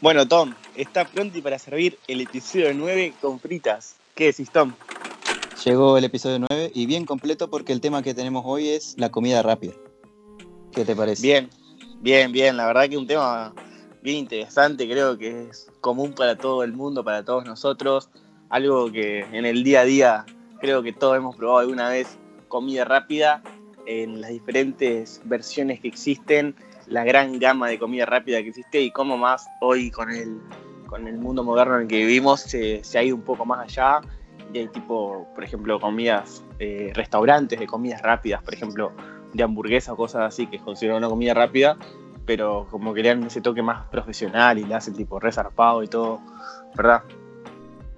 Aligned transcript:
Bueno, 0.00 0.28
Tom, 0.28 0.54
está 0.76 1.04
pronto 1.04 1.42
para 1.42 1.58
servir 1.58 1.98
el 2.06 2.20
episodio 2.20 2.72
9 2.72 3.14
con 3.20 3.40
fritas. 3.40 3.96
¿Qué 4.14 4.26
decís, 4.26 4.48
Tom? 4.48 4.72
Llegó 5.64 5.98
el 5.98 6.04
episodio 6.04 6.38
9 6.48 6.70
y 6.72 6.86
bien 6.86 7.04
completo 7.04 7.50
porque 7.50 7.72
el 7.72 7.80
tema 7.80 8.00
que 8.00 8.14
tenemos 8.14 8.44
hoy 8.46 8.68
es 8.68 8.94
la 8.96 9.10
comida 9.10 9.42
rápida. 9.42 9.72
¿Qué 10.70 10.84
te 10.84 10.94
parece? 10.94 11.22
Bien, 11.22 11.50
bien, 12.00 12.30
bien. 12.30 12.56
La 12.56 12.66
verdad 12.66 12.88
que 12.88 12.96
un 12.96 13.08
tema 13.08 13.52
bien 14.00 14.18
interesante, 14.18 14.88
creo 14.88 15.18
que 15.18 15.48
es 15.48 15.68
común 15.80 16.12
para 16.12 16.36
todo 16.36 16.62
el 16.62 16.72
mundo, 16.72 17.02
para 17.02 17.24
todos 17.24 17.44
nosotros. 17.44 18.08
Algo 18.50 18.92
que 18.92 19.22
en 19.32 19.46
el 19.46 19.64
día 19.64 19.80
a 19.80 19.84
día 19.84 20.26
creo 20.60 20.80
que 20.80 20.92
todos 20.92 21.16
hemos 21.16 21.34
probado 21.34 21.58
alguna 21.58 21.88
vez 21.88 22.18
comida 22.46 22.84
rápida 22.84 23.42
en 23.86 24.20
las 24.20 24.30
diferentes 24.30 25.20
versiones 25.24 25.80
que 25.80 25.88
existen 25.88 26.54
la 26.88 27.04
gran 27.04 27.38
gama 27.38 27.68
de 27.68 27.78
comida 27.78 28.06
rápida 28.06 28.42
que 28.42 28.48
existe 28.48 28.80
y 28.80 28.90
cómo 28.90 29.16
más 29.16 29.46
hoy 29.60 29.90
con 29.90 30.10
el, 30.10 30.40
con 30.86 31.06
el 31.06 31.18
mundo 31.18 31.44
moderno 31.44 31.76
en 31.76 31.82
el 31.82 31.88
que 31.88 31.98
vivimos 31.98 32.40
se, 32.40 32.82
ha 32.94 33.02
ido 33.02 33.16
un 33.16 33.22
poco 33.22 33.44
más 33.44 33.60
allá 33.60 34.00
y 34.52 34.58
hay 34.58 34.68
tipo, 34.68 35.28
por 35.34 35.44
ejemplo, 35.44 35.78
comidas, 35.78 36.42
eh, 36.58 36.90
restaurantes 36.94 37.58
de 37.58 37.66
comidas 37.66 38.00
rápidas, 38.00 38.42
por 38.42 38.54
ejemplo, 38.54 38.92
de 39.34 39.42
hamburguesas 39.42 39.90
o 39.90 39.96
cosas 39.96 40.22
así 40.22 40.46
que 40.46 40.56
es 40.56 40.62
considerado 40.62 40.98
una 40.98 41.08
comida 41.08 41.34
rápida, 41.34 41.76
pero 42.24 42.66
como 42.70 42.94
que 42.94 43.02
le 43.02 43.10
dan 43.10 43.24
ese 43.24 43.40
toque 43.40 43.62
más 43.62 43.86
profesional 43.88 44.58
y 44.58 44.64
le 44.64 44.74
hacen 44.74 44.94
tipo 44.94 45.20
resarpado 45.20 45.82
y 45.82 45.88
todo, 45.88 46.20
¿verdad? 46.74 47.02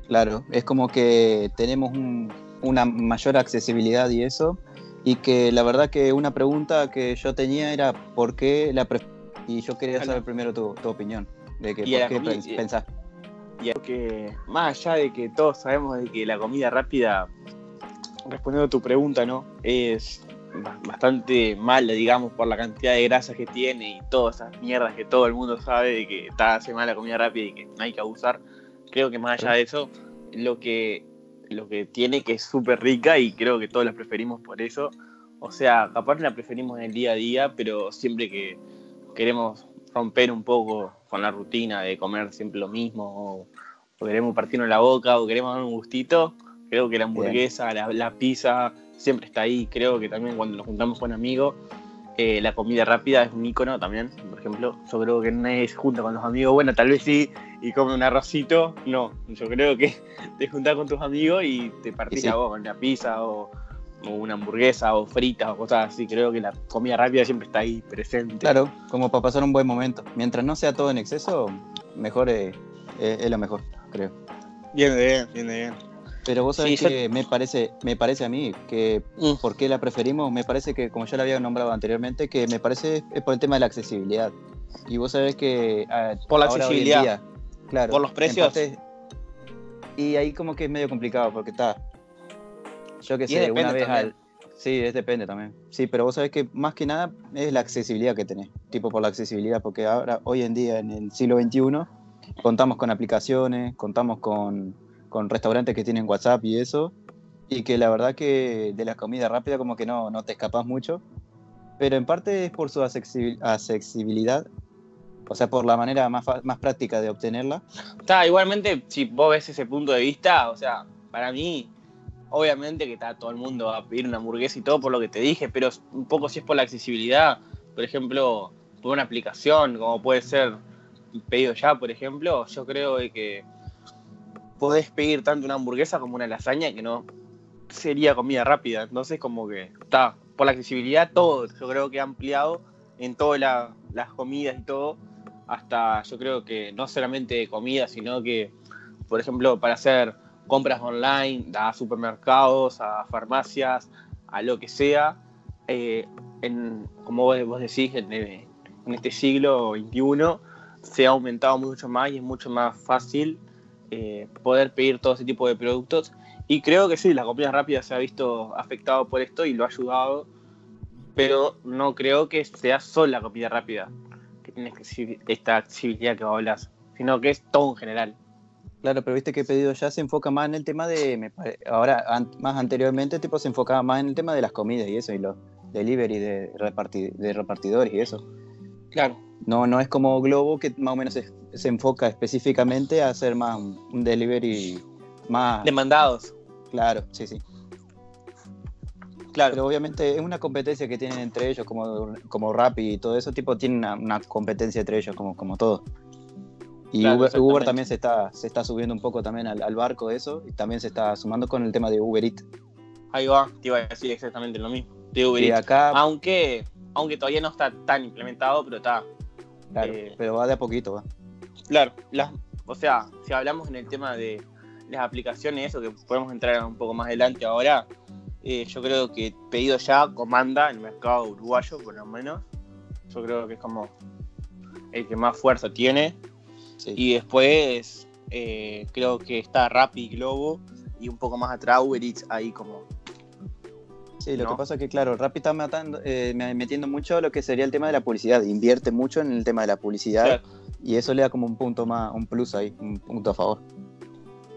Claro, 0.09 0.45
es 0.51 0.65
como 0.65 0.89
que 0.89 1.51
tenemos 1.57 1.93
una 2.63 2.85
mayor 2.85 3.37
accesibilidad 3.37 4.11
y 4.11 4.25
eso, 4.25 4.59
y 5.05 5.17
que 5.17 5.53
la 5.53 5.63
verdad 5.63 5.91
que 5.91 6.13
una 6.13 6.33
pregunta 6.33 6.91
que 6.91 7.15
yo 7.17 7.35
tenía 7.35 7.73
era 7.73 7.93
por 7.93 8.37
qué 8.37 8.73
la 8.73 8.87
y 9.47 9.61
yo 9.63 9.79
quería 9.79 10.05
saber 10.05 10.23
primero 10.23 10.53
tu, 10.53 10.75
opinión 10.85 11.27
de 11.59 11.75
que 11.75 11.83
por 11.83 12.09
qué 12.09 12.55
pensás. 12.57 12.85
y 13.63 13.73
que 13.81 14.35
más 14.47 14.79
allá 14.79 15.03
de 15.03 15.13
que 15.13 15.29
todos 15.31 15.63
sabemos 15.63 15.99
de 15.99 16.11
que 16.11 16.27
la 16.27 16.39
comida 16.39 16.71
rápida 16.71 17.29
respondiendo 18.29 18.67
a 18.67 18.71
tu 18.71 18.81
pregunta 18.81 19.25
no 19.25 19.45
es 19.63 20.27
bastante 20.87 21.57
mala 21.57 21.93
digamos 21.93 22.33
por 22.33 22.47
la 22.47 22.57
cantidad 22.57 22.93
de 22.93 23.05
grasas 23.05 23.37
que 23.37 23.47
tiene 23.47 23.99
y 23.99 24.01
todas 24.11 24.37
esas 24.37 24.61
mierdas 24.61 24.95
que 24.95 25.05
todo 25.05 25.27
el 25.27 25.33
mundo 25.33 25.61
sabe 25.61 25.91
de 25.91 26.09
que 26.09 26.27
está 26.27 26.57
hace 26.57 26.75
mal 26.75 26.87
la 26.87 26.95
comida 26.95 27.17
rápida 27.17 27.45
y 27.47 27.55
que 27.55 27.67
no 27.67 27.85
hay 27.85 27.93
que 27.93 28.01
abusar 28.01 28.41
creo 28.91 29.11
que 29.11 29.19
más 29.19 29.43
allá 29.43 29.53
de 29.53 29.63
eso 29.63 29.89
lo 30.33 30.59
que 30.59 31.10
lo 31.51 31.69
que 31.69 31.85
tiene 31.85 32.23
que 32.23 32.35
es 32.35 32.43
súper 32.43 32.81
rica 32.81 33.19
y 33.19 33.33
creo 33.33 33.59
que 33.59 33.69
todos 33.69 33.85
la 33.85 33.93
preferimos 33.93 34.41
por 34.41 34.63
eso. 34.63 34.91
O 35.41 35.51
sea, 35.51 35.91
capaz 35.93 36.21
la 36.21 36.35
preferimos 36.35 36.79
en 36.79 36.87
el 36.87 36.93
día 36.93 37.13
a 37.13 37.15
día, 37.15 37.55
pero 37.57 37.93
siempre 37.93 38.31
que 38.31 38.59
queremos 39.15 39.67
romper 39.95 40.31
un 40.31 40.45
poco 40.45 40.93
con 41.09 41.23
la 41.23 41.31
rutina 41.31 41.83
de 41.83 41.99
comer 41.99 42.33
siempre 42.33 42.61
lo 42.61 42.69
mismo, 42.69 43.47
o, 43.99 44.07
queremos 44.07 44.35
partirnos 44.35 44.69
la 44.69 44.79
boca, 44.79 45.19
o 45.19 45.27
queremos 45.27 45.55
dar 45.55 45.65
un 45.65 45.73
gustito, 45.73 46.35
creo 46.71 46.89
que 46.89 46.99
la 46.99 47.05
hamburguesa, 47.05 47.73
la, 47.75 48.11
pizza, 48.13 48.73
siempre 48.97 49.27
está 49.27 49.43
ahí. 49.43 49.67
Creo 49.71 49.99
que 50.01 50.09
también 50.09 50.37
cuando 50.37 50.57
nos 50.57 50.67
juntamos 50.67 50.99
con 50.99 51.13
amigos, 51.13 51.55
eh, 52.21 52.41
la 52.43 52.55
comida 52.55 52.85
rápida 52.85 53.23
es 53.23 53.33
un 53.33 53.47
icono 53.47 53.79
también. 53.79 54.11
Por 54.29 54.39
ejemplo, 54.39 54.77
yo 54.91 55.01
creo 55.01 55.21
que 55.23 55.33
nadie 55.33 55.67
se 55.67 55.75
junta 55.75 56.03
con 56.03 56.13
los 56.13 56.23
amigos, 56.23 56.53
bueno, 56.53 56.75
tal 56.75 56.91
vez 56.91 57.03
sí, 57.03 57.31
y 57.63 57.73
come 57.73 57.95
un 57.95 58.03
arrocito. 58.03 58.75
No, 58.85 59.13
yo 59.29 59.49
creo 59.49 59.75
que 59.77 59.95
te 60.39 60.49
juntás 60.49 60.75
con 60.75 60.87
tus 60.87 61.01
amigos 61.01 61.45
y 61.45 61.73
te 61.83 61.93
partís 61.93 62.27
a 62.27 62.37
vos 62.37 62.51
con 62.51 62.61
una 62.61 62.75
pizza 62.75 63.23
o, 63.25 63.51
una 64.07 64.35
hamburguesa 64.35 64.95
o 64.95 65.07
fritas 65.07 65.49
o 65.51 65.57
cosas 65.57 65.95
así. 65.95 66.07
Creo 66.07 66.31
que 66.31 66.41
la 66.41 66.53
comida 66.69 66.99
rápida 66.99 67.25
siempre 67.25 67.47
está 67.47 67.61
ahí 67.61 67.83
presente. 67.89 68.37
Claro, 68.39 68.71
como 68.91 69.11
para 69.11 69.23
pasar 69.23 69.43
un 69.43 69.53
buen 69.53 69.67
momento. 69.67 70.05
Mientras 70.15 70.45
no 70.45 70.57
sea 70.57 70.75
todo 70.75 70.91
en 70.91 70.99
exceso, 70.99 71.47
mejor 71.97 72.29
es, 72.29 72.55
lo 72.99 73.39
mejor, 73.39 73.63
creo. 73.93 74.11
Bien, 74.75 74.95
bien, 74.95 75.29
bien, 75.33 75.47
bien. 75.47 75.90
Pero 76.31 76.45
vos 76.45 76.55
sabés 76.55 76.79
que 76.81 77.09
me 77.09 77.25
parece, 77.25 77.73
me 77.83 77.97
parece 77.97 78.25
a 78.25 78.29
mí 78.29 78.53
que 78.69 79.03
mm. 79.17 79.41
por 79.41 79.57
qué 79.57 79.69
la 79.69 79.81
preferimos, 79.81 80.31
me 80.31 80.45
parece 80.45 80.75
que 80.75 80.89
como 80.89 81.05
ya 81.05 81.17
la 81.17 81.25
había 81.25 81.41
nombrado 81.41 81.73
anteriormente, 81.73 82.29
que 82.29 82.47
me 82.47 82.61
parece 82.61 83.03
es 83.13 83.23
por 83.23 83.35
el 83.35 83.41
tema 83.41 83.57
de 83.57 83.61
la 83.61 83.67
accesibilidad. 83.67 84.31
Y 84.87 84.97
vos 84.99 85.11
sabés 85.11 85.35
que 85.35 85.89
ah, 85.91 86.15
por 86.29 86.39
la 86.39 86.47
accesibilidad. 86.47 87.21
Claro. 87.69 87.91
Por 87.91 88.01
los 88.01 88.13
precios. 88.13 88.57
y 89.97 90.15
ahí 90.15 90.33
como 90.33 90.55
que 90.55 90.67
es 90.67 90.71
medio 90.71 90.89
complicado 90.89 91.33
porque 91.33 91.51
está. 91.51 91.83
Yo 93.03 93.19
que 93.19 93.27
sé, 93.27 93.51
una 93.51 93.73
vez 93.73 93.89
al. 93.89 94.15
Sí, 94.57 94.81
es 94.85 94.95
depende 94.95 95.27
también. 95.27 95.53
Sí, 95.71 95.89
pero 95.89 96.05
vos 96.05 96.15
sabés 96.15 96.31
que 96.31 96.49
más 96.53 96.75
que 96.75 96.87
nada 96.87 97.11
es 97.35 97.53
la 97.53 97.59
accesibilidad 97.59 98.15
que 98.15 98.25
tenés. 98.25 98.51
Tipo 98.71 98.89
por 98.89 99.03
la 99.03 99.09
accesibilidad, 99.09 99.61
porque 99.61 99.85
ahora, 99.85 100.21
hoy 100.23 100.43
en 100.43 100.55
día, 100.55 100.79
en 100.79 100.93
el 100.93 101.11
siglo 101.11 101.41
XXI, 101.43 101.61
contamos 102.41 102.77
con 102.77 102.91
aplicaciones, 102.91 103.75
contamos 103.75 104.21
con, 104.21 104.77
con 105.11 105.29
restaurantes 105.29 105.75
que 105.75 105.85
tienen 105.85 106.09
WhatsApp 106.09 106.43
y 106.47 106.59
eso. 106.59 106.95
Y 107.51 107.63
que 107.65 107.77
la 107.77 107.91
verdad 107.91 108.15
que 108.15 108.73
de 108.75 108.85
la 108.87 108.95
comida 108.95 109.29
rápida 109.29 109.59
como 109.59 109.77
que 109.77 109.85
no, 109.85 110.11
no 110.11 110.23
te 110.23 110.33
escapas 110.33 110.65
mucho. 110.65 111.03
Pero 111.79 111.97
en 111.97 112.07
parte 112.07 112.47
es 112.47 112.51
por 112.51 112.71
su 112.71 112.83
accesibilidad 112.83 114.47
o 115.31 115.35
sea, 115.37 115.49
por 115.49 115.65
la 115.65 115.77
manera 115.77 116.09
más, 116.09 116.25
más 116.43 116.59
práctica 116.59 117.01
de 117.01 117.09
obtenerla. 117.09 117.63
Está, 118.01 118.27
igualmente, 118.27 118.83
si 118.89 119.05
vos 119.05 119.31
ves 119.31 119.49
ese 119.49 119.65
punto 119.65 119.93
de 119.93 120.01
vista, 120.01 120.51
o 120.51 120.57
sea, 120.57 120.85
para 121.13 121.31
mí, 121.31 121.71
obviamente 122.31 122.85
que 122.85 122.95
está 122.95 123.17
todo 123.17 123.31
el 123.31 123.37
mundo 123.37 123.67
va 123.67 123.77
a 123.77 123.85
pedir 123.85 124.09
una 124.09 124.17
hamburguesa 124.17 124.59
y 124.59 124.63
todo 124.63 124.81
por 124.81 124.91
lo 124.91 124.99
que 124.99 125.07
te 125.07 125.21
dije, 125.21 125.49
pero 125.49 125.71
un 125.93 126.05
poco 126.07 126.29
si 126.29 126.41
es 126.41 126.45
por 126.45 126.57
la 126.57 126.63
accesibilidad, 126.63 127.39
por 127.77 127.85
ejemplo, 127.85 128.51
por 128.83 128.91
una 128.91 129.05
aplicación, 129.05 129.79
como 129.79 130.03
puede 130.03 130.21
ser 130.21 130.57
pedido 131.29 131.55
ya, 131.55 131.77
por 131.77 131.93
ejemplo, 131.93 132.45
yo 132.47 132.67
creo 132.67 132.97
que 132.97 133.45
podés 134.61 134.91
pedir 134.91 135.25
tanto 135.25 135.47
una 135.47 135.55
hamburguesa 135.55 135.99
como 135.99 136.15
una 136.15 136.29
lasaña 136.29 136.73
que 136.73 136.83
no 136.83 137.05
sería 137.71 138.15
comida 138.15 138.45
rápida. 138.45 138.83
Entonces, 138.83 139.19
como 139.19 139.49
que 139.49 139.73
está, 139.81 140.15
por 140.37 140.47
la 140.47 140.53
accesibilidad, 140.53 141.11
todo, 141.13 141.47
yo 141.47 141.69
creo 141.69 141.91
que 141.91 141.99
ha 141.99 142.05
ampliado 142.05 142.61
en 142.99 143.17
todas 143.17 143.41
las 143.41 144.13
comidas 144.15 144.57
y 144.59 144.63
todo 144.63 144.99
hasta 145.51 146.03
yo 146.03 146.17
creo 146.17 146.45
que 146.45 146.73
no 146.73 146.87
solamente 146.87 147.49
comida, 147.49 147.89
sino 147.89 148.23
que, 148.23 148.53
por 149.09 149.19
ejemplo, 149.19 149.59
para 149.59 149.75
hacer 149.75 150.15
compras 150.47 150.81
online 150.81 151.51
a 151.59 151.73
supermercados, 151.73 152.81
a 152.81 153.05
farmacias, 153.07 153.91
a 154.29 154.43
lo 154.43 154.61
que 154.61 154.69
sea, 154.69 155.17
eh, 155.67 156.07
en, 156.43 156.89
como 157.05 157.25
vos, 157.25 157.61
decís, 157.61 157.93
en, 157.95 158.49
este 158.87 159.11
siglo 159.11 159.73
XXI 159.75 160.39
se 160.83 161.07
ha 161.07 161.11
aumentado 161.11 161.59
mucho 161.59 161.89
más 161.89 162.13
y 162.13 162.17
es 162.19 162.23
mucho 162.23 162.49
más 162.49 162.77
fácil 162.77 163.39
eh, 163.91 164.29
poder 164.43 164.73
pedir 164.75 164.99
todo 164.99 165.15
ese 165.15 165.25
tipo 165.25 165.49
de 165.49 165.57
productos. 165.57 166.13
Y 166.49 166.63
creo 166.63 166.89
que 166.89 166.97
sí, 166.97 167.15
la 167.15 167.25
comida 167.25 167.51
rápida 167.53 167.83
se 167.83 167.95
ha 167.95 167.99
visto 167.99 168.57
afectado 168.57 169.09
por 169.09 169.21
esto 169.21 169.45
y 169.45 169.55
lo 169.55 169.65
ha 169.65 169.69
ayudado, 169.69 170.27
pero 171.15 171.57
no 171.65 171.95
creo 171.95 172.29
que 172.29 172.45
sea 172.45 172.81
solo 172.81 173.13
la 173.13 173.21
comida 173.21 173.49
rápida 173.49 173.89
tiene 174.53 174.73
esta 175.29 175.57
accesibilidad 175.57 176.17
que 176.17 176.25
hablas, 176.25 176.71
sino 176.97 177.21
que 177.21 177.31
es 177.31 177.43
todo 177.51 177.71
en 177.71 177.77
general. 177.77 178.17
Claro, 178.83 179.03
pero 179.03 179.15
viste 179.15 179.33
que 179.33 179.45
pedido 179.45 179.73
ya 179.73 179.91
se 179.91 180.01
enfoca 180.01 180.31
más 180.31 180.47
en 180.47 180.55
el 180.55 180.65
tema 180.65 180.87
de, 180.87 181.33
ahora 181.67 182.05
más 182.39 182.57
anteriormente 182.57 183.19
tipo 183.19 183.39
se 183.39 183.49
enfocaba 183.49 183.83
más 183.83 184.01
en 184.01 184.09
el 184.09 184.15
tema 184.15 184.35
de 184.35 184.41
las 184.41 184.53
comidas 184.53 184.89
y 184.89 184.97
eso, 184.97 185.13
y 185.13 185.19
los 185.19 185.37
delivery 185.73 186.19
de, 186.19 186.51
de 187.15 187.33
repartidores 187.33 187.93
y 187.93 188.01
eso. 188.01 188.27
Claro. 188.91 189.19
No, 189.47 189.67
no 189.67 189.81
es 189.81 189.89
como 189.89 190.21
Globo 190.21 190.59
que 190.59 190.75
más 190.77 190.93
o 190.93 190.97
menos 190.97 191.15
se, 191.15 191.69
enfoca 191.69 192.07
específicamente 192.07 193.03
a 193.03 193.09
hacer 193.09 193.35
más 193.35 193.59
un 193.59 194.05
delivery 194.05 194.83
más... 195.29 195.65
Demandados. 195.65 196.35
Claro, 196.71 197.05
sí, 197.13 197.27
sí. 197.27 197.41
Claro. 199.33 199.53
Pero 199.53 199.67
obviamente 199.67 200.15
es 200.15 200.21
una 200.21 200.39
competencia 200.39 200.89
que 200.89 200.99
tienen 200.99 201.19
entre 201.19 201.49
ellos, 201.49 201.65
como, 201.65 202.15
como 202.29 202.53
Rappi 202.53 202.95
y 202.95 202.99
todo 202.99 203.17
eso, 203.17 203.33
tipo, 203.33 203.57
tienen 203.57 203.85
una, 203.85 204.21
competencia 204.21 204.81
entre 204.81 204.99
ellos, 204.99 205.15
como, 205.15 205.37
como 205.37 205.57
todo. 205.57 205.85
Y 206.93 207.07
Uber, 207.07 207.65
también 207.65 207.87
se 207.87 207.95
está, 207.95 208.33
se 208.33 208.49
está 208.49 208.65
subiendo 208.65 208.93
un 208.93 209.01
poco 209.01 209.23
también 209.23 209.47
al, 209.47 209.75
barco 209.75 210.09
de 210.09 210.17
eso, 210.17 210.43
y 210.47 210.53
también 210.53 210.81
se 210.81 210.89
está 210.89 211.15
sumando 211.15 211.47
con 211.47 211.65
el 211.65 211.71
tema 211.71 211.91
de 211.91 212.01
Uber 212.01 212.25
Eats. 212.25 212.45
Ahí 213.13 213.27
va, 213.29 213.49
te 213.61 213.69
iba 213.69 213.79
a 213.79 213.87
decir 213.87 214.11
exactamente 214.11 214.59
lo 214.59 214.69
mismo. 214.69 214.93
De 215.13 215.27
Uber 215.27 215.55
Acá, 215.55 215.91
aunque, 215.91 216.65
aunque 216.95 217.17
todavía 217.17 217.41
no 217.41 217.49
está 217.49 217.73
tan 217.87 218.05
implementado, 218.05 218.65
pero 218.65 218.79
está. 218.79 219.05
Claro, 219.73 219.93
eh, 219.93 220.15
pero 220.17 220.35
va 220.35 220.47
de 220.47 220.55
a 220.55 220.59
poquito, 220.59 220.95
va. 220.95 221.05
Claro, 221.69 221.93
las, 222.11 222.33
o 222.67 222.75
sea, 222.75 223.09
si 223.27 223.33
hablamos 223.33 223.69
en 223.69 223.77
el 223.77 223.89
tema 223.89 224.17
de 224.17 224.43
las 224.89 225.03
aplicaciones, 225.03 225.67
eso 225.67 225.81
que 225.81 225.91
podemos 226.07 226.33
entrar 226.33 226.65
un 226.65 226.77
poco 226.77 226.95
más 226.95 227.07
adelante 227.07 227.45
ahora, 227.45 227.87
eh, 228.43 228.65
yo 228.65 228.83
creo 228.83 229.13
que 229.13 229.35
pedido 229.51 229.77
ya 229.77 230.09
comanda 230.15 230.71
el 230.71 230.81
mercado 230.81 231.25
uruguayo, 231.25 231.79
por 231.79 231.95
lo 231.95 232.07
menos. 232.07 232.41
Yo 233.09 233.23
creo 233.23 233.47
que 233.47 233.55
es 233.55 233.61
como 233.61 233.89
el 234.93 235.07
que 235.07 235.17
más 235.17 235.37
fuerza 235.37 235.73
tiene. 235.73 236.17
Y 236.87 237.15
después 237.15 238.09
eh, 238.31 238.87
creo 238.93 239.19
que 239.19 239.39
está 239.39 239.69
Rappi 239.69 240.09
Globo 240.09 240.61
y 240.99 241.09
un 241.09 241.19
poco 241.19 241.37
más 241.37 241.51
atrás 241.51 241.81
Uber 241.83 242.03
Eats 242.03 242.25
ahí 242.29 242.53
como. 242.53 242.85
Sí, 244.21 244.37
lo 244.37 244.47
que 244.49 244.55
pasa 244.55 244.75
es 244.75 244.81
que, 244.81 244.89
claro, 244.89 245.17
Rappi 245.17 245.39
está 245.39 245.55
matando, 245.55 245.99
eh, 246.05 246.35
metiendo 246.55 246.87
mucho 246.87 247.21
lo 247.23 247.33
que 247.33 247.41
sería 247.41 247.65
el 247.65 247.71
tema 247.71 247.87
de 247.87 247.95
la 247.95 248.03
publicidad. 248.03 248.43
Invierte 248.43 248.91
mucho 248.91 249.23
en 249.23 249.33
el 249.33 249.45
tema 249.45 249.63
de 249.63 249.69
la 249.69 249.77
publicidad. 249.77 250.43
Y 250.83 250.97
eso 250.97 251.15
le 251.15 251.23
da 251.23 251.31
como 251.31 251.47
un 251.47 251.57
punto 251.57 251.87
más, 251.87 252.13
un 252.15 252.27
plus 252.27 252.55
ahí, 252.55 252.75
un 252.79 252.99
punto 252.99 253.31
a 253.31 253.35
favor. 253.35 253.63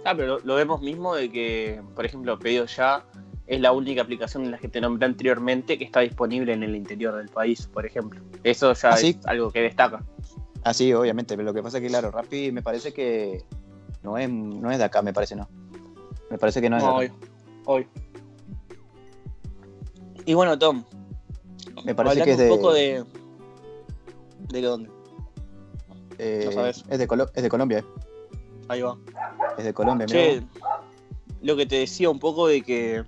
Ah, 0.06 0.14
pero 0.16 0.40
lo, 0.40 0.56
vemos 0.56 0.82
mismo 0.82 1.16
de 1.16 1.32
que, 1.32 1.82
por 1.96 2.06
ejemplo, 2.06 2.38
Pedido 2.38 2.66
Ya 2.66 3.06
es 3.48 3.62
la 3.62 3.72
única 3.72 4.02
aplicación 4.02 4.44
en 4.44 4.52
la 4.52 4.58
que 4.58 4.68
te 4.68 4.82
nombré 4.82 5.06
anteriormente 5.06 5.78
que 5.78 5.86
está 5.86 6.02
disponible 6.02 6.54
en 6.54 6.64
el 6.64 6.76
interior 6.76 7.16
del 7.16 7.30
país, 7.30 7.68
por 7.68 7.86
ejemplo. 7.86 8.22
Eso 8.44 8.74
ya 8.74 8.94
¿Ah, 8.94 9.00
es 9.00 9.18
algo 9.26 9.50
que 9.52 9.62
destaca. 9.62 10.04
Ah, 10.66 10.74
sí, 10.74 10.94
obviamente, 10.94 11.36
pero 11.36 11.46
lo 11.46 11.54
que 11.54 11.64
pasa 11.64 11.78
es 11.78 11.84
que, 11.84 11.90
claro, 11.90 12.12
Rappi 12.12 12.52
me 12.52 12.62
parece 12.62 12.94
que 12.94 13.44
no 14.02 14.18
es, 14.18 14.30
no 14.30 14.72
es 14.72 14.78
de 14.78 14.84
acá, 14.84 15.02
me 15.02 15.14
parece, 15.14 15.38
no. 15.38 15.48
Me 16.30 16.38
parece 16.38 16.62
que 16.62 16.70
no 16.70 16.78
es 16.78 16.84
de 16.84 16.90
acá. 16.90 16.98
Hoy, 16.98 17.12
hoy. 17.66 17.88
Y 20.26 20.34
bueno, 20.34 20.58
Tom. 20.58 20.84
Me 21.86 21.96
parece 21.96 22.24
que 22.24 22.32
es 22.32 22.38
de. 22.38 22.52
un 22.52 22.58
poco 22.58 22.74
de. 22.74 23.04
¿De 24.50 24.62
dónde? 24.62 24.90
Eh, 26.18 26.50
sabes? 26.54 26.84
Es 26.90 27.00
de, 27.00 27.08
es 27.34 27.44
de 27.44 27.50
Colombia, 27.50 27.80
eh. 27.80 27.86
Ahí 28.68 28.82
va. 28.82 28.98
Es 29.58 29.66
de 29.66 29.74
Colombia, 29.74 30.06
che, 30.06 30.44
Lo 31.42 31.56
que 31.56 31.66
te 31.66 31.78
decía 31.80 32.10
un 32.10 32.20
poco 32.20 32.48
de 32.48 32.62
que 32.62 33.04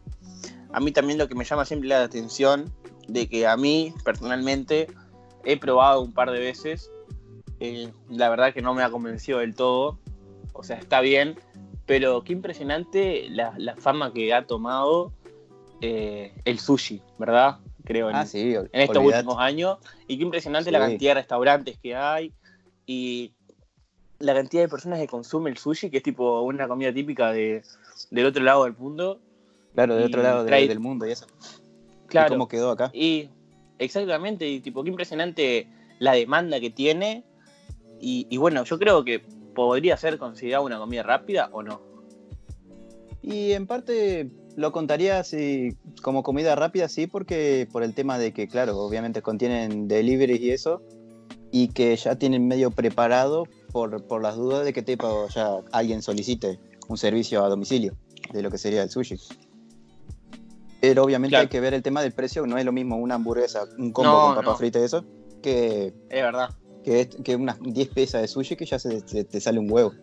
a 0.76 0.80
mí 0.80 0.92
también 0.92 1.18
lo 1.18 1.30
que 1.30 1.36
me 1.36 1.46
llama 1.46 1.66
siempre 1.66 1.88
la 1.88 2.04
atención, 2.04 2.74
de 3.08 3.30
que 3.30 3.48
a 3.48 3.56
mí 3.56 3.94
personalmente 4.04 4.88
he 5.46 5.58
probado 5.58 6.02
un 6.02 6.12
par 6.12 6.32
de 6.32 6.40
veces, 6.40 6.92
eh, 7.60 7.92
la 8.10 8.30
verdad 8.30 8.54
que 8.54 8.62
no 8.62 8.74
me 8.74 8.84
ha 8.84 8.90
convencido 8.90 9.40
del 9.40 9.56
todo, 9.56 10.00
o 10.54 10.64
sea, 10.64 10.78
está 10.78 11.00
bien, 11.00 11.40
pero 11.86 12.24
qué 12.24 12.34
impresionante 12.34 13.28
la, 13.30 13.76
fama 13.78 14.12
que 14.12 14.34
ha 14.34 14.46
tomado 14.46 15.14
eh, 15.88 16.34
el 16.46 16.60
sushi, 16.60 17.02
¿verdad? 17.20 17.60
Creo 17.84 18.10
en, 18.10 18.16
ah, 18.16 18.26
en 18.34 18.70
estos 18.74 19.04
últimos 19.04 19.38
años, 19.38 19.78
y 20.08 20.18
qué 20.18 20.24
impresionante 20.24 20.72
la 20.72 20.80
cantidad 20.80 21.12
de 21.12 21.22
restaurantes 21.22 21.78
que 21.78 21.96
hay, 21.96 22.34
y 22.88 23.32
la 24.20 24.34
cantidad 24.34 24.64
de 24.64 24.70
personas 24.70 25.00
que 25.00 25.08
consume 25.08 25.52
el 25.52 25.58
sushi, 25.58 25.92
que 25.92 25.98
es 25.98 26.04
tipo 26.04 26.42
una 26.42 26.68
comida 26.68 26.92
típica 26.92 27.32
de, 27.32 27.62
del 28.10 28.26
otro 28.26 28.44
lado 28.44 28.64
del 28.64 28.76
mundo. 28.76 29.20
Claro, 29.76 29.96
del 29.96 30.06
otro 30.06 30.24
lado 30.24 30.44
del 30.44 30.80
mundo 30.80 31.06
y 31.06 31.12
eso. 31.12 31.28
Claro. 32.08 32.30
cómo 32.30 32.48
quedó 32.48 32.72
acá. 32.72 32.90
Y 32.94 33.30
exactamente, 33.78 34.48
y 34.48 34.62
tipo, 34.62 34.84
qué 34.84 34.90
impresionante 34.90 35.68
la 36.00 36.14
demanda 36.14 36.60
que 36.60 36.72
tiene. 36.72 37.24
Y, 38.00 38.38
bueno, 38.38 38.64
yo 38.64 38.78
creo 38.78 39.04
que 39.04 39.20
podría 39.54 39.98
ser 39.98 40.18
considerado 40.18 40.66
una 40.66 40.78
comida 40.78 41.04
rápida 41.04 41.50
o 41.52 41.64
no. 41.64 41.81
Y 43.22 43.54
en 43.54 43.66
parte 43.66 44.30
lo 44.56 44.72
contaría 44.72 45.19
así 45.19 45.75
como 46.02 46.24
comida 46.24 46.56
rápida, 46.56 46.88
sí, 46.88 47.07
porque 47.07 47.68
por 47.72 47.84
el 47.84 47.94
tema 47.94 48.18
de 48.18 48.34
que, 48.34 48.48
claro, 48.48 48.78
obviamente 48.80 49.22
contienen 49.22 49.88
deliveries 49.88 50.42
y 50.42 50.52
eso, 50.52 50.81
y 51.52 51.69
que 51.69 51.96
ya 51.96 52.16
tienen 52.16 52.48
medio 52.48 52.72
preparado 52.72 53.48
por, 53.72 54.22
las 54.22 54.36
dudas 54.36 54.63
de 54.63 54.74
que 54.74 54.81
tipo 54.81 55.28
ya 55.30 55.57
alguien 55.72 56.02
solicite 56.02 56.60
un 56.88 56.98
servicio 56.98 57.44
a 57.44 57.50
domicilio 57.50 57.96
de 58.31 58.42
lo 58.42 58.50
que 58.50 58.57
sería 58.57 58.84
el 58.84 58.90
sushi. 58.90 59.18
Pero 60.80 61.04
obviamente 61.04 61.36
hay 61.36 61.48
que 61.48 61.60
ver 61.60 61.74
el 61.74 61.84
tema 61.84 62.02
del 62.02 62.13
precio, 62.13 62.46
no 62.46 62.57
es 62.57 62.66
lo 62.66 62.72
mismo 62.72 62.96
una 62.98 63.16
hamburguesa, 63.16 63.63
un 63.78 63.92
combo 63.92 64.28
con 64.28 64.36
papa 64.36 64.56
frita 64.56 64.80
y 64.80 64.84
eso, 64.84 65.04
que... 65.42 65.94
Es 66.10 66.22
verdad. 66.22 66.50
Que, 66.84 67.10
que 67.10 67.36
unas 67.36 67.60
10 67.60 67.90
pesas 67.90 68.22
de 68.22 68.28
sushi 68.28 68.56
que 68.56 68.66
ya 68.66 68.78
se, 68.78 69.02
te 69.02 69.42
sale 69.42 69.60
un 69.60 69.69
huevo. 69.72 69.94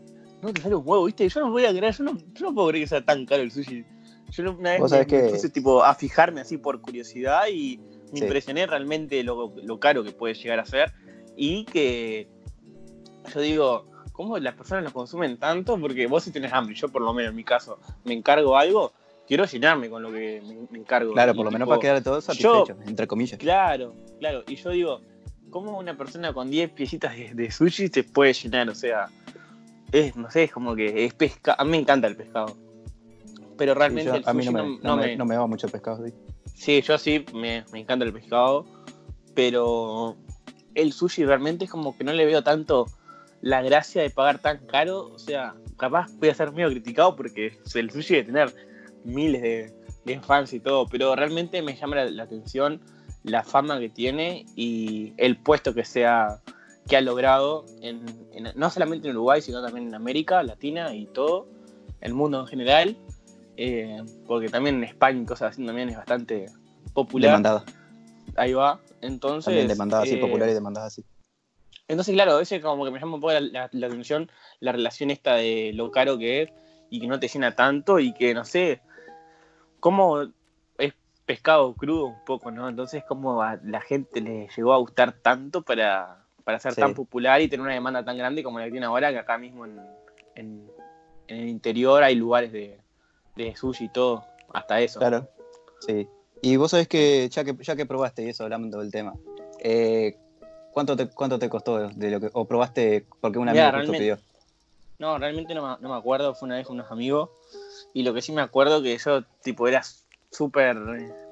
No 0.43 0.53
te 0.53 0.61
sale 0.61 0.75
un 0.75 0.83
huevo, 0.85 1.05
¿viste? 1.05 1.29
Yo 1.29 1.41
no 1.41 1.51
voy 1.51 1.65
a 1.65 1.71
creer, 1.71 1.95
yo 1.95 2.05
no, 2.05 2.19
yo 2.35 2.47
no 2.47 2.55
puedo 2.55 2.69
creer 2.69 2.85
que 2.85 2.89
sea 2.89 3.05
tan 3.05 3.25
caro 3.25 3.43
el 3.43 3.53
sushi. 3.53 3.85
Yo 4.33 4.51
una 4.51 4.73
vez 4.73 4.91
me, 4.91 5.07
que... 5.07 5.21
puse 5.31 5.51
tipo 5.51 5.85
a 5.85 5.95
fijarme 5.95 6.41
así 6.41 6.59
por 6.59 6.81
curiosidad 6.81 7.43
y 7.53 7.79
me 8.13 8.21
impresioné 8.21 8.67
realmente 8.67 9.23
lo, 9.23 9.55
lo, 9.63 9.79
caro 9.79 10.03
que 10.03 10.13
puede 10.13 10.35
llegar 10.35 10.59
a 10.59 10.65
ser 10.65 10.93
y 11.37 11.65
que 11.67 12.29
yo 13.33 13.41
digo, 13.41 13.87
¿cómo 14.13 14.39
las 14.39 14.55
personas 14.55 14.85
lo 14.85 14.93
consumen 14.93 15.37
tanto? 15.39 15.79
Porque 15.79 16.07
vos 16.07 16.25
si 16.25 16.31
tenés 16.31 16.53
hambre, 16.53 16.75
yo 16.75 16.89
por 16.89 17.03
lo 17.03 17.13
menos 17.13 17.31
en 17.31 17.37
mi 17.37 17.45
caso 17.45 17.79
me 18.05 18.15
encargo 18.15 18.57
algo, 18.57 18.93
quiero 19.27 19.45
llenarme 19.45 19.89
con 19.89 20.03
lo 20.03 20.13
que 20.13 20.43
me, 20.71 20.79
encargo. 20.79 21.13
Claro, 21.13 21.35
por 21.35 21.45
lo 21.45 21.51
menos 21.51 21.69
para 21.69 21.81
quedar 21.81 22.03
todos 22.03 22.25
satisfechos, 22.25 22.77
entre 22.87 23.07
comillas. 23.07 23.39
Claro, 23.39 23.95
claro. 24.19 24.45
Y 24.47 24.57
yo 24.57 24.71
digo, 24.71 25.01
¿cómo 25.51 25.79
una 25.79 25.97
persona 25.97 26.33
con 26.33 26.51
10 26.51 26.71
piecitas 26.71 27.15
de, 27.35 27.51
sushi 27.51 27.89
se 27.89 28.05
puede 28.05 28.33
llenar? 28.33 28.69
O 28.69 28.75
sea, 28.75 29.09
es, 29.93 30.17
no 30.17 30.31
sé, 30.31 30.45
es 30.45 30.53
como 30.53 30.75
que 30.75 31.05
es 31.05 31.15
pesca. 31.15 31.55
A 31.59 31.65
mí 31.65 31.71
me 31.73 31.79
encanta 31.79 32.09
el 32.09 32.17
pescado. 32.17 32.57
Pero 33.63 33.75
realmente 33.75 34.11
el 34.11 34.25
a 34.27 34.35
mí 34.35 34.45
no 34.45 34.51
me, 34.97 35.17
no, 35.17 35.25
me, 35.25 35.37
va 35.37 35.47
mucho 35.47 35.69
el 35.69 35.73
pescado. 35.73 36.05
Sí, 36.05 36.13
sí 36.53 36.83
yo 36.83 36.99
sí, 36.99 37.25
me, 37.33 37.65
me 37.71 37.79
encanta 37.79 38.05
el 38.05 38.13
pescado. 38.13 38.67
Pero 39.37 40.17
el 40.75 40.93
sushi 40.93 41.25
realmente 41.25 41.67
es 41.67 41.71
como 41.71 41.97
que 41.97 42.03
no 42.03 42.13
le 42.13 42.27
veo 42.27 42.43
tanto 42.43 42.87
la 43.41 43.63
gracia 43.63 44.03
de 44.03 44.11
pagar 44.11 44.41
tan 44.41 44.67
caro, 44.67 45.13
o 45.15 45.19
sea, 45.21 45.55
capaz 45.77 46.11
voy 46.19 46.31
a 46.31 46.35
ser 46.35 46.51
medio 46.51 46.71
criticado 46.71 47.15
porque 47.15 47.57
el 47.73 47.91
sushi 47.93 48.17
de 48.17 48.25
tener 48.25 48.53
miles 49.05 49.43
de, 49.43 50.21
fans 50.23 50.53
y 50.53 50.59
todo, 50.59 50.89
pero 50.89 51.15
realmente 51.15 51.63
me 51.63 51.77
llama 51.77 52.05
la, 52.05 52.23
atención 52.25 52.81
la 53.23 53.45
fama 53.45 53.79
que 53.79 53.91
tiene 53.91 54.45
y 54.57 55.13
el 55.19 55.37
puesto 55.37 55.73
que 55.73 55.85
sea 55.85 56.41
que 56.89 56.97
ha 56.97 57.01
logrado 57.01 57.65
en, 57.81 58.05
no 58.57 58.71
solamente 58.71 59.07
en 59.07 59.15
Uruguay 59.15 59.41
sino 59.41 59.63
también 59.63 59.87
en 59.87 59.95
América 59.95 60.43
Latina 60.43 60.93
y 60.97 61.07
todo 61.07 61.47
el 62.01 62.13
mundo 62.13 62.41
en 62.41 62.47
general 62.49 62.97
eh, 63.57 64.03
porque 64.27 64.49
también 64.49 64.77
en 64.77 64.85
España 64.85 65.23
y 65.23 65.27
cosas 65.27 65.53
así 65.53 65.65
también 65.65 65.89
es 65.89 65.97
bastante 65.97 66.47
popular. 66.93 67.31
Demandada 67.31 67.65
ahí 68.37 68.53
va. 68.53 68.81
Entonces 69.01 69.45
también 69.47 69.69
demandada 69.69 70.03
así 70.05 70.17
popular 70.17 70.49
y 70.49 70.55
demandada 70.55 70.87
así 70.87 71.05
entonces, 71.89 72.15
claro, 72.15 72.41
ese 72.41 72.61
como 72.61 72.85
que 72.85 72.91
me 72.91 72.99
llama 72.99 73.17
un 73.17 73.21
poco 73.21 73.35
la, 73.35 73.65
atención 73.65 74.31
la 74.61 74.73
relación 74.73 75.11
esta 75.11 75.35
de 75.35 75.73
lo 75.75 75.91
caro 75.91 76.17
que 76.19 76.43
es 76.43 76.51
y 76.91 77.01
que 77.01 77.07
no 77.07 77.21
te 77.21 77.29
llena 77.29 77.55
tanto 77.55 77.99
y 77.99 78.15
que, 78.15 78.33
no 78.35 78.45
sé, 78.45 78.81
cómo 79.81 80.23
es 80.79 80.95
pescado 81.27 81.75
crudo 81.75 82.07
un 82.07 82.25
poco, 82.25 82.51
¿no? 82.51 82.69
Entonces, 82.69 83.05
cómo 83.07 83.43
a 83.43 83.57
la 83.63 83.81
gente 83.81 84.21
le 84.21 84.49
llegó 84.57 84.73
a 84.73 84.79
gustar 84.79 85.13
tanto 85.13 85.63
para, 85.63 86.25
para 86.45 86.59
ser 86.59 86.75
tan 86.75 86.95
popular 86.95 87.41
y 87.41 87.49
tener 87.49 87.65
una 87.65 87.75
demanda 87.75 88.05
tan 88.05 88.17
grande 88.17 88.43
como 88.43 88.59
la 88.59 88.67
que 88.67 88.71
tiene 88.71 88.87
ahora, 88.87 89.11
que 89.11 89.19
acá 89.19 89.37
mismo 89.37 89.67
en, 89.67 89.81
en, 90.35 90.71
el 91.29 91.49
interior 91.49 92.03
hay 92.03 92.15
lugares 92.15 92.53
de, 92.53 92.81
de 93.37 93.57
sushi 93.57 93.85
y 93.85 93.89
todo, 93.89 94.25
hasta 94.53 94.81
eso. 94.81 94.99
Claro, 94.99 95.29
sí. 95.87 96.09
Y 96.43 96.57
vos 96.57 96.73
sabés 96.73 96.89
que 96.89 97.29
ya 97.29 97.45
que, 97.45 97.55
ya 97.61 97.77
que 97.77 97.87
probaste 97.87 98.29
eso, 98.29 98.45
hablando 98.45 98.81
del 98.81 98.91
tema, 98.91 99.15
eh, 99.61 100.17
¿Cuánto 100.73 100.97
te, 100.97 101.09
cuánto 101.09 101.39
te 101.39 101.49
costó 101.49 101.89
de 101.91 102.11
lo 102.11 102.21
que, 102.21 102.31
o 102.33 102.47
probaste 102.47 103.05
porque 103.21 103.39
una 103.39 103.51
amigo 103.51 103.71
justo 103.79 103.93
pidió? 103.93 104.19
No, 104.99 105.19
realmente 105.19 105.55
no, 105.55 105.79
me 105.79 105.95
acuerdo, 105.95 106.35
fue 106.35 106.47
una 106.47 106.57
vez 106.57 106.67
con 106.67 106.77
unos 106.77 106.91
amigos. 106.91 107.29
Y 107.93 108.05
lo 108.05 108.15
que 108.15 108.23
sí 108.23 108.33
me 108.33 108.41
acuerdo 108.41 108.83
que 108.83 108.97
yo 108.97 109.23
tipo 109.43 109.69
era 109.69 109.83
súper 110.31 110.79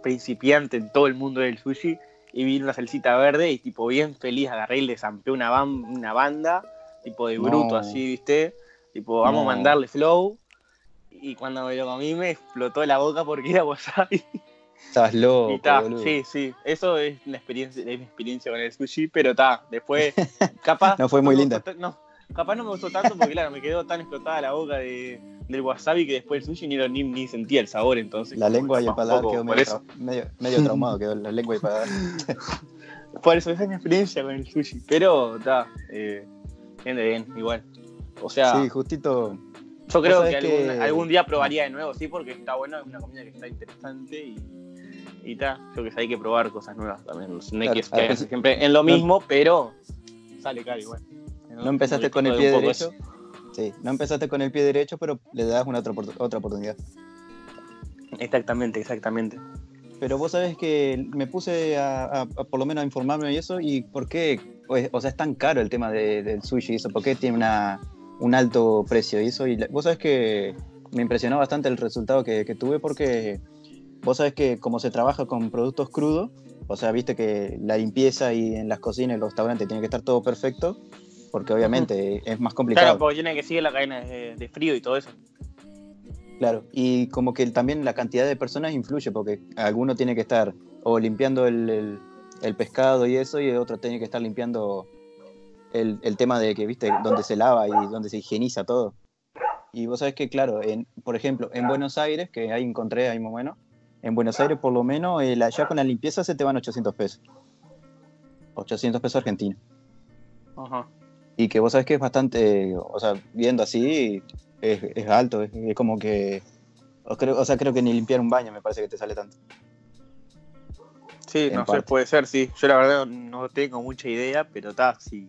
principiante 0.02 0.76
en 0.76 0.92
todo 0.92 1.06
el 1.06 1.14
mundo 1.14 1.40
del 1.40 1.56
sushi 1.56 1.98
y 2.32 2.44
vi 2.44 2.60
una 2.60 2.74
salsita 2.74 3.16
verde 3.16 3.50
y 3.50 3.58
tipo 3.58 3.86
bien 3.86 4.14
feliz 4.14 4.50
agarré 4.50 4.78
y 4.78 4.80
le 4.82 4.96
una, 5.26 5.62
una 5.62 6.12
banda, 6.12 6.62
tipo 7.02 7.28
de 7.28 7.38
bruto 7.38 7.76
así, 7.76 8.06
¿viste? 8.06 8.54
Tipo, 8.92 9.22
vamos 9.22 9.42
a 9.42 9.46
mandarle 9.46 9.88
flow. 9.88 10.36
Y 11.20 11.34
cuando 11.34 11.66
me 11.66 11.76
lo 11.76 11.86
comí 11.86 12.14
me 12.14 12.30
explotó 12.30 12.84
la 12.86 12.98
boca 12.98 13.24
porque 13.24 13.50
era 13.50 13.64
wasabi. 13.64 14.24
Estabas 14.86 15.14
loco. 15.14 15.98
sí, 16.02 16.22
sí. 16.24 16.54
Eso 16.64 16.98
es 16.98 17.18
la 17.26 17.36
experiencia, 17.36 17.80
es 17.82 17.98
mi 17.98 18.04
experiencia 18.04 18.50
con 18.50 18.60
el 18.60 18.72
sushi, 18.72 19.08
pero 19.08 19.30
está. 19.30 19.64
Después, 19.70 20.14
capaz. 20.64 20.98
no 20.98 21.08
fue 21.08 21.22
muy 21.22 21.36
linda. 21.36 21.62
no, 21.78 21.96
capaz 22.34 22.56
no 22.56 22.64
me 22.64 22.70
gustó 22.70 22.90
tanto 22.90 23.16
porque, 23.16 23.32
claro, 23.32 23.50
me 23.50 23.60
quedó 23.60 23.86
tan 23.86 24.00
explotada 24.00 24.40
la 24.40 24.52
boca 24.52 24.78
de, 24.78 25.20
del 25.48 25.60
wasabi 25.60 26.06
que 26.06 26.14
después 26.14 26.42
el 26.42 26.46
sushi 26.46 26.66
ni, 26.66 26.76
ni, 26.88 27.04
ni 27.04 27.28
sentía 27.28 27.60
el 27.60 27.68
sabor, 27.68 27.98
entonces. 27.98 28.38
La 28.38 28.48
lengua 28.48 28.80
y 28.80 28.86
el 28.86 28.94
paladar 28.94 29.24
quedó 29.30 29.44
medio, 29.44 29.82
medio, 29.96 30.30
medio, 30.38 30.62
traumado, 30.64 30.98
quedó 30.98 31.14
la 31.14 31.30
lengua 31.30 31.54
y 31.54 31.56
el 31.56 31.62
paladar. 31.62 31.88
por 33.22 33.36
eso, 33.36 33.50
esa 33.50 33.62
es 33.62 33.68
mi 33.68 33.74
experiencia 33.74 34.22
con 34.22 34.34
el 34.34 34.50
sushi. 34.50 34.80
Pero, 34.88 35.36
está. 35.36 35.68
Eh, 35.92 36.26
bien, 36.84 37.26
igual. 37.36 37.62
O 38.22 38.30
sea. 38.30 38.60
Sí, 38.60 38.68
justito. 38.68 39.38
Yo 39.92 40.02
creo 40.02 40.22
que, 40.22 40.36
Algún, 40.36 40.82
algún, 40.82 41.08
día 41.08 41.24
probaría 41.24 41.64
de 41.64 41.70
nuevo, 41.70 41.94
sí, 41.94 42.08
porque 42.08 42.32
está 42.32 42.54
bueno, 42.54 42.78
es 42.78 42.86
una 42.86 43.00
comida 43.00 43.22
que 43.22 43.30
está 43.30 43.48
interesante 43.48 44.24
y 44.24 44.36
y 45.24 45.36
ta, 45.36 45.60
yo 45.76 45.84
que 45.84 45.92
hay 45.96 46.08
que 46.08 46.18
probar 46.18 46.50
cosas 46.50 46.76
nuevas 46.76 47.04
también. 47.04 47.38
No 47.52 47.60
hay 47.60 47.70
que 47.70 48.16
siempre 48.16 48.64
en 48.64 48.72
lo 48.72 48.82
mismo, 48.82 49.22
pero 49.26 49.72
sale 50.40 50.64
caro 50.64 50.80
igual. 50.80 51.02
No, 51.50 51.68
empezaste 51.68 52.10
con 52.10 52.26
el 52.26 52.36
pie 52.36 52.50
derecho. 52.50 52.92
Sí, 53.52 53.72
no 53.82 53.90
empezaste 53.90 54.28
con 54.28 54.40
el 54.42 54.52
pie 54.52 54.62
derecho, 54.62 54.96
pero 54.96 55.20
le 55.32 55.44
das 55.44 55.66
una 55.66 55.80
otra, 55.80 55.92
otra 56.18 56.38
oportunidad. 56.38 56.76
Exactamente, 58.18 58.80
exactamente. 58.80 59.38
Pero 59.98 60.16
vos 60.16 60.32
sabés 60.32 60.56
que 60.56 61.04
me 61.14 61.26
puse 61.26 61.76
a, 61.76 62.26
por 62.50 62.58
lo 62.58 62.64
menos 62.64 62.82
a 62.82 62.84
informarme 62.84 63.32
y 63.32 63.36
eso, 63.36 63.60
y 63.60 63.82
por 63.82 64.08
qué, 64.08 64.40
pues, 64.66 64.88
o 64.92 65.00
sea, 65.00 65.10
es 65.10 65.16
tan 65.16 65.34
caro 65.34 65.60
el 65.60 65.68
tema 65.68 65.90
del 65.90 66.42
sushi 66.42 66.74
y 66.74 66.76
eso, 66.76 66.88
por 66.88 67.02
qué 67.02 67.14
tiene 67.14 67.36
una, 67.36 67.80
un 68.20 68.34
alto 68.34 68.84
precio 68.88 69.20
y 69.20 69.26
eso, 69.26 69.46
y 69.46 69.56
vos 69.70 69.84
sabés 69.84 69.98
que 69.98 70.54
me 70.92 71.02
impresionó 71.02 71.38
bastante 71.38 71.68
el 71.68 71.76
resultado 71.76 72.22
que, 72.24 72.44
que 72.44 72.54
tuve 72.54 72.78
porque 72.78 73.40
vos 74.02 74.16
sabés 74.16 74.34
que 74.34 74.58
como 74.58 74.78
se 74.78 74.90
trabaja 74.90 75.26
con 75.26 75.50
productos 75.50 75.90
crudos, 75.90 76.30
o 76.66 76.76
sea, 76.76 76.92
viste 76.92 77.16
que 77.16 77.58
la 77.60 77.76
limpieza 77.76 78.32
y 78.32 78.54
en 78.54 78.68
las 78.68 78.78
cocinas 78.78 79.16
y 79.16 79.20
los 79.20 79.30
restaurantes 79.30 79.66
tiene 79.66 79.80
que 79.80 79.86
estar 79.86 80.02
todo 80.02 80.22
perfecto, 80.22 80.78
porque 81.30 81.52
obviamente 81.52 82.22
es 82.24 82.38
más 82.40 82.54
complicado. 82.54 82.86
Claro, 82.86 82.98
porque 82.98 83.14
tiene 83.14 83.34
que 83.34 83.42
seguir 83.42 83.62
la 83.62 83.72
cadena 83.72 84.00
de, 84.00 84.50
frío 84.52 84.74
y 84.74 84.80
todo 84.80 84.96
eso. 84.96 85.10
Claro, 86.38 86.64
y 86.72 87.08
como 87.08 87.34
que 87.34 87.44
también 87.50 87.84
la 87.84 87.92
cantidad 87.92 88.26
de 88.26 88.36
personas 88.36 88.72
influye, 88.72 89.10
porque 89.10 89.40
alguno 89.56 89.94
tiene 89.94 90.14
que 90.14 90.20
estar 90.20 90.54
o 90.82 90.98
limpiando 90.98 91.46
el, 91.46 92.00
pescado 92.56 93.06
y 93.06 93.16
eso, 93.16 93.40
y 93.40 93.50
otro 93.50 93.78
tiene 93.78 93.98
que 93.98 94.04
estar 94.04 94.22
limpiando 94.22 94.86
el, 95.72 96.16
tema 96.16 96.38
de 96.38 96.54
que, 96.54 96.66
viste, 96.66 96.90
donde 97.02 97.22
se 97.22 97.36
lava 97.36 97.68
y 97.68 97.70
donde 97.70 98.08
se 98.08 98.18
higieniza 98.18 98.64
todo. 98.64 98.94
Y 99.72 99.86
vos 99.86 100.00
sabés 100.00 100.14
que, 100.14 100.28
claro, 100.28 100.62
en, 100.62 100.86
por 101.04 101.14
ejemplo, 101.16 101.50
en 101.52 101.68
Buenos 101.68 101.96
Aires, 101.96 102.28
que 102.30 102.52
ahí 102.52 102.64
encontré 102.64 103.08
ahí 103.08 103.20
más 103.20 103.32
o 103.32 103.36
menos, 103.36 103.56
en 104.02 104.14
Buenos 104.14 104.40
Aires 104.40 104.58
por 104.58 104.72
lo 104.72 104.82
menos, 104.82 105.22
eh, 105.22 105.36
ya 105.36 105.68
con 105.68 105.76
la 105.76 105.84
limpieza 105.84 106.24
se 106.24 106.34
te 106.34 106.44
van 106.44 106.56
800 106.56 106.94
pesos. 106.94 107.20
800 108.54 109.00
pesos 109.00 109.16
argentinos. 109.16 109.58
Ajá. 110.56 110.88
Y 111.36 111.48
que 111.48 111.60
vos 111.60 111.72
sabés 111.72 111.86
que 111.86 111.94
es 111.94 112.00
bastante, 112.00 112.74
o 112.76 112.98
sea, 112.98 113.14
viendo 113.32 113.62
así, 113.62 114.22
es, 114.60 115.08
alto, 115.08 115.42
es, 115.42 115.50
como 115.74 115.98
que, 115.98 116.42
o, 117.04 117.16
creo, 117.16 117.38
o 117.38 117.44
sea, 117.44 117.56
creo 117.56 117.72
que 117.72 117.82
ni 117.82 117.92
limpiar 117.92 118.20
un 118.20 118.28
baño 118.28 118.52
me 118.52 118.60
parece 118.60 118.82
que 118.82 118.88
te 118.88 118.98
sale 118.98 119.14
tanto. 119.14 119.36
Sí, 121.26 121.48
no 121.54 121.64
sé, 121.64 121.82
puede 121.82 122.06
ser, 122.06 122.26
sí. 122.26 122.50
Yo 122.56 122.66
la 122.66 122.76
verdad 122.76 123.06
no 123.06 123.48
tengo 123.48 123.80
mucha 123.82 124.08
idea, 124.08 124.48
pero 124.48 124.70
está, 124.70 124.98
si, 124.98 125.28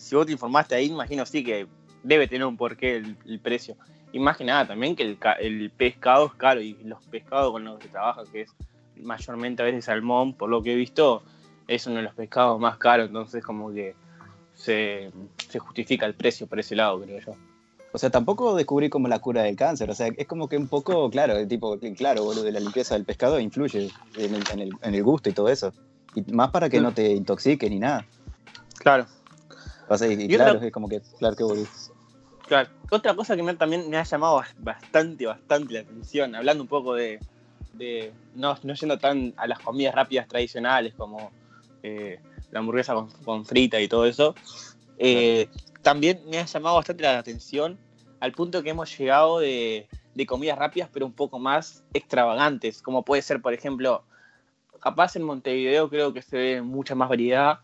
si 0.00 0.16
vos 0.16 0.26
te 0.26 0.32
informaste 0.32 0.74
ahí, 0.74 0.86
imagino 0.86 1.26
sí 1.26 1.44
que 1.44 1.66
debe 2.02 2.26
tener 2.26 2.46
un 2.46 2.56
porqué 2.56 2.96
el, 2.96 3.40
precio. 3.40 3.76
Y 4.12 4.18
más 4.18 4.36
que 4.36 4.44
nada 4.44 4.66
también 4.66 4.96
que 4.96 5.02
el, 5.02 5.70
pescado 5.70 6.26
es 6.26 6.32
caro 6.34 6.60
y 6.60 6.74
los 6.84 7.00
pescados 7.06 7.52
con 7.52 7.64
los 7.64 7.78
que 7.78 7.88
trabaja, 7.88 8.22
que 8.32 8.42
es 8.42 8.50
mayormente 8.96 9.62
a 9.62 9.66
veces 9.66 9.84
salmón, 9.84 10.32
por 10.32 10.48
lo 10.48 10.62
que 10.62 10.72
he 10.72 10.76
visto, 10.76 11.22
es 11.68 11.86
uno 11.86 11.96
de 11.96 12.02
los 12.02 12.14
pescados 12.14 12.58
más 12.58 12.78
caros, 12.78 13.08
entonces 13.08 13.44
como 13.44 13.72
que 13.72 13.94
se, 14.54 15.12
justifica 15.58 16.06
el 16.06 16.14
precio 16.14 16.46
por 16.46 16.58
ese 16.58 16.74
lado, 16.74 17.00
creo 17.00 17.20
yo. 17.20 17.34
O 17.92 17.98
sea, 17.98 18.08
tampoco 18.10 18.54
descubrí 18.54 18.88
como 18.88 19.08
la 19.08 19.18
cura 19.18 19.42
del 19.42 19.56
cáncer. 19.56 19.90
O 19.90 19.94
sea, 19.94 20.08
es 20.16 20.26
como 20.26 20.48
que 20.48 20.56
un 20.56 20.68
poco, 20.68 21.10
claro, 21.10 21.46
tipo, 21.46 21.78
claro, 21.96 22.24
boludo, 22.24 22.44
de 22.44 22.52
la 22.52 22.60
limpieza 22.60 22.94
del 22.94 23.04
pescado 23.04 23.40
influye 23.40 23.90
en 24.16 24.94
el, 24.94 25.02
gusto 25.02 25.28
y 25.28 25.32
todo 25.32 25.48
eso. 25.48 25.72
Y 26.14 26.22
más 26.32 26.50
para 26.50 26.68
que 26.68 26.80
no 26.80 26.92
te 26.92 27.10
intoxiques 27.10 27.68
ni 27.68 27.80
nada. 27.80 28.06
Claro. 28.78 29.06
O 29.90 29.98
sea, 29.98 30.06
y, 30.06 30.28
claro, 30.28 30.60
es 30.62 30.72
como 30.72 30.88
que, 30.88 31.00
claro 31.18 31.34
que 31.34 31.42
boludo. 31.42 31.66
Claro. 32.46 32.70
Otra 32.92 33.14
cosa 33.16 33.36
que 33.36 33.42
también 33.54 33.90
me 33.90 33.96
ha 33.96 34.04
llamado 34.04 34.40
bastante, 34.58 35.26
bastante 35.26 35.74
la 35.74 35.80
atención, 35.80 36.34
hablando 36.36 36.62
un 36.62 36.68
poco 36.68 36.94
de, 36.94 37.18
no, 38.36 38.56
no 38.62 38.74
yendo 38.74 38.98
tan 38.98 39.34
a 39.36 39.48
las 39.48 39.58
comidas 39.58 39.92
rápidas 39.92 40.28
tradicionales 40.28 40.94
como 40.94 41.32
eh, 41.82 42.20
la 42.52 42.60
hamburguesa 42.60 42.94
con, 43.24 43.44
frita 43.44 43.80
y 43.80 43.88
todo 43.88 44.06
eso, 44.06 44.36
eh, 44.96 45.48
también 45.82 46.20
me 46.28 46.38
ha 46.38 46.44
llamado 46.44 46.76
bastante 46.76 47.02
la 47.02 47.18
atención 47.18 47.76
al 48.20 48.30
punto 48.30 48.62
que 48.62 48.70
hemos 48.70 48.96
llegado 48.96 49.40
de, 49.40 49.88
comidas 50.28 50.58
rápidas 50.58 50.88
pero 50.92 51.04
un 51.04 51.14
poco 51.14 51.40
más 51.40 51.82
extravagantes, 51.94 52.80
como 52.80 53.04
puede 53.04 53.22
ser, 53.22 53.42
por 53.42 53.54
ejemplo, 53.54 54.04
capaz 54.80 55.16
en 55.16 55.24
Montevideo 55.24 55.90
creo 55.90 56.12
que 56.12 56.22
se 56.22 56.36
ve 56.36 56.62
mucha 56.62 56.94
más 56.94 57.08
variedad 57.08 57.58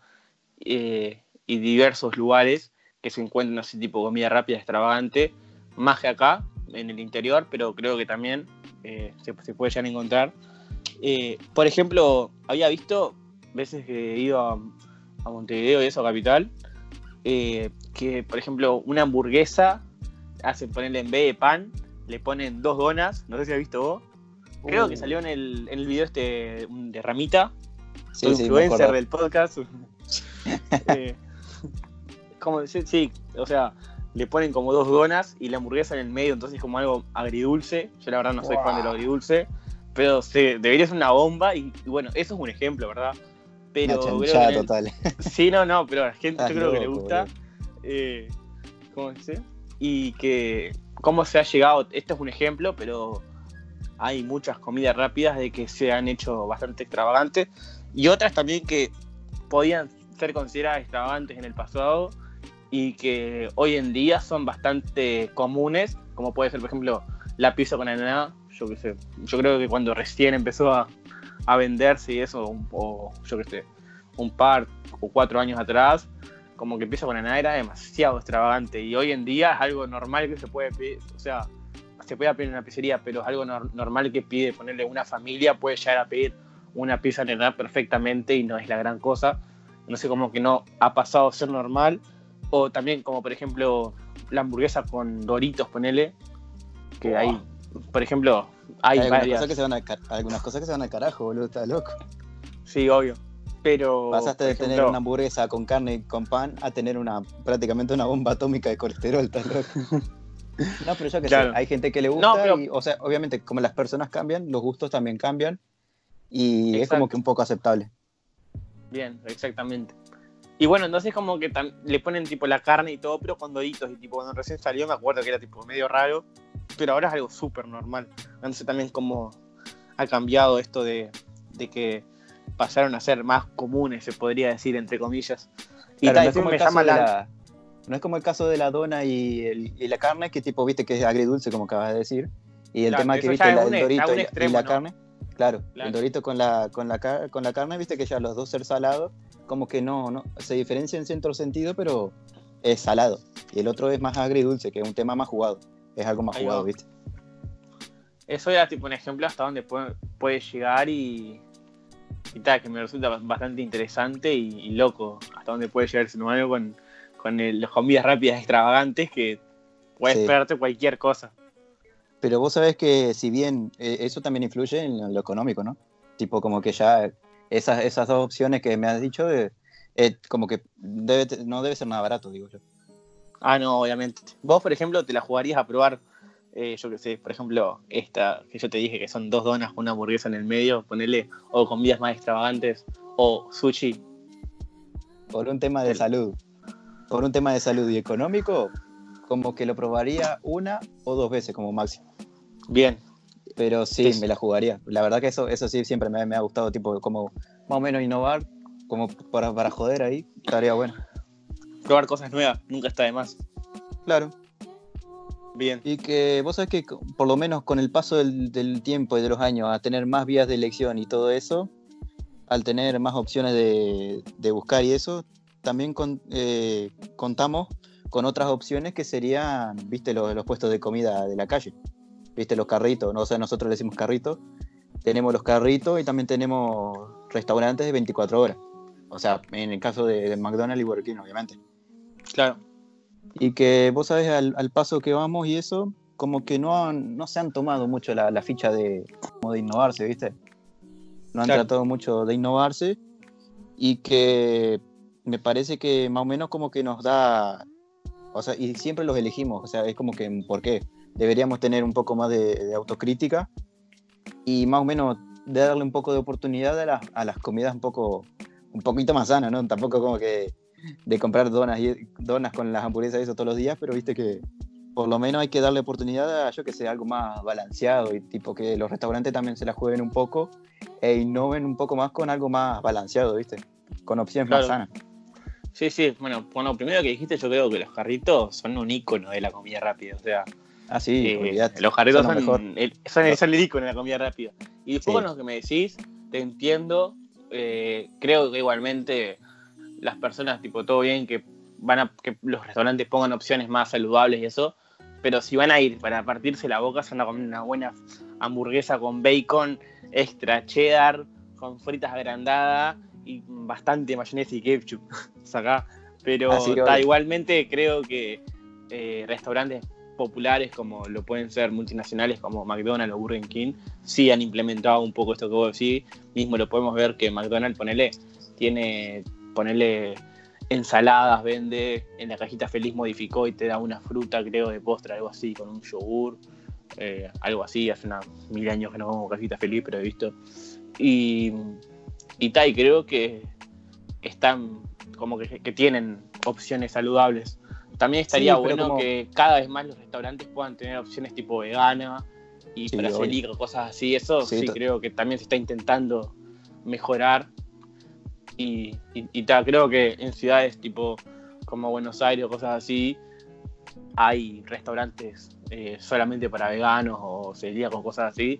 eh, 0.59 1.21
y 1.47 1.59
diversos 1.59 2.17
lugares 2.17 2.71
que 3.01 3.09
se 3.09 3.21
encuentran 3.21 3.57
así 3.59 3.79
tipo 3.79 4.03
comida 4.03 4.29
rápida 4.29 4.57
extravagante, 4.57 5.33
más 5.75 5.99
que 5.99 6.09
acá, 6.09 6.43
en 6.73 6.89
el 6.89 6.99
interior, 6.99 7.47
pero 7.49 7.73
creo 7.73 7.97
que 7.97 8.05
también 8.05 8.47
eh, 8.83 9.13
se, 9.23 9.33
puede 9.53 9.71
llegar 9.71 9.85
a 9.85 9.89
encontrar. 9.89 10.33
Eh, 11.01 11.37
por 11.53 11.67
ejemplo, 11.67 12.31
había 12.47 12.67
visto 12.69 13.15
veces 13.53 13.85
que 13.85 14.15
he 14.15 14.19
ido 14.19 14.39
a, 14.39 14.59
Montevideo 15.25 15.83
y 15.83 15.87
eso, 15.87 16.01
capital, 16.03 16.49
eh, 17.25 17.69
que 17.93 18.23
por 18.23 18.39
ejemplo 18.39 18.77
una 18.85 19.01
hamburguesa, 19.01 19.83
hacen 20.41 20.71
ponerle 20.71 20.99
en 20.99 21.11
vez 21.11 21.25
de 21.25 21.33
pan, 21.33 21.69
le 22.07 22.17
ponen 22.21 22.61
dos 22.61 22.77
donas, 22.77 23.25
no 23.27 23.37
sé 23.37 23.45
si 23.45 23.51
has 23.51 23.57
visto 23.57 23.81
vos. 23.81 24.03
Creo 24.65 24.87
que 24.87 24.93
uh. 24.93 24.97
salió 24.97 25.19
en 25.19 25.25
el, 25.25 25.67
en 25.69 25.79
el 25.79 25.85
video 25.85 26.05
este 26.05 26.65
de 26.69 27.01
Ramita, 27.01 27.51
sí, 28.13 28.27
influencer 28.27 28.89
del 28.93 29.07
podcast. 29.07 29.57
como 32.47 32.65
sí, 32.65 33.11
o 33.35 33.45
sea, 33.45 33.73
le 34.13 34.25
ponen 34.25 34.53
como 34.53 34.71
dos 34.71 34.87
donas 34.87 35.35
y 35.37 35.49
la 35.49 35.57
hamburguesa 35.57 35.95
en 35.95 35.99
el 35.99 36.09
medio, 36.09 36.33
entonces 36.33 36.61
como 36.61 36.77
algo 36.77 37.03
agridulce. 37.13 37.89
Yo 37.99 38.11
la 38.11 38.17
verdad 38.17 38.33
no 38.33 38.43
soy 38.43 38.55
fan 38.55 38.77
de 38.77 38.83
lo 38.83 38.91
agridulce, 38.91 39.47
pero 39.93 40.21
se, 40.21 40.57
debería 40.57 40.87
ser 40.87 40.95
una 40.95 41.11
bomba 41.11 41.55
y, 41.55 41.73
bueno, 41.85 42.09
eso 42.13 42.35
es 42.35 42.39
un 42.39 42.49
ejemplo, 42.49 42.87
¿verdad? 42.87 43.13
Pero 43.73 44.15
una 44.15 44.53
total. 44.53 44.93
Sí, 45.19 45.51
no, 45.51 45.65
no, 45.65 45.85
pero 45.85 46.03
a 46.03 46.07
la 46.07 46.13
gente 46.13 46.41
yo 46.47 46.55
creo 46.55 46.71
que 46.71 46.79
le 46.79 46.87
gusta. 46.87 47.25
Eh, 47.83 48.29
¿Cómo 48.95 49.11
dice? 49.11 49.41
Y 49.77 50.13
que 50.13 50.71
cómo 50.95 51.25
se 51.25 51.39
ha 51.39 51.43
llegado, 51.43 51.85
esto 51.91 52.13
es 52.13 52.19
un 52.19 52.29
ejemplo, 52.29 52.77
pero 52.77 53.21
hay 53.97 54.23
muchas 54.23 54.57
comidas 54.57 54.95
rápidas 54.95 55.37
de 55.37 55.51
que 55.51 55.67
se 55.67 55.91
han 55.91 56.07
hecho 56.07 56.47
bastante 56.47 56.83
extravagantes 56.83 57.49
y 57.93 58.07
otras 58.07 58.31
también 58.31 58.65
que 58.65 58.89
podían 59.49 59.89
ser 60.17 60.33
consideradas 60.33 60.79
extravagantes 60.79 61.37
en 61.37 61.43
el 61.43 61.53
pasado 61.53 62.09
y 62.69 62.93
que 62.93 63.49
hoy 63.55 63.75
en 63.75 63.93
día 63.93 64.19
son 64.19 64.45
bastante 64.45 65.31
comunes, 65.33 65.97
como 66.15 66.33
puede 66.33 66.49
ser, 66.49 66.59
por 66.59 66.69
ejemplo, 66.69 67.03
la 67.37 67.55
pizza 67.55 67.77
con 67.77 67.87
ananá. 67.87 68.33
Yo 68.51 68.67
sé, 68.75 68.95
yo 69.23 69.37
creo 69.37 69.59
que 69.59 69.67
cuando 69.67 69.93
recién 69.93 70.33
empezó 70.33 70.73
a, 70.73 70.87
venderse 71.57 72.13
y 72.13 72.19
eso, 72.19 72.43
o 72.71 73.13
yo 73.23 73.37
qué 73.37 73.43
sé, 73.45 73.63
un 74.17 74.29
par 74.31 74.67
o 74.99 75.09
cuatro 75.09 75.39
años 75.39 75.57
atrás, 75.57 76.09
como 76.57 76.77
que 76.77 76.87
pizza 76.87 77.05
con 77.05 77.15
ananá 77.15 77.39
era 77.39 77.53
demasiado 77.53 78.17
extravagante 78.17 78.81
y 78.81 78.95
hoy 78.95 79.11
en 79.11 79.23
día 79.23 79.53
es 79.53 79.61
algo 79.61 79.87
normal 79.87 80.27
que 80.27 80.35
se 80.35 80.47
puede 80.47 80.71
pedir, 80.71 80.99
o 81.15 81.19
sea, 81.19 81.47
se 82.05 82.17
puede 82.17 82.33
pedir 82.35 82.49
una 82.49 82.63
pizzería, 82.63 82.99
pero 83.03 83.21
es 83.21 83.27
algo 83.27 83.45
normal 83.45 84.11
que 84.11 84.21
pide 84.21 84.53
ponerle 84.53 84.83
una 84.83 85.05
familia, 85.05 85.53
puede 85.53 85.77
llegar 85.77 85.99
a 85.99 86.05
pedir 86.07 86.33
una 86.73 87.01
pizza 87.01 87.23
de 87.23 87.33
ananá 87.33 87.55
perfectamente 87.55 88.35
y 88.35 88.43
no 88.43 88.57
es 88.57 88.67
la 88.67 88.77
gran 88.77 88.99
cosa. 88.99 89.39
No 89.87 89.97
sé, 89.97 90.07
como 90.07 90.31
que 90.31 90.39
no 90.39 90.63
ha 90.79 90.93
pasado 90.93 91.27
a 91.27 91.31
ser 91.31 91.49
normal 91.49 92.01
o 92.49 92.69
también 92.69 93.03
como 93.03 93.21
por 93.21 93.31
ejemplo 93.31 93.93
la 94.29 94.41
hamburguesa 94.41 94.83
con 94.83 95.21
doritos, 95.25 95.67
ponele. 95.67 96.13
Que 96.99 97.15
hay, 97.15 97.39
por 97.91 98.01
ejemplo, 98.01 98.47
hay, 98.81 98.99
algunas, 98.99 99.27
cosas 99.27 99.47
que 99.47 99.55
se 99.55 99.61
van 99.61 99.83
algunas 100.09 100.41
cosas 100.41 100.61
que 100.61 100.65
se 100.65 100.71
van 100.71 100.81
al 100.81 100.89
carajo, 100.89 101.25
boludo, 101.25 101.45
estás 101.45 101.67
loco. 101.67 101.91
Sí, 102.63 102.89
obvio. 102.89 103.13
Pero. 103.63 104.11
Pasaste 104.11 104.43
de 104.43 104.55
tener 104.55 104.83
una 104.83 104.97
hamburguesa 104.97 105.47
con 105.47 105.65
carne 105.65 105.95
y 105.95 106.01
con 106.01 106.25
pan 106.25 106.55
a 106.61 106.71
tener 106.71 106.97
una 106.97 107.21
prácticamente 107.43 107.93
una 107.93 108.05
bomba 108.05 108.33
atómica 108.33 108.69
de 108.69 108.77
colesterol, 108.77 109.25
estás 109.25 109.45
loco. 109.45 110.05
no, 110.85 110.95
pero 110.95 111.09
yo 111.09 111.21
que 111.21 111.29
sé, 111.29 111.35
hay 111.35 111.65
gente 111.65 111.91
que 111.91 112.01
le 112.01 112.09
gusta 112.09 112.55
y, 112.57 112.67
o 112.69 112.81
sea, 112.81 112.97
obviamente, 112.99 113.41
como 113.41 113.61
las 113.61 113.73
personas 113.73 114.09
cambian, 114.09 114.51
los 114.51 114.61
gustos 114.61 114.89
también 114.89 115.17
cambian 115.17 115.59
y 116.29 116.79
es 116.79 116.89
como 116.89 117.07
que 117.07 117.15
un 117.15 117.23
poco 117.23 117.41
aceptable. 117.41 117.91
Bien, 118.91 119.19
exactamente. 119.25 119.93
Y 120.59 120.65
bueno, 120.65 120.85
entonces 120.85 121.13
como 121.13 121.37
que 121.39 121.51
le 121.83 121.99
ponen 121.99 122.23
tipo 122.23 122.47
la 122.47 122.59
carne 122.59 122.91
y 122.91 122.97
todo, 122.97 123.19
pero 123.19 123.37
con 123.37 123.53
doritos. 123.53 123.89
Y 123.91 123.95
tipo, 123.97 124.15
cuando 124.15 124.33
recién 124.33 124.57
salió 124.57 124.87
me 124.87 124.93
acuerdo 124.93 125.21
que 125.21 125.29
era 125.29 125.39
tipo 125.39 125.63
medio 125.65 125.87
raro, 125.87 126.25
pero 126.77 126.93
ahora 126.93 127.09
es 127.09 127.13
algo 127.13 127.29
súper 127.29 127.67
normal. 127.67 128.07
Entonces 128.35 128.65
también 128.65 128.89
como 128.89 129.31
ha 129.97 130.07
cambiado 130.07 130.57
esto 130.59 130.83
de, 130.83 131.11
que 131.71 132.03
pasaron 132.55 132.95
a 132.95 132.99
ser 132.99 133.23
más 133.23 133.45
comunes, 133.55 134.03
se 134.03 134.13
podría 134.13 134.49
decir, 134.49 134.75
entre 134.75 134.97
comillas. 134.97 135.49
Y 136.01 136.09
no, 136.09 136.21
es 136.21 136.33
como 136.33 136.51
el 136.51 136.59
caso 136.59 136.79
de 136.79 136.85
la, 136.85 137.27
no 137.87 137.95
es 137.95 138.01
como 138.01 138.17
el 138.17 138.23
caso 138.23 138.49
de 138.49 138.57
la 138.57 138.71
dona 138.71 139.03
y, 139.05 139.73
la 139.77 139.97
carne, 139.97 140.31
que 140.31 140.41
tipo, 140.41 140.65
viste, 140.65 140.85
que 140.85 140.97
es 140.97 141.03
agridulce, 141.03 141.51
como 141.51 141.65
acabas 141.65 141.93
de 141.93 141.99
decir. 141.99 142.29
Y 142.73 142.85
el 142.85 142.95
tema 142.95 143.19
que 143.19 143.29
viste, 143.29 143.49
el 143.49 143.55
dorito 143.55 144.13
y, 144.15 144.47
la 144.49 144.63
carne. 144.63 144.93
Claro, 145.35 145.61
el 145.75 145.91
dorito 145.91 146.23
con 146.23 146.39
la, 146.39 146.69
con, 146.71 146.87
la, 146.87 147.29
con 147.29 147.43
la 147.43 147.53
carne, 147.53 147.77
viste 147.77 147.95
que 147.95 148.07
ya 148.07 148.19
los 148.19 148.35
dos 148.35 148.49
ser 148.49 148.65
salados 148.65 149.11
como 149.47 149.67
que 149.67 149.81
no, 149.81 150.11
no, 150.11 150.23
se 150.37 150.53
diferencia 150.55 150.99
en 150.99 151.05
cierto 151.05 151.33
sentido, 151.33 151.73
pero 151.73 152.11
es 152.61 152.81
salado. 152.81 153.19
Y 153.53 153.59
el 153.59 153.67
otro 153.67 153.89
es 153.89 153.99
más 153.99 154.17
agridulce, 154.17 154.71
que 154.71 154.79
es 154.79 154.87
un 154.87 154.93
tema 154.93 155.15
más 155.15 155.27
jugado. 155.27 155.59
Es 155.95 156.05
algo 156.05 156.21
más 156.21 156.37
jugado, 156.37 156.63
¿viste? 156.63 156.83
Eso 158.27 158.51
era 158.51 158.67
tipo 158.67 158.85
un 158.85 158.93
ejemplo 158.93 159.25
hasta 159.25 159.45
donde 159.45 159.63
puede, 159.63 160.39
llegar 160.39 160.89
y, 160.89 161.39
y 162.33 162.39
tal, 162.41 162.61
que 162.61 162.69
me 162.69 162.81
resulta 162.81 163.09
bastante 163.09 163.61
interesante 163.61 164.33
y, 164.33 164.71
loco. 164.71 165.17
Hasta 165.35 165.51
donde 165.51 165.69
puede 165.69 165.87
llegar 165.87 166.05
ese 166.05 166.17
humano 166.17 166.49
con, 166.49 166.75
con 167.17 167.37
las 167.37 167.71
comidas 167.71 168.05
rápidas 168.05 168.37
extravagantes 168.37 169.09
que 169.09 169.39
puede 169.97 170.21
esperarte 170.21 170.57
cualquier 170.57 170.97
cosa. 170.97 171.31
Pero 172.19 172.39
vos 172.39 172.53
sabés 172.53 172.75
que 172.75 173.13
si 173.13 173.29
bien 173.29 173.71
eh, 173.77 173.97
eso 174.01 174.21
también 174.21 174.43
influye 174.43 174.83
en 174.83 175.13
lo 175.13 175.19
económico, 175.19 175.63
¿no? 175.63 175.77
Tipo 176.17 176.41
como 176.41 176.61
que 176.61 176.71
ya 176.71 177.11
esas, 177.49 177.83
esas 177.83 178.07
dos 178.07 178.23
opciones 178.23 178.61
que 178.61 178.75
me 178.77 178.87
has 178.87 179.01
dicho, 179.01 179.29
eh, 179.29 179.51
como 180.29 180.47
que 180.47 180.61
debe, 180.75 181.27
no 181.45 181.61
debe 181.61 181.75
ser 181.75 181.87
nada 181.87 182.01
barato, 182.01 182.29
digo 182.29 182.47
yo. 182.49 182.59
Ah, 183.41 183.59
no, 183.59 183.79
obviamente. 183.79 184.21
Vos, 184.41 184.61
por 184.61 184.71
ejemplo, 184.73 185.05
te 185.05 185.13
la 185.13 185.21
jugarías 185.21 185.57
a 185.57 185.67
probar, 185.67 185.99
eh, 186.53 186.75
yo 186.77 186.89
qué 186.89 186.97
sé, 186.97 187.17
por 187.17 187.31
ejemplo, 187.31 187.81
esta 187.89 188.43
que 188.51 188.59
yo 188.59 188.69
te 188.69 188.77
dije 188.77 188.99
que 188.99 189.07
son 189.07 189.29
dos 189.29 189.43
donas, 189.43 189.71
una 189.75 189.91
hamburguesa 189.91 190.27
en 190.27 190.35
el 190.35 190.43
medio, 190.43 190.83
ponerle, 190.83 191.29
o 191.51 191.67
comidas 191.67 191.99
más 191.99 192.15
extravagantes, 192.15 192.85
o 193.15 193.47
sushi. 193.51 194.01
Por 195.29 195.49
un 195.49 195.59
tema 195.59 195.83
de 195.83 195.93
salud. 195.95 196.33
por 197.09 197.23
un 197.23 197.31
tema 197.31 197.53
de 197.53 197.59
salud 197.59 197.89
y 197.89 197.97
económico, 197.97 198.69
como 199.27 199.55
que 199.55 199.65
lo 199.65 199.75
probaría 199.75 200.39
una 200.41 200.79
o 201.03 201.15
dos 201.15 201.29
veces 201.29 201.55
como 201.55 201.71
máximo. 201.71 202.13
Bien. 202.69 202.97
Pero 203.57 203.87
sí, 203.87 204.11
me 204.21 204.27
la 204.27 204.35
jugaría. 204.35 204.79
La 204.85 205.01
verdad 205.01 205.19
que 205.19 205.27
eso, 205.27 205.47
eso 205.47 205.67
sí 205.67 205.83
siempre 205.83 206.09
me, 206.09 206.35
ha 206.35 206.39
gustado, 206.39 206.71
tipo, 206.71 207.01
como 207.01 207.31
más 207.67 207.77
o 207.77 207.79
menos 207.81 208.03
innovar, 208.03 208.47
como 208.87 209.07
para, 209.07 209.53
para 209.53 209.71
joder 209.71 210.03
ahí, 210.03 210.27
estaría 210.37 210.73
bueno. 210.73 210.93
Probar 211.83 212.05
cosas 212.05 212.31
nuevas, 212.31 212.61
nunca 212.67 212.87
está 212.87 213.03
de 213.03 213.11
más. 213.11 213.35
Claro. 214.05 214.29
Bien. 215.55 215.81
Y 215.83 215.97
que 215.97 216.41
vos 216.43 216.57
sabés 216.57 216.69
que 216.69 216.85
por 217.17 217.27
lo 217.27 217.35
menos 217.35 217.63
con 217.63 217.79
el 217.79 217.89
paso 217.89 218.15
del, 218.17 218.81
tiempo 218.83 219.17
y 219.17 219.21
de 219.21 219.29
los 219.29 219.39
años, 219.39 219.69
a 219.71 219.79
tener 219.79 220.05
más 220.05 220.27
vías 220.27 220.47
de 220.47 220.53
elección 220.53 220.99
y 220.99 221.07
todo 221.07 221.31
eso, 221.31 221.71
al 222.47 222.63
tener 222.63 222.99
más 222.99 223.15
opciones 223.15 223.53
de, 223.53 224.51
buscar 224.51 224.83
y 224.83 224.91
eso, 224.91 225.25
también 225.61 225.95
eh, 226.29 226.91
contamos 227.15 227.69
con 228.11 228.25
otras 228.25 228.49
opciones 228.49 228.93
que 228.93 229.03
serían, 229.03 229.75
viste, 229.87 230.13
los, 230.13 230.35
los, 230.35 230.45
puestos 230.45 230.69
de 230.69 230.79
comida 230.79 231.25
de 231.25 231.35
la 231.35 231.47
calle, 231.47 231.73
viste, 232.37 232.55
los 232.55 232.67
carritos, 232.67 233.13
¿no? 233.13 233.21
o 233.21 233.25
sea, 233.25 233.37
nosotros 233.37 233.67
le 233.67 233.71
decimos 233.71 233.95
carritos, 233.95 234.37
tenemos 235.03 235.33
los 235.33 235.43
carritos 235.43 235.99
y 235.99 236.03
también 236.03 236.27
tenemos 236.27 237.09
restaurantes 237.29 237.85
de 237.85 237.91
24 237.91 238.39
horas, 238.39 238.57
o 239.09 239.19
sea, 239.19 239.41
en 239.51 239.71
el 239.71 239.79
caso 239.79 240.05
de, 240.05 240.37
McDonald's 240.37 240.79
y 240.79 240.83
Burger 240.83 241.03
King, 241.03 241.17
obviamente. 241.17 241.59
Claro. 242.33 242.57
Y 243.39 243.51
que 243.51 243.91
vos 243.93 244.07
sabés 244.07 244.29
al, 244.29 244.69
paso 244.69 244.99
que 244.99 245.13
vamos 245.13 245.47
y 245.47 245.57
eso, 245.57 245.91
como 246.15 246.45
que 246.45 246.59
no, 246.59 246.93
no 246.93 247.27
se 247.27 247.39
han 247.39 247.51
tomado 247.51 247.87
mucho 247.87 248.15
la, 248.15 248.41
ficha 248.41 248.71
de, 248.71 249.05
como 249.19 249.53
de 249.53 249.59
innovarse, 249.59 250.05
viste. 250.05 250.33
No 251.33 251.41
han 251.41 251.47
tratado 251.47 251.85
mucho 251.85 252.25
de 252.25 252.33
innovarse 252.33 252.97
y 253.75 253.97
que 253.97 254.79
me 255.25 255.37
parece 255.37 255.77
que 255.77 256.09
más 256.09 256.21
o 256.21 256.25
menos 256.25 256.49
como 256.49 256.71
que 256.71 256.83
nos 256.83 257.03
da 257.03 257.65
o 258.37 258.41
sea, 258.43 258.55
y 258.55 258.75
siempre 258.75 259.03
los 259.03 259.17
elegimos, 259.17 259.63
o 259.63 259.67
sea, 259.67 259.83
es 259.87 259.95
como 259.95 260.11
que, 260.11 260.29
¿por 260.47 260.61
qué? 260.61 260.85
Deberíamos 261.17 261.59
tener 261.59 261.83
un 261.83 261.93
poco 261.93 262.15
más 262.15 262.29
de, 262.29 262.73
autocrítica 262.75 263.49
y 264.45 264.65
más 264.65 264.81
o 264.81 264.85
menos 264.85 265.17
darle 265.45 265.83
un 265.83 265.91
poco 265.91 266.13
de 266.13 266.19
oportunidad 266.19 266.79
a 266.79 266.85
las, 266.85 267.01
a 267.13 267.25
las 267.25 267.37
comidas 267.37 267.73
un 267.73 267.79
poco, 267.79 268.25
un 268.73 268.81
poquito 268.81 269.13
más 269.13 269.29
sanas, 269.29 269.51
¿no? 269.51 269.65
Tampoco 269.67 270.01
como 270.01 270.17
que 270.19 270.53
de 271.05 271.19
comprar 271.19 271.49
donas, 271.49 271.79
y, 271.79 272.07
donas 272.19 272.53
con 272.53 272.71
las 272.71 272.83
hamburguesas 272.83 273.19
y 273.19 273.23
eso 273.23 273.35
todos 273.35 273.47
los 273.47 273.55
días, 273.55 273.77
pero 273.79 273.93
viste 273.93 274.13
que 274.13 274.41
por 274.93 275.07
lo 275.07 275.19
menos 275.19 275.41
hay 275.41 275.47
que 275.47 275.61
darle 275.61 275.79
oportunidad 275.79 276.47
a, 276.47 276.51
yo 276.51 276.63
que 276.63 276.73
sé, 276.73 276.87
algo 276.87 277.05
más 277.05 277.43
balanceado 277.43 278.15
y 278.15 278.21
tipo 278.21 278.55
que 278.55 278.77
los 278.77 278.89
restaurantes 278.89 279.31
también 279.31 279.55
se 279.55 279.65
la 279.65 279.73
jueguen 279.73 280.01
un 280.01 280.09
poco 280.09 280.49
e 281.01 281.15
innoven 281.15 281.65
un 281.65 281.77
poco 281.77 281.95
más 281.95 282.11
con 282.11 282.29
algo 282.29 282.49
más 282.49 282.81
balanceado, 282.81 283.35
viste, 283.35 283.57
con 284.05 284.19
opciones 284.19 284.49
más 284.49 284.67
sanas. 284.67 284.89
Sí, 285.71 285.91
sí, 285.91 286.15
bueno, 286.19 286.47
bueno, 286.51 286.75
primero 286.75 287.03
que 287.03 287.09
dijiste, 287.09 287.37
yo 287.37 287.49
creo 287.49 287.69
que 287.69 287.77
los 287.77 287.91
carritos 287.91 288.55
son 288.55 288.75
un 288.77 288.89
icono 288.89 289.29
de 289.29 289.41
la 289.41 289.51
comida 289.51 289.79
rápida, 289.79 290.15
o 290.15 290.19
sea. 290.19 290.43
Ah, 290.89 290.99
sí, 290.99 291.37
eh, 291.41 291.69
los 291.79 291.95
carritos 291.95 292.25
son, 292.25 292.37
el, 292.77 292.93
son, 293.05 293.53
el, 293.53 293.59
icono 293.59 293.85
de 293.85 293.91
la 293.91 293.95
comida 293.95 294.17
rápida. 294.17 294.51
Y 294.85 294.93
después 294.93 295.15
con 295.15 295.23
lo 295.25 295.35
que 295.35 295.43
me 295.43 295.55
decís, 295.55 295.97
te 296.31 296.39
entiendo, 296.39 297.15
eh, 297.51 298.09
creo 298.19 298.51
que 298.51 298.59
igualmente 298.59 299.37
las 299.99 300.15
personas, 300.17 300.61
tipo, 300.61 300.85
todo 300.85 301.01
bien 301.01 301.27
que 301.27 301.43
van 301.79 301.99
a 301.99 302.11
que 302.23 302.37
los 302.41 302.65
restaurantes 302.65 303.07
pongan 303.07 303.33
opciones 303.33 303.67
más 303.67 303.91
saludables 303.91 304.39
y 304.41 304.45
eso, 304.45 304.75
pero 305.21 305.41
si 305.41 305.55
van 305.55 305.71
a 305.71 305.79
ir 305.81 305.97
para 305.97 306.23
partirse 306.23 306.67
la 306.67 306.79
boca, 306.79 307.03
se 307.03 307.11
van 307.11 307.21
a 307.21 307.25
comer 307.25 307.47
una 307.47 307.61
buena 307.61 307.93
hamburguesa 308.39 308.97
con 308.99 309.21
bacon, 309.21 309.79
extra 310.11 310.65
cheddar, 310.65 311.25
con 311.57 311.79
fritas 311.79 312.13
agrandadas 312.13 312.95
y 313.25 313.43
bastante 313.45 314.15
mayonesa 314.15 314.55
y 314.55 314.61
ketchup. 314.61 315.01
Acá. 315.53 315.85
Pero 316.23 316.51
ah, 316.87 316.99
igualmente 316.99 317.67
creo 317.69 318.01
que 318.01 318.41
eh, 318.89 319.25
restaurantes 319.27 319.85
populares 320.17 320.71
como 320.71 321.05
lo 321.05 321.23
pueden 321.23 321.49
ser 321.49 321.71
multinacionales 321.71 322.39
como 322.39 322.65
McDonald's 322.65 323.13
o 323.13 323.17
Burger 323.17 323.41
King 323.41 323.73
sí 324.03 324.31
han 324.31 324.41
implementado 324.41 325.01
un 325.01 325.13
poco 325.13 325.33
esto 325.33 325.47
que 325.47 325.55
vos 325.55 325.71
decís. 325.71 326.03
Mismo 326.35 326.57
lo 326.57 326.67
podemos 326.67 326.93
ver 326.93 327.15
que 327.15 327.31
McDonald's, 327.31 327.77
ponele, 327.77 328.11
tiene, 328.57 329.23
ponele 329.55 330.15
ensaladas, 330.69 331.43
vende, 331.43 332.05
en 332.17 332.29
la 332.29 332.37
cajita 332.37 332.67
feliz 332.67 332.93
modificó 332.93 333.47
y 333.47 333.53
te 333.53 333.67
da 333.67 333.77
una 333.77 334.01
fruta, 334.01 334.43
creo, 334.43 334.69
de 334.69 334.81
postre, 334.81 335.13
algo 335.13 335.29
así, 335.29 335.53
con 335.53 335.69
un 335.69 335.81
yogur, 335.81 336.37
eh, 336.97 337.29
algo 337.39 337.63
así. 337.63 337.89
Hace 337.89 338.07
unos 338.07 338.27
mil 338.49 338.69
años 338.69 338.91
que 338.91 338.97
no 338.97 339.07
como 339.07 339.29
cajita 339.29 339.57
feliz, 339.57 339.83
pero 339.85 339.99
he 339.99 340.01
visto. 340.01 340.33
Y 340.99 341.53
y 342.39 342.51
Tai, 342.51 342.73
creo 342.73 343.05
que 343.05 343.43
están 344.21 344.81
como 345.17 345.37
que, 345.37 345.59
tienen 345.71 346.19
opciones 346.45 346.91
saludables. 346.91 347.59
También 347.97 348.21
estaría 348.21 348.55
bueno 348.55 348.97
que 348.97 349.27
cada 349.33 349.59
vez 349.59 349.69
más 349.69 349.85
los 349.87 349.97
restaurantes 349.97 350.47
puedan 350.47 350.77
tener 350.77 350.97
opciones 350.97 351.33
tipo 351.33 351.59
vegana 351.59 352.23
y 352.75 352.95
para 352.95 353.09
o 353.09 353.57
cosas 353.57 353.89
así. 353.89 354.15
Eso 354.15 354.41
sí, 354.41 354.67
creo 354.67 355.01
que 355.01 355.09
también 355.09 355.39
se 355.39 355.43
está 355.43 355.55
intentando 355.55 356.33
mejorar. 356.85 357.47
Y, 358.55 358.95
y, 359.13 359.45
creo 359.45 359.87
que 359.87 360.15
en 360.17 360.33
ciudades 360.33 360.79
tipo 360.79 361.15
como 361.65 361.91
Buenos 361.91 362.21
Aires 362.21 362.45
o 362.45 362.49
cosas 362.49 362.83
así, 362.83 363.17
hay 364.15 364.63
restaurantes 364.65 365.55
eh, 365.69 365.97
solamente 365.99 366.49
para 366.49 366.69
veganos 366.69 367.19
o 367.21 367.53
celíacos, 367.53 368.01
cosas 368.01 368.31
así, 368.31 368.59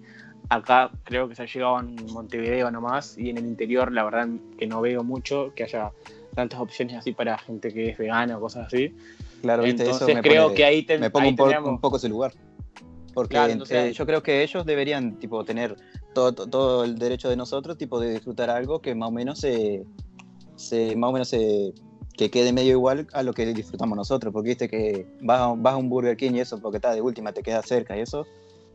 Acá 0.50 0.91
creo 1.04 1.28
que 1.28 1.36
se 1.36 1.43
ha 1.43 1.45
llegado 1.45 1.80
en 1.82 1.95
Montevideo 2.13 2.71
nomás 2.71 3.17
y 3.17 3.30
en 3.30 3.38
el 3.38 3.45
interior 3.45 3.91
la 3.91 4.06
verdad 4.06 4.30
que 4.58 4.65
no 4.65 4.80
veo 4.80 5.04
mucho 5.04 5.52
que 5.54 5.63
haya 5.63 5.91
tantas 6.36 6.62
opciones 6.62 6.95
así 6.95 7.12
para 7.12 7.38
gente 7.38 7.73
que 7.73 7.89
es 7.89 7.97
vegana 7.97 8.38
o 8.38 8.39
cosas 8.39 8.67
así. 8.67 8.95
Claro, 9.41 9.65
Entonces 9.65 9.95
eso 9.95 10.21
creo 10.21 10.54
que 10.54 10.65
ahí 10.65 10.86
me 11.00 11.10
pongo 11.10 11.30
un, 11.65 11.80
poco 11.80 11.97
ese 11.97 12.10
lugar. 12.10 12.34
Porque 13.13 13.93
yo 13.93 14.06
creo 14.06 14.21
que 14.21 14.43
ellos 14.43 14.65
deberían 14.65 15.17
tipo 15.17 15.43
tener 15.43 15.76
todo, 16.13 16.34
todo, 16.34 16.84
el 16.84 17.00
derecho 17.00 17.30
de 17.30 17.36
nosotros 17.36 17.78
tipo 17.78 18.00
de 18.00 18.12
disfrutar 18.12 18.50
algo 18.50 18.80
que 18.80 18.93
más 18.93 19.10
o 19.10 19.12
menos 19.12 19.39
se, 19.39 19.84
se 20.56 20.95
más 20.95 21.10
o 21.10 21.13
menos 21.13 21.28
se 21.30 21.73
que 22.17 22.32
quede 22.32 22.52
medio 22.52 22.71
igual 22.71 23.08
a 23.13 23.23
lo 23.23 23.34
que 23.34 23.45
disfrutamos 23.54 23.95
nosotros, 23.95 24.34
porque 24.34 24.50
viste 24.50 24.67
que 24.67 25.08
vas 25.21 25.54
vas 25.58 25.73
a 25.73 25.78
un 25.78 25.89
Burger 25.89 26.17
King 26.17 26.34
y 26.34 26.39
eso, 26.41 26.60
porque 26.60 26.78
está 26.78 26.93
de 26.93 27.02
última, 27.02 27.32
te 27.32 27.43
queda 27.43 27.62
cerca 27.62 27.95
y 27.95 28.02
eso, 28.02 28.26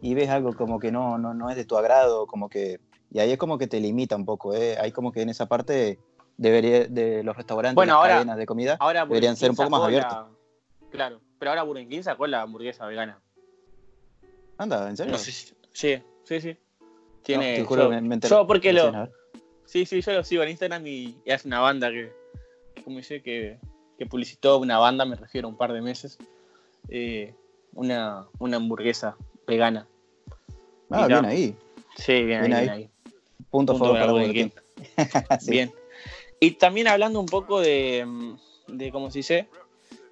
y 0.01 0.15
ves 0.15 0.31
algo 0.31 0.55
como 0.55 0.79
que 0.79 0.93
no, 0.93 1.19
no, 1.19 1.35
no 1.35 1.51
es 1.51 1.57
de 1.57 1.65
tu 1.65 1.77
agrado, 1.77 2.27
como 2.27 2.49
que... 2.49 2.81
Y 3.11 3.19
ahí 3.19 3.33
es 3.33 3.39
como 3.39 3.59
que 3.59 3.67
te 3.67 3.79
limita 3.79 4.17
un 4.17 4.25
poco, 4.25 4.55
¿eh? 4.55 4.79
Hay 4.81 4.91
como 4.91 5.13
que 5.13 5.23
en 5.23 5.29
esa 5.29 5.47
parte 5.47 5.99
debería, 6.39 6.87
de 6.87 7.23
los 7.23 7.37
restaurantes, 7.37 7.75
bueno, 7.75 8.01
las 8.01 8.09
cadenas 8.09 8.37
de 8.39 8.47
comida, 8.47 8.79
deberían 9.09 9.37
ser 9.37 9.51
un 9.51 9.57
poco 9.57 9.71
más 9.71 9.83
abiertos. 9.83 10.29
Claro, 10.93 11.21
pero 11.39 11.51
ahora 11.51 11.63
Burger 11.63 11.89
King 11.89 12.03
sacó 12.03 12.27
la 12.27 12.43
hamburguesa 12.43 12.87
vegana. 12.87 13.19
Anda, 14.59 14.89
¿en 14.89 14.97
serio? 14.97 15.19
sí, 15.19 15.33
sí, 15.73 16.41
sí. 16.41 16.57
Tiene, 17.23 17.61
no, 17.61 17.67
juro, 17.67 17.93
yo, 17.93 18.01
me, 18.03 18.19
yo 18.21 18.47
porque 18.47 18.73
lo... 18.73 19.09
Sí, 19.65 19.87
sí, 19.87 20.03
yo 20.03 20.13
lo 20.13 20.25
sigo 20.25 20.43
en 20.43 20.51
Instagram 20.51 20.87
y, 20.87 21.17
hace 21.33 21.49
una 21.49 21.61
banda 21.61 21.91
que, 21.91 22.13
como 22.85 22.99
dice, 22.99 23.23
que, 23.23 23.59
que, 23.97 24.07
publicitó 24.07 24.59
una 24.59 24.79
banda, 24.79 25.05
me 25.05 25.17
refiero 25.17 25.49
a 25.49 25.51
un 25.51 25.57
par 25.57 25.73
de 25.73 25.81
meses, 25.81 26.19
eh, 26.89 27.35
una, 27.73 28.27
una 28.39 28.57
hamburguesa 28.59 29.17
vegana. 29.47 29.87
Ah, 30.91 31.07
bien 31.07 31.25
ahí. 31.25 31.57
Sí, 31.97 32.25
bien, 32.25 32.53
ahí, 32.53 32.91
Punto, 33.51 33.73
Punto 33.79 33.97
favor 33.97 34.23
Bien. 35.49 35.73
Y 36.41 36.51
también 36.53 36.89
hablando 36.89 37.21
un 37.21 37.27
poco 37.27 37.61
de, 37.61 38.07
de, 38.67 38.91
¿cómo 38.91 39.11
se 39.11 39.21
dice? 39.21 39.49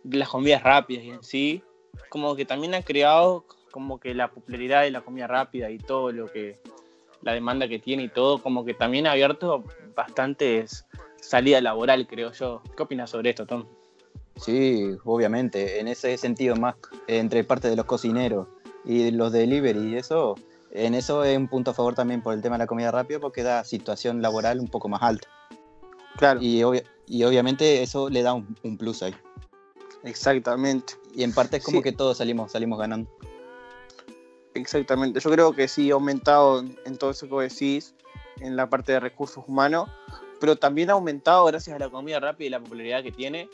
Las 0.05 0.29
comidas 0.29 0.63
rápidas 0.63 1.05
y 1.05 1.11
en 1.11 1.23
sí, 1.23 1.63
como 2.09 2.35
que 2.37 2.45
también 2.45 2.75
ha 2.75 2.83
creado 2.83 3.45
como 3.71 4.01
que 4.01 4.15
la 4.15 4.31
popularidad 4.31 4.83
de 4.83 4.91
la 4.91 5.03
comida 5.03 5.27
rápida 5.27 5.71
y 5.71 5.79
todo 5.79 6.11
lo 6.13 6.27
que, 6.27 6.59
la 7.23 7.33
demanda 7.33 7.69
que 7.69 7.79
tiene 7.79 8.05
y 8.05 8.09
todo, 8.09 8.43
como 8.43 8.65
que 8.65 8.75
también 8.75 9.07
ha 9.07 9.13
abierto 9.13 9.65
bastantes 9.95 10.87
salida 11.21 11.61
laboral, 11.61 12.07
creo 12.07 12.33
yo. 12.33 12.63
¿Qué 12.77 12.83
opinas 12.83 13.11
sobre 13.11 13.31
esto, 13.31 13.47
Tom? 13.47 13.67
Sí, 14.37 14.97
obviamente, 15.05 15.81
en 15.81 15.89
ese 15.89 16.17
sentido 16.17 16.57
más 16.57 16.77
entre 17.07 17.45
parte 17.45 17.69
de 17.69 17.77
los 17.77 17.85
cocineros 17.85 18.49
y 18.85 19.11
los 19.11 19.33
delivery 19.33 19.93
y 19.93 19.97
eso, 19.97 20.37
en 20.71 20.95
eso 20.95 21.25
es 21.25 21.37
un 21.37 21.49
punto 21.49 21.73
a 21.73 21.75
favor 21.75 21.95
también 21.95 22.23
por 22.23 22.33
el 22.33 22.41
tema 22.41 22.57
de 22.57 22.61
la 22.61 22.67
comida 22.67 22.91
rápida 22.91 23.19
porque 23.19 23.43
da 23.43 23.65
situación 23.65 24.23
laboral 24.23 24.61
un 24.61 24.69
poco 24.69 24.89
más 24.89 25.03
alta. 25.03 25.29
Claro. 26.17 26.41
Y, 26.43 26.63
y 27.07 27.25
obviamente 27.25 27.83
eso 27.83 28.09
le 28.09 28.23
da 28.23 28.35
un, 28.35 28.79
plus 28.79 29.03
ahí. 29.03 29.15
Exactamente. 30.05 30.95
Y 31.15 31.23
en 31.23 31.33
parte 31.33 31.59
es 31.59 31.65
como 31.65 31.83
que 31.83 31.93
todos 31.93 32.19
salimos, 32.19 32.53
salimos 32.53 32.79
ganando. 32.79 33.11
Exactamente. 34.55 35.21
Yo 35.21 35.31
creo 35.31 35.53
que 35.53 35.69
sí 35.69 35.91
ha 35.91 35.95
aumentado 35.95 36.61
en 36.85 36.99
todo 36.99 37.11
eso 37.11 37.29
que 37.29 37.37
decís, 37.37 37.95
en 38.41 38.57
la 38.57 38.69
parte 38.69 38.93
de 38.93 39.01
recursos 39.01 39.45
humanos, 39.47 39.89
pero 40.41 40.57
también 40.57 40.91
ha 40.91 40.95
aumentado 40.95 41.45
gracias 41.47 41.77
a 41.77 41.79
la 41.79 41.91
comida 41.91 42.19
rápida 42.19 42.47
y 42.47 42.51
la 42.51 42.61
popularidad 42.61 43.03
que 43.03 43.13
tiene. 43.13 43.49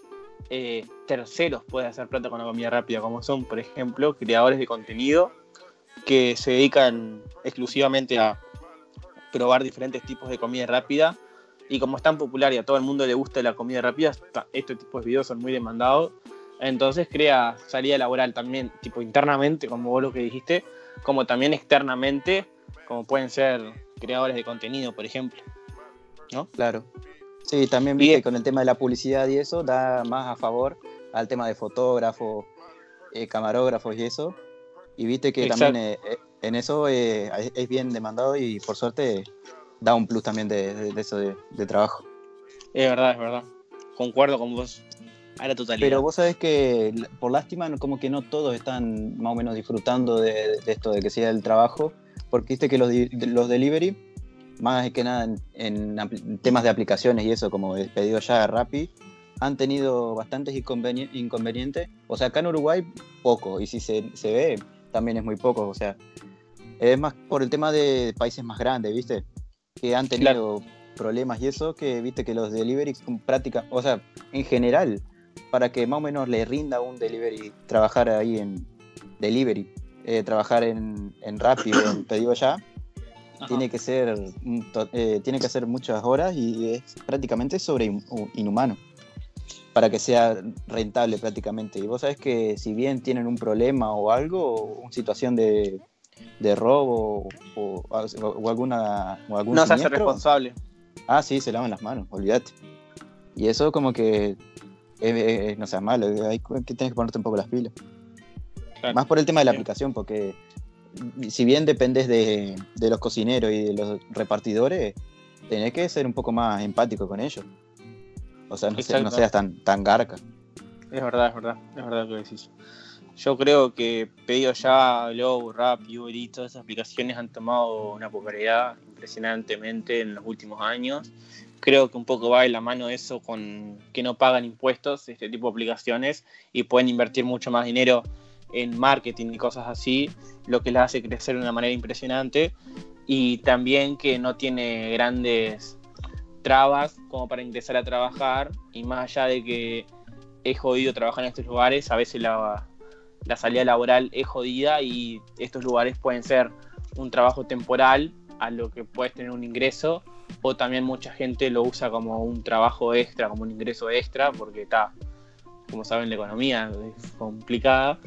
Eh, 0.48 0.86
terceros 1.06 1.64
pueden 1.64 1.90
hacer 1.90 2.06
plata 2.08 2.30
con 2.30 2.38
la 2.38 2.44
comida 2.44 2.70
rápida, 2.70 3.00
como 3.00 3.22
son, 3.22 3.44
por 3.44 3.58
ejemplo, 3.58 4.16
creadores 4.16 4.58
de 4.58 4.66
contenido 4.66 5.32
que 6.04 6.36
se 6.36 6.52
dedican 6.52 7.22
exclusivamente 7.42 8.18
a 8.18 8.38
probar 9.32 9.64
diferentes 9.64 10.02
tipos 10.02 10.28
de 10.28 10.38
comida 10.38 10.66
rápida 10.66 11.16
y 11.68 11.80
como 11.80 11.96
es 11.96 12.02
tan 12.02 12.16
popular 12.16 12.52
y 12.52 12.58
a 12.58 12.64
todo 12.64 12.76
el 12.76 12.82
mundo 12.82 13.06
le 13.06 13.14
gusta 13.14 13.42
la 13.42 13.54
comida 13.54 13.82
rápida, 13.82 14.12
este 14.52 14.76
tipo 14.76 15.00
de 15.00 15.06
videos 15.06 15.26
son 15.26 15.38
muy 15.38 15.52
demandados. 15.52 16.12
Entonces 16.60 17.08
crea 17.10 17.56
salida 17.66 17.98
laboral 17.98 18.32
también, 18.32 18.72
tipo 18.80 19.02
internamente, 19.02 19.68
como 19.68 19.90
vos 19.90 20.02
lo 20.02 20.12
que 20.12 20.20
dijiste, 20.20 20.64
como 21.02 21.26
también 21.26 21.52
externamente, 21.52 22.46
como 22.86 23.04
pueden 23.04 23.30
ser 23.30 23.60
creadores 24.00 24.36
de 24.36 24.44
contenido, 24.44 24.92
por 24.92 25.04
ejemplo. 25.04 25.42
¿No? 26.32 26.46
Claro. 26.50 26.84
Sí, 27.44 27.66
también 27.66 27.96
viste 27.96 28.22
con 28.22 28.34
el 28.34 28.42
tema 28.42 28.60
de 28.62 28.66
la 28.66 28.74
publicidad 28.74 29.28
y 29.28 29.38
eso, 29.38 29.62
da 29.62 30.02
más 30.04 30.26
a 30.26 30.36
favor 30.36 30.78
al 31.12 31.28
tema 31.28 31.46
de 31.46 31.54
fotógrafos, 31.54 32.44
eh, 33.12 33.28
camarógrafos 33.28 33.96
y 33.96 34.04
eso. 34.04 34.34
Y 34.96 35.06
viste 35.06 35.32
que 35.32 35.46
también 35.46 35.76
eh, 35.76 35.98
eh, 36.10 36.16
en 36.42 36.54
eso 36.54 36.88
es 36.88 37.68
bien 37.68 37.90
demandado 37.90 38.36
y 38.36 38.60
por 38.60 38.76
suerte 38.76 39.24
da 39.80 39.94
un 39.94 40.06
plus 40.06 40.22
también 40.22 40.48
de, 40.48 40.92
eso 40.96 41.18
de, 41.18 41.66
trabajo. 41.66 42.04
Es 42.74 42.88
verdad, 42.88 43.12
es 43.12 43.18
verdad. 43.18 43.44
Concuerdo 43.96 44.38
con 44.38 44.54
vos 44.54 44.82
a 45.38 45.48
la 45.48 45.54
totalidad. 45.54 45.86
Pero 45.86 46.02
vos 46.02 46.16
sabés 46.16 46.36
que, 46.36 46.94
por 47.20 47.32
lástima, 47.32 47.70
como 47.78 47.98
que 47.98 48.10
no 48.10 48.22
todos 48.22 48.54
están 48.54 49.16
más 49.18 49.32
o 49.32 49.34
menos 49.34 49.54
disfrutando 49.54 50.20
de, 50.20 50.58
esto 50.66 50.92
de 50.92 51.00
que 51.00 51.10
sea 51.10 51.30
el 51.30 51.42
trabajo, 51.42 51.92
porque 52.30 52.54
viste 52.54 52.68
que 52.68 52.78
los, 52.78 52.90
los 53.12 53.48
delivery, 53.48 53.96
más 54.60 54.90
que 54.90 55.04
nada 55.04 55.28
en, 55.54 56.40
temas 56.42 56.62
de 56.62 56.70
aplicaciones 56.70 57.24
y 57.26 57.32
eso, 57.32 57.50
como 57.50 57.74
pedido 57.94 58.18
ya 58.20 58.46
Rappi, 58.46 58.90
han 59.40 59.56
tenido 59.56 60.14
bastantes 60.14 60.54
inconvenientes. 60.54 61.88
O 62.06 62.16
sea, 62.16 62.28
acá 62.28 62.40
en 62.40 62.46
Uruguay, 62.46 62.86
poco, 63.22 63.60
y 63.60 63.66
si 63.66 63.80
se, 63.80 64.10
se 64.14 64.32
ve, 64.32 64.62
también 64.92 65.18
es 65.18 65.24
muy 65.24 65.36
poco. 65.36 65.68
O 65.68 65.74
sea, 65.74 65.96
es 66.80 66.98
más 66.98 67.14
por 67.28 67.42
el 67.42 67.50
tema 67.50 67.70
de 67.72 68.14
países 68.16 68.42
más 68.42 68.58
grandes, 68.58 68.94
¿viste? 68.94 69.24
que 69.76 69.94
han 69.94 70.08
tenido 70.08 70.62
problemas 70.96 71.40
y 71.40 71.48
eso, 71.48 71.74
que 71.74 72.00
viste 72.00 72.24
que 72.24 72.34
los 72.34 72.52
delivery 72.52 72.94
práctica, 73.24 73.66
o 73.70 73.82
sea, 73.82 74.02
en 74.32 74.44
general, 74.44 75.02
para 75.50 75.72
que 75.72 75.86
más 75.86 75.98
o 75.98 76.00
menos 76.00 76.28
le 76.28 76.44
rinda 76.44 76.80
un 76.80 76.96
delivery, 76.96 77.52
trabajar 77.66 78.08
ahí 78.08 78.38
en 78.38 78.66
delivery, 79.18 79.72
eh, 80.04 80.22
trabajar 80.22 80.64
en, 80.64 81.14
en 81.22 81.38
rápido, 81.38 81.80
en 81.90 82.04
pedido 82.04 82.34
ya, 82.34 82.56
tiene 83.48 83.68
que 83.68 83.78
ser 83.78 84.32
eh, 84.92 85.20
tiene 85.22 85.38
que 85.38 85.46
hacer 85.46 85.66
muchas 85.66 86.02
horas 86.04 86.34
y 86.34 86.74
es 86.74 86.94
prácticamente 87.04 87.58
sobre 87.58 87.92
inhumano 88.34 88.76
para 89.72 89.90
que 89.90 89.98
sea 89.98 90.42
rentable 90.66 91.18
prácticamente. 91.18 91.78
Y 91.78 91.86
vos 91.86 92.00
sabés 92.00 92.16
que 92.16 92.56
si 92.56 92.72
bien 92.72 93.02
tienen 93.02 93.26
un 93.26 93.36
problema 93.36 93.92
o 93.92 94.10
algo, 94.10 94.62
una 94.62 94.92
situación 94.92 95.36
de 95.36 95.80
de 96.40 96.54
robo 96.54 97.28
o, 97.56 97.84
alguna 98.48 99.18
o 99.28 99.36
algún 99.36 99.54
no 99.54 99.66
se 99.66 99.74
hace 99.74 99.88
responsable. 99.88 100.54
Ah 101.06 101.22
sí 101.22 101.40
se 101.40 101.52
lavan 101.52 101.70
las 101.70 101.82
manos 101.82 102.06
olvídate. 102.10 102.52
Y 103.34 103.48
eso 103.48 103.70
como 103.70 103.92
que 103.92 104.36
no 105.58 105.66
sea 105.66 105.80
malo 105.80 106.06
hay 106.28 106.38
que 106.38 106.74
tienes 106.74 106.92
que 106.92 106.94
ponerte 106.94 107.18
un 107.18 107.24
poco 107.24 107.36
las 107.36 107.48
pilas. 107.48 107.72
Más 108.94 109.06
por 109.06 109.18
el 109.18 109.26
tema 109.26 109.40
de 109.40 109.46
la 109.46 109.50
aplicación 109.50 109.92
porque 109.92 110.34
si 111.28 111.44
bien 111.44 111.64
dependes 111.64 112.08
de, 112.08 112.56
los 112.80 112.98
cocineros 112.98 113.50
y 113.50 113.64
de 113.64 113.74
los 113.74 114.00
repartidores 114.10 114.94
tenés 115.48 115.72
que 115.72 115.88
ser 115.88 116.06
un 116.06 116.12
poco 116.12 116.32
más 116.32 116.62
empático 116.62 117.08
con 117.08 117.20
ellos. 117.20 117.44
O 118.48 118.56
sea 118.56 118.70
no, 118.70 119.10
seas 119.10 119.32
tan 119.32 119.62
tan 119.64 119.82
garca. 119.82 120.16
Es 120.92 121.02
verdad 121.02 121.28
es 121.28 121.34
verdad 121.34 121.56
es 121.70 121.84
verdad 121.84 122.04
lo 122.04 122.08
que 122.08 122.22
decís. 122.22 122.50
Yo 123.16 123.38
creo 123.38 123.74
que 123.74 124.10
Pedido 124.26 124.52
Ya, 124.52 125.08
Globo, 125.10 125.50
Rap, 125.50 125.80
Uber 125.88 126.14
y 126.14 126.28
todas 126.28 126.52
esas 126.52 126.62
aplicaciones 126.62 127.16
han 127.16 127.30
tomado 127.30 127.94
una 127.94 128.10
popularidad 128.10 128.76
impresionantemente 128.86 130.02
en 130.02 130.14
los 130.14 130.24
últimos 130.26 130.60
años. 130.60 131.10
Creo 131.60 131.90
que 131.90 131.96
un 131.96 132.04
poco 132.04 132.30
va 132.30 132.42
de 132.42 132.48
la 132.48 132.60
mano 132.60 132.88
eso 132.88 133.20
con 133.20 133.78
que 133.92 134.02
no 134.02 134.14
pagan 134.14 134.44
impuestos 134.44 135.08
este 135.08 135.28
tipo 135.28 135.48
de 135.48 135.52
aplicaciones 135.52 136.24
y 136.52 136.64
pueden 136.64 136.88
invertir 136.88 137.24
mucho 137.24 137.50
más 137.50 137.64
dinero 137.64 138.02
en 138.52 138.78
marketing 138.78 139.32
y 139.32 139.38
cosas 139.38 139.66
así, 139.66 140.10
lo 140.46 140.62
que 140.62 140.70
las 140.70 140.84
hace 140.84 141.02
crecer 141.02 141.34
de 141.34 141.42
una 141.42 141.52
manera 141.52 141.72
impresionante. 141.72 142.54
Y 143.06 143.38
también 143.38 143.96
que 143.96 144.18
no 144.18 144.36
tiene 144.36 144.90
grandes 144.92 145.78
trabas 146.42 146.96
como 147.08 147.26
para 147.28 147.42
ingresar 147.42 147.76
a 147.76 147.82
trabajar 147.82 148.50
y 148.72 148.84
más 148.84 149.16
allá 149.16 149.26
de 149.26 149.44
que 149.44 149.86
he 150.44 150.54
jodido 150.54 150.92
trabajar 150.92 151.24
en 151.24 151.28
estos 151.28 151.46
lugares, 151.46 151.90
a 151.90 151.96
veces 151.96 152.22
la, 152.22 152.68
la 153.24 153.36
salida 153.36 153.64
laboral 153.64 154.10
es 154.12 154.26
jodida 154.26 154.80
y 154.80 155.20
estos 155.38 155.64
lugares 155.64 155.98
pueden 155.98 156.22
ser 156.22 156.50
un 156.96 157.10
trabajo 157.10 157.44
temporal 157.46 158.12
a 158.38 158.50
lo 158.50 158.70
que 158.70 158.84
puedes 158.84 159.12
tener 159.12 159.32
un 159.32 159.42
ingreso 159.42 160.04
o 160.42 160.56
también 160.56 160.84
mucha 160.84 161.12
gente 161.12 161.50
lo 161.50 161.62
usa 161.62 161.90
como 161.90 162.22
un 162.22 162.42
trabajo 162.42 162.94
extra, 162.94 163.28
como 163.28 163.42
un 163.42 163.50
ingreso 163.50 163.90
extra, 163.90 164.32
porque 164.32 164.62
está, 164.62 164.92
como 165.70 165.84
saben, 165.84 166.08
la 166.08 166.14
economía 166.14 166.70
es 166.96 167.12
complicada. 167.12 167.98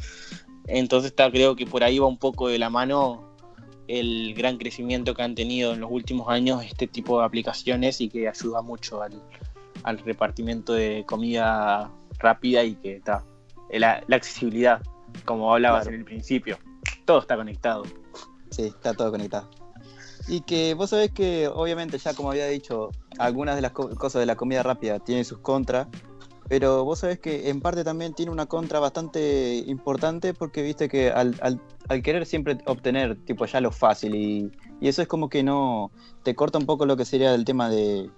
Entonces 0.67 1.11
está, 1.11 1.29
creo 1.31 1.55
que 1.55 1.65
por 1.65 1.83
ahí 1.83 1.99
va 1.99 2.07
un 2.07 2.17
poco 2.17 2.47
de 2.47 2.59
la 2.59 2.69
mano 2.69 3.29
el 3.87 4.35
gran 4.35 4.57
crecimiento 4.57 5.15
que 5.15 5.23
han 5.23 5.33
tenido 5.33 5.73
en 5.73 5.79
los 5.79 5.89
últimos 5.91 6.29
años 6.29 6.63
este 6.63 6.87
tipo 6.87 7.19
de 7.19 7.25
aplicaciones 7.25 7.99
y 8.01 8.09
que 8.09 8.29
ayuda 8.29 8.61
mucho 8.61 9.01
al, 9.01 9.99
repartimiento 10.05 10.73
de 10.73 11.03
comida 11.07 11.91
rápida 12.19 12.63
y 12.63 12.75
que 12.75 12.97
está, 12.97 13.23
la 13.71 14.03
accesibilidad 14.11 14.81
como 15.25 15.51
hablabas 15.51 15.87
en 15.87 15.95
el 15.95 16.05
principio. 16.05 16.59
Todo 17.05 17.19
está 17.19 17.35
conectado. 17.35 17.83
Sí, 18.51 18.63
está 18.63 18.93
todo 18.93 19.11
conectado. 19.11 19.49
Y 20.27 20.41
que 20.41 20.73
vos 20.73 20.91
sabés 20.91 21.11
que, 21.11 21.47
obviamente, 21.47 21.97
ya 21.97 22.13
como 22.13 22.31
había 22.31 22.47
dicho, 22.47 22.91
algunas 23.17 23.55
de 23.55 23.61
las 23.61 23.71
cosas 23.71 24.19
de 24.19 24.25
la 24.25 24.35
comida 24.35 24.63
rápida 24.63 24.99
tienen 24.99 25.25
sus 25.25 25.39
contras, 25.39 25.87
pero 26.49 26.83
vos 26.83 26.99
sabés 26.99 27.19
que 27.19 27.49
en 27.49 27.61
parte 27.61 27.83
también 27.83 28.13
tiene 28.15 28.31
una 28.31 28.47
contra 28.47 28.79
bastante 28.79 29.57
importante 29.67 30.33
porque 30.33 30.63
viste 30.63 30.89
que 30.89 31.11
al, 31.11 31.61
querer 32.03 32.25
siempre 32.25 32.57
obtener 32.65 33.23
tipo 33.23 33.45
ya 33.45 33.61
lo 33.61 33.71
fácil 33.71 34.15
y, 34.15 34.51
eso 34.81 35.03
es 35.03 35.07
como 35.07 35.29
que 35.29 35.43
no 35.43 35.91
te 36.23 36.33
corta 36.35 36.57
un 36.57 36.65
poco 36.65 36.85
lo 36.87 36.97
que 36.97 37.05
sería 37.05 37.35
el 37.35 37.45
tema 37.45 37.69
de, 37.69 38.09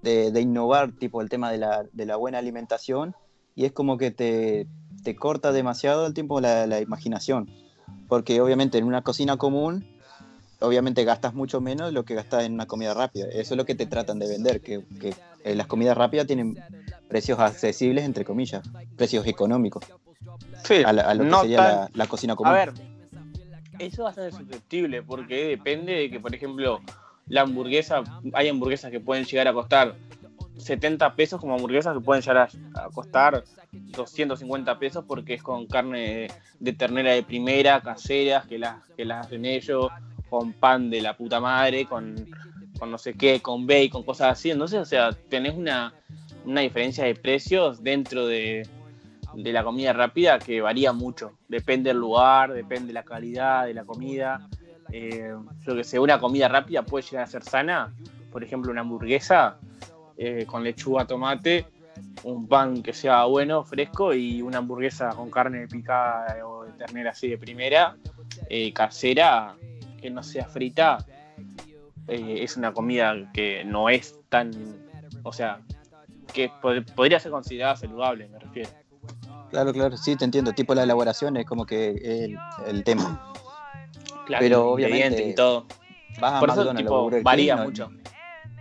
de, 0.00 0.40
innovar, 0.40 0.92
tipo 0.92 1.20
el 1.20 1.28
tema 1.28 1.52
de 1.52 1.58
la, 1.58 1.84
de 1.92 2.06
la 2.06 2.16
buena 2.16 2.38
alimentación 2.38 3.14
y 3.54 3.66
es 3.66 3.72
como 3.72 3.98
que 3.98 4.10
te, 4.10 4.66
te 5.04 5.14
corta 5.14 5.52
demasiado 5.52 6.06
el 6.06 6.14
tiempo 6.14 6.40
la, 6.40 6.66
la 6.66 6.80
imaginación. 6.80 7.50
Porque 8.08 8.40
obviamente 8.40 8.78
en 8.78 8.84
una 8.84 9.02
cocina 9.02 9.36
común, 9.36 9.86
obviamente 10.62 11.04
gastas 11.04 11.34
mucho 11.34 11.60
menos 11.60 11.88
de 11.88 11.92
lo 11.92 12.04
que 12.04 12.14
gastas 12.14 12.44
en 12.44 12.54
una 12.54 12.66
comida 12.66 12.94
rápida. 12.94 13.26
Eso 13.26 13.54
es 13.54 13.58
lo 13.58 13.64
que 13.64 13.74
te 13.74 13.86
tratan 13.86 14.18
de 14.18 14.28
vender, 14.28 14.60
que, 14.60 14.84
que 15.00 15.14
eh, 15.44 15.54
las 15.54 15.66
comidas 15.66 15.96
rápidas 15.96 16.26
tienen 16.26 16.56
precios 17.08 17.38
accesibles, 17.38 18.04
entre 18.04 18.24
comillas, 18.24 18.62
precios 18.96 19.26
económicos. 19.26 19.84
Sí, 20.64 20.82
a, 20.84 20.92
lo 20.92 21.24
que 21.24 21.36
sería 21.40 21.88
la, 21.92 22.06
cocina 22.06 22.36
común. 22.36 22.52
A 22.52 22.56
ver, 22.56 22.72
eso 23.78 23.94
es 23.94 23.98
bastante 23.98 24.36
susceptible, 24.36 25.02
porque 25.02 25.46
depende 25.46 25.92
de 25.92 26.10
que, 26.10 26.20
por 26.20 26.34
ejemplo, 26.34 26.80
la 27.26 27.42
hamburguesa, 27.42 28.02
hay 28.32 28.48
hamburguesas 28.48 28.90
que 28.90 29.00
pueden 29.00 29.24
llegar 29.24 29.48
a 29.48 29.52
costar 29.52 29.96
70 30.56 31.16
pesos 31.16 31.40
como 31.40 31.54
hamburguesas 31.54 31.94
que 31.94 32.00
pueden 32.00 32.22
llegar 32.22 32.48
a, 32.74 32.88
costar 32.90 33.44
250 33.72 34.78
pesos 34.78 35.04
porque 35.06 35.34
es 35.34 35.42
con 35.42 35.66
carne 35.66 36.28
de, 36.60 36.72
ternera 36.72 37.12
de 37.12 37.22
primera, 37.22 37.80
caseras, 37.80 38.46
que 38.46 38.58
las, 38.58 38.76
que 38.96 39.04
las 39.04 39.26
hacen 39.26 39.44
ellos, 39.44 39.90
con 40.32 40.54
pan 40.54 40.88
de 40.88 41.02
la 41.02 41.14
puta 41.14 41.40
madre, 41.40 41.84
con, 41.84 42.14
no 42.80 42.96
sé 42.96 43.12
qué, 43.12 43.40
con 43.40 43.66
bacon, 43.66 44.02
cosas 44.02 44.32
así. 44.32 44.50
Entonces, 44.50 44.80
o 44.80 44.86
sea, 44.86 45.12
tenés 45.12 45.52
una, 45.54 45.92
diferencia 46.46 47.04
de 47.04 47.14
precios 47.14 47.82
dentro 47.82 48.26
de, 48.26 48.66
la 49.34 49.62
comida 49.62 49.92
rápida 49.92 50.38
que 50.38 50.62
varía 50.62 50.94
mucho. 50.94 51.32
Depende 51.48 51.90
del 51.90 51.98
lugar, 51.98 52.54
depende 52.54 52.86
de 52.86 52.92
la 52.94 53.02
calidad 53.02 53.66
de 53.66 53.74
la 53.74 53.84
comida. 53.84 54.48
Eh, 54.90 55.34
yo 55.66 55.76
que 55.76 55.84
sé, 55.84 55.98
una 55.98 56.18
comida 56.18 56.48
rápida 56.48 56.82
puede 56.82 57.04
llegar 57.04 57.24
a 57.24 57.26
ser 57.26 57.42
sana. 57.42 57.94
Por 58.30 58.42
ejemplo, 58.42 58.72
una 58.72 58.80
hamburguesa 58.80 59.58
eh, 60.16 60.46
con 60.46 60.64
lechuga, 60.64 61.04
tomate, 61.04 61.66
un 62.22 62.48
pan 62.48 62.82
que 62.82 62.94
sea 62.94 63.24
bueno, 63.24 63.64
fresco 63.64 64.14
y 64.14 64.40
una 64.40 64.58
hamburguesa 64.58 65.10
con 65.10 65.30
carne 65.30 65.68
picada 65.68 66.38
o 66.46 66.64
de 66.64 66.72
ternera 66.72 67.10
así 67.10 67.28
de 67.28 67.36
primera, 67.36 67.96
eh, 68.48 68.72
casera, 68.72 69.56
que 70.02 70.10
no 70.10 70.22
sea 70.22 70.46
frita, 70.46 70.98
eh, 72.08 72.38
es 72.40 72.56
una 72.56 72.72
comida 72.72 73.14
que 73.32 73.64
no 73.64 73.88
es 73.88 74.18
tan, 74.28 74.50
o 75.22 75.32
sea, 75.32 75.62
que 76.34 76.50
podría 76.94 77.18
ser 77.20 77.32
considerada 77.32 77.76
saludable, 77.76 78.28
me 78.28 78.38
refiero. 78.38 78.70
Claro, 79.50 79.72
claro, 79.72 79.96
sí, 79.96 80.16
te 80.16 80.24
entiendo. 80.24 80.52
Tipo 80.52 80.74
la 80.74 80.82
elaboración 80.82 81.36
es 81.36 81.46
como 81.46 81.66
que 81.66 81.90
el, 81.90 82.36
el 82.66 82.84
tema. 82.84 83.32
Claro, 84.26 84.42
pero 84.42 84.70
obviamente 84.70 85.28
y 85.28 85.34
todo. 85.34 85.66
Por 86.40 86.50
eso 86.50 86.74
tipo, 86.74 87.10
varía 87.22 87.56
mucho 87.56 87.90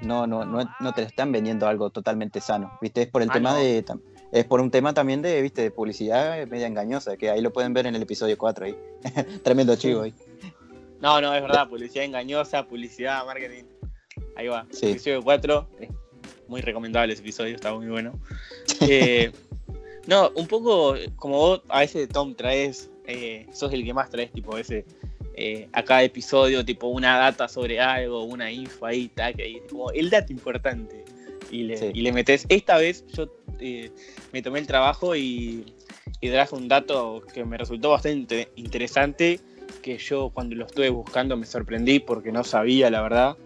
no, 0.01 0.27
no, 0.27 0.45
no, 0.45 0.69
no 0.80 0.93
te 0.93 1.04
están 1.04 1.32
vendiendo 1.32 1.67
algo 1.67 1.89
totalmente 1.89 2.41
sano, 2.41 2.77
¿viste? 2.82 3.04
Es 3.04 3.08
por 3.08 3.21
el 3.21 3.30
ah, 3.30 3.34
tema 3.34 3.56
de 3.56 3.86
es 4.32 4.45
por 4.45 4.62
un 4.62 4.71
tema 4.71 4.93
también 4.93 5.21
de, 5.21 5.41
¿viste? 5.41 5.62
de 5.62 5.71
publicidad 5.71 6.47
media 6.47 6.67
engañosa, 6.67 7.17
que 7.17 7.30
ahí 7.30 7.41
lo 7.41 7.51
pueden 7.51 7.73
ver 7.73 7.86
en 7.86 7.95
el 7.95 8.01
episodio 8.01 8.38
4 8.38 8.65
ahí. 8.65 8.77
Tremendo 9.43 9.75
chivo 9.75 10.01
ahí. 10.01 10.13
No, 11.01 11.19
no, 11.19 11.33
es 11.33 11.41
verdad, 11.41 11.67
publicidad 11.67 12.05
engañosa, 12.05 12.67
publicidad, 12.67 13.25
marketing. 13.25 13.63
Ahí 14.35 14.47
va. 14.47 14.67
Episodio 14.71 15.23
4. 15.23 15.67
muy 16.47 16.61
recomendable 16.61 17.13
ese 17.13 17.23
episodio, 17.23 17.55
está 17.55 17.73
muy 17.73 17.87
bueno. 17.87 18.19
Eh, 18.81 19.31
no, 20.07 20.31
un 20.35 20.45
poco 20.47 20.95
como 21.15 21.37
vos 21.37 21.61
a 21.69 21.79
veces, 21.79 22.07
Tom, 22.09 22.35
traes, 22.35 22.91
eh, 23.07 23.47
sos 23.51 23.73
el 23.73 23.83
que 23.83 23.95
más 23.95 24.11
traes, 24.11 24.31
tipo, 24.31 24.55
ese. 24.57 24.85
Eh, 25.33 25.67
a 25.73 25.83
cada 25.83 26.03
episodio, 26.03 26.63
tipo, 26.63 26.87
una 26.87 27.17
data 27.17 27.47
sobre 27.47 27.79
algo, 27.79 28.23
una 28.23 28.51
info 28.51 28.85
ahí, 28.85 29.07
tac, 29.07 29.39
ahí, 29.39 29.59
como 29.69 29.89
el 29.91 30.11
dato 30.11 30.31
importante. 30.31 31.03
Y 31.49 31.63
le, 31.63 31.91
y 31.95 32.01
le 32.01 32.11
metes. 32.11 32.45
Esta 32.47 32.77
vez 32.77 33.05
yo 33.07 33.27
me 34.31 34.41
tomé 34.41 34.59
el 34.59 34.67
trabajo 34.67 35.15
y, 35.15 35.73
y 36.19 36.29
traje 36.29 36.55
un 36.55 36.67
dato 36.67 37.23
que 37.33 37.43
me 37.43 37.57
resultó 37.57 37.89
bastante 37.89 38.51
interesante 38.55 39.39
que 39.82 39.98
yo 39.98 40.30
cuando 40.30 40.56
lo 40.56 40.65
estuve 40.65 40.89
buscando 40.89 41.36
me 41.38 41.46
sorprendí 41.46 42.00
porque 42.00 42.32
no 42.32 42.44
sabía, 42.44 42.89
la 42.89 43.02
verdad, 43.02 43.38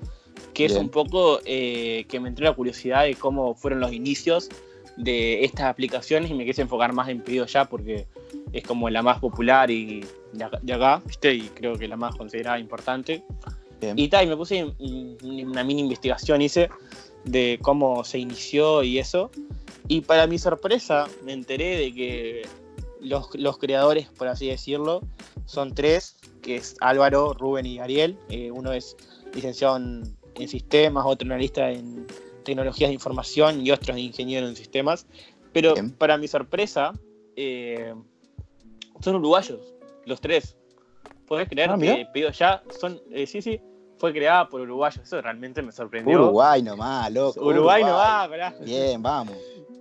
que 0.53 0.65
es 0.65 0.73
un 0.73 0.89
poco 0.89 1.39
eh, 1.45 2.05
que 2.07 2.19
me 2.19 2.29
entró 2.29 2.45
la 2.45 2.53
curiosidad 2.53 3.03
de 3.03 3.15
cómo 3.15 3.55
fueron 3.55 3.79
los 3.79 3.91
inicios 3.91 4.49
de 4.97 5.43
estas 5.43 5.65
aplicaciones 5.65 6.31
y 6.31 6.33
me 6.33 6.45
quise 6.45 6.61
enfocar 6.61 6.93
más 6.93 7.09
en 7.09 7.21
pedido 7.21 7.45
ya 7.45 7.65
porque 7.65 8.07
es 8.53 8.63
como 8.63 8.89
la 8.89 9.01
más 9.01 9.19
popular 9.19 9.69
y 9.69 10.05
de 10.33 10.73
acá, 10.73 11.01
¿viste? 11.05 11.33
Y 11.33 11.41
creo 11.49 11.77
que 11.77 11.87
la 11.87 11.97
más 11.97 12.15
considerada 12.15 12.59
importante. 12.59 13.23
Y 13.95 14.07
tal, 14.07 14.25
y 14.25 14.29
me 14.29 14.37
puse 14.37 14.63
una 15.21 15.63
mini 15.63 15.81
investigación, 15.81 16.41
hice 16.41 16.69
de 17.23 17.59
cómo 17.61 18.03
se 18.03 18.17
inició 18.17 18.83
y 18.83 18.97
eso. 18.97 19.29
Y 19.87 20.01
para 20.01 20.25
mi 20.25 20.39
sorpresa 20.39 21.07
me 21.23 21.33
enteré 21.33 21.77
de 21.77 21.93
que 21.93 22.41
los, 23.05 23.33
los 23.35 23.57
creadores, 23.57 24.09
por 24.09 24.27
así 24.27 24.47
decirlo, 24.47 25.01
son 25.45 25.73
tres 25.73 26.17
que 26.41 26.57
es 26.57 26.75
Álvaro, 26.81 27.33
Rubén 27.33 27.65
y 27.65 27.79
Ariel. 27.79 28.17
Eh, 28.29 28.51
uno 28.51 28.71
es 28.71 28.95
licenciado 29.33 29.77
en, 29.77 30.15
sistemas, 30.47 31.05
otro 31.07 31.25
analista 31.25 31.71
en 31.71 32.05
tecnologías 32.43 32.89
de 32.89 32.93
información 32.93 33.65
y 33.65 33.71
otro 33.71 33.93
es 33.93 33.99
ingeniero 33.99 34.47
en 34.47 34.55
sistemas. 34.55 35.07
Pero 35.53 35.73
para 35.97 36.17
mi 36.17 36.27
sorpresa, 36.27 36.93
eh, 37.35 37.93
son 38.99 39.15
uruguayos, 39.15 39.73
los 40.05 40.19
tres. 40.19 40.57
¿Podés 41.25 41.49
creer 41.49 41.71
ah, 41.71 41.77
que 41.79 42.07
Pido 42.13 42.29
Ya 42.31 42.61
son, 42.79 43.01
eh, 43.11 43.25
sí, 43.25 43.41
sí, 43.41 43.59
fue 43.97 44.11
creada 44.11 44.49
por 44.49 44.61
uruguayos? 44.61 45.03
Eso 45.03 45.21
realmente 45.21 45.61
me 45.61 45.71
sorprendió. 45.71 46.21
Uruguay 46.21 46.61
nomás, 46.61 47.11
loco. 47.11 47.43
Uruguay, 47.43 47.83
nomás, 47.83 48.29
¿verdad? 48.29 48.55
Bien, 48.61 49.01
vamos. 49.01 49.37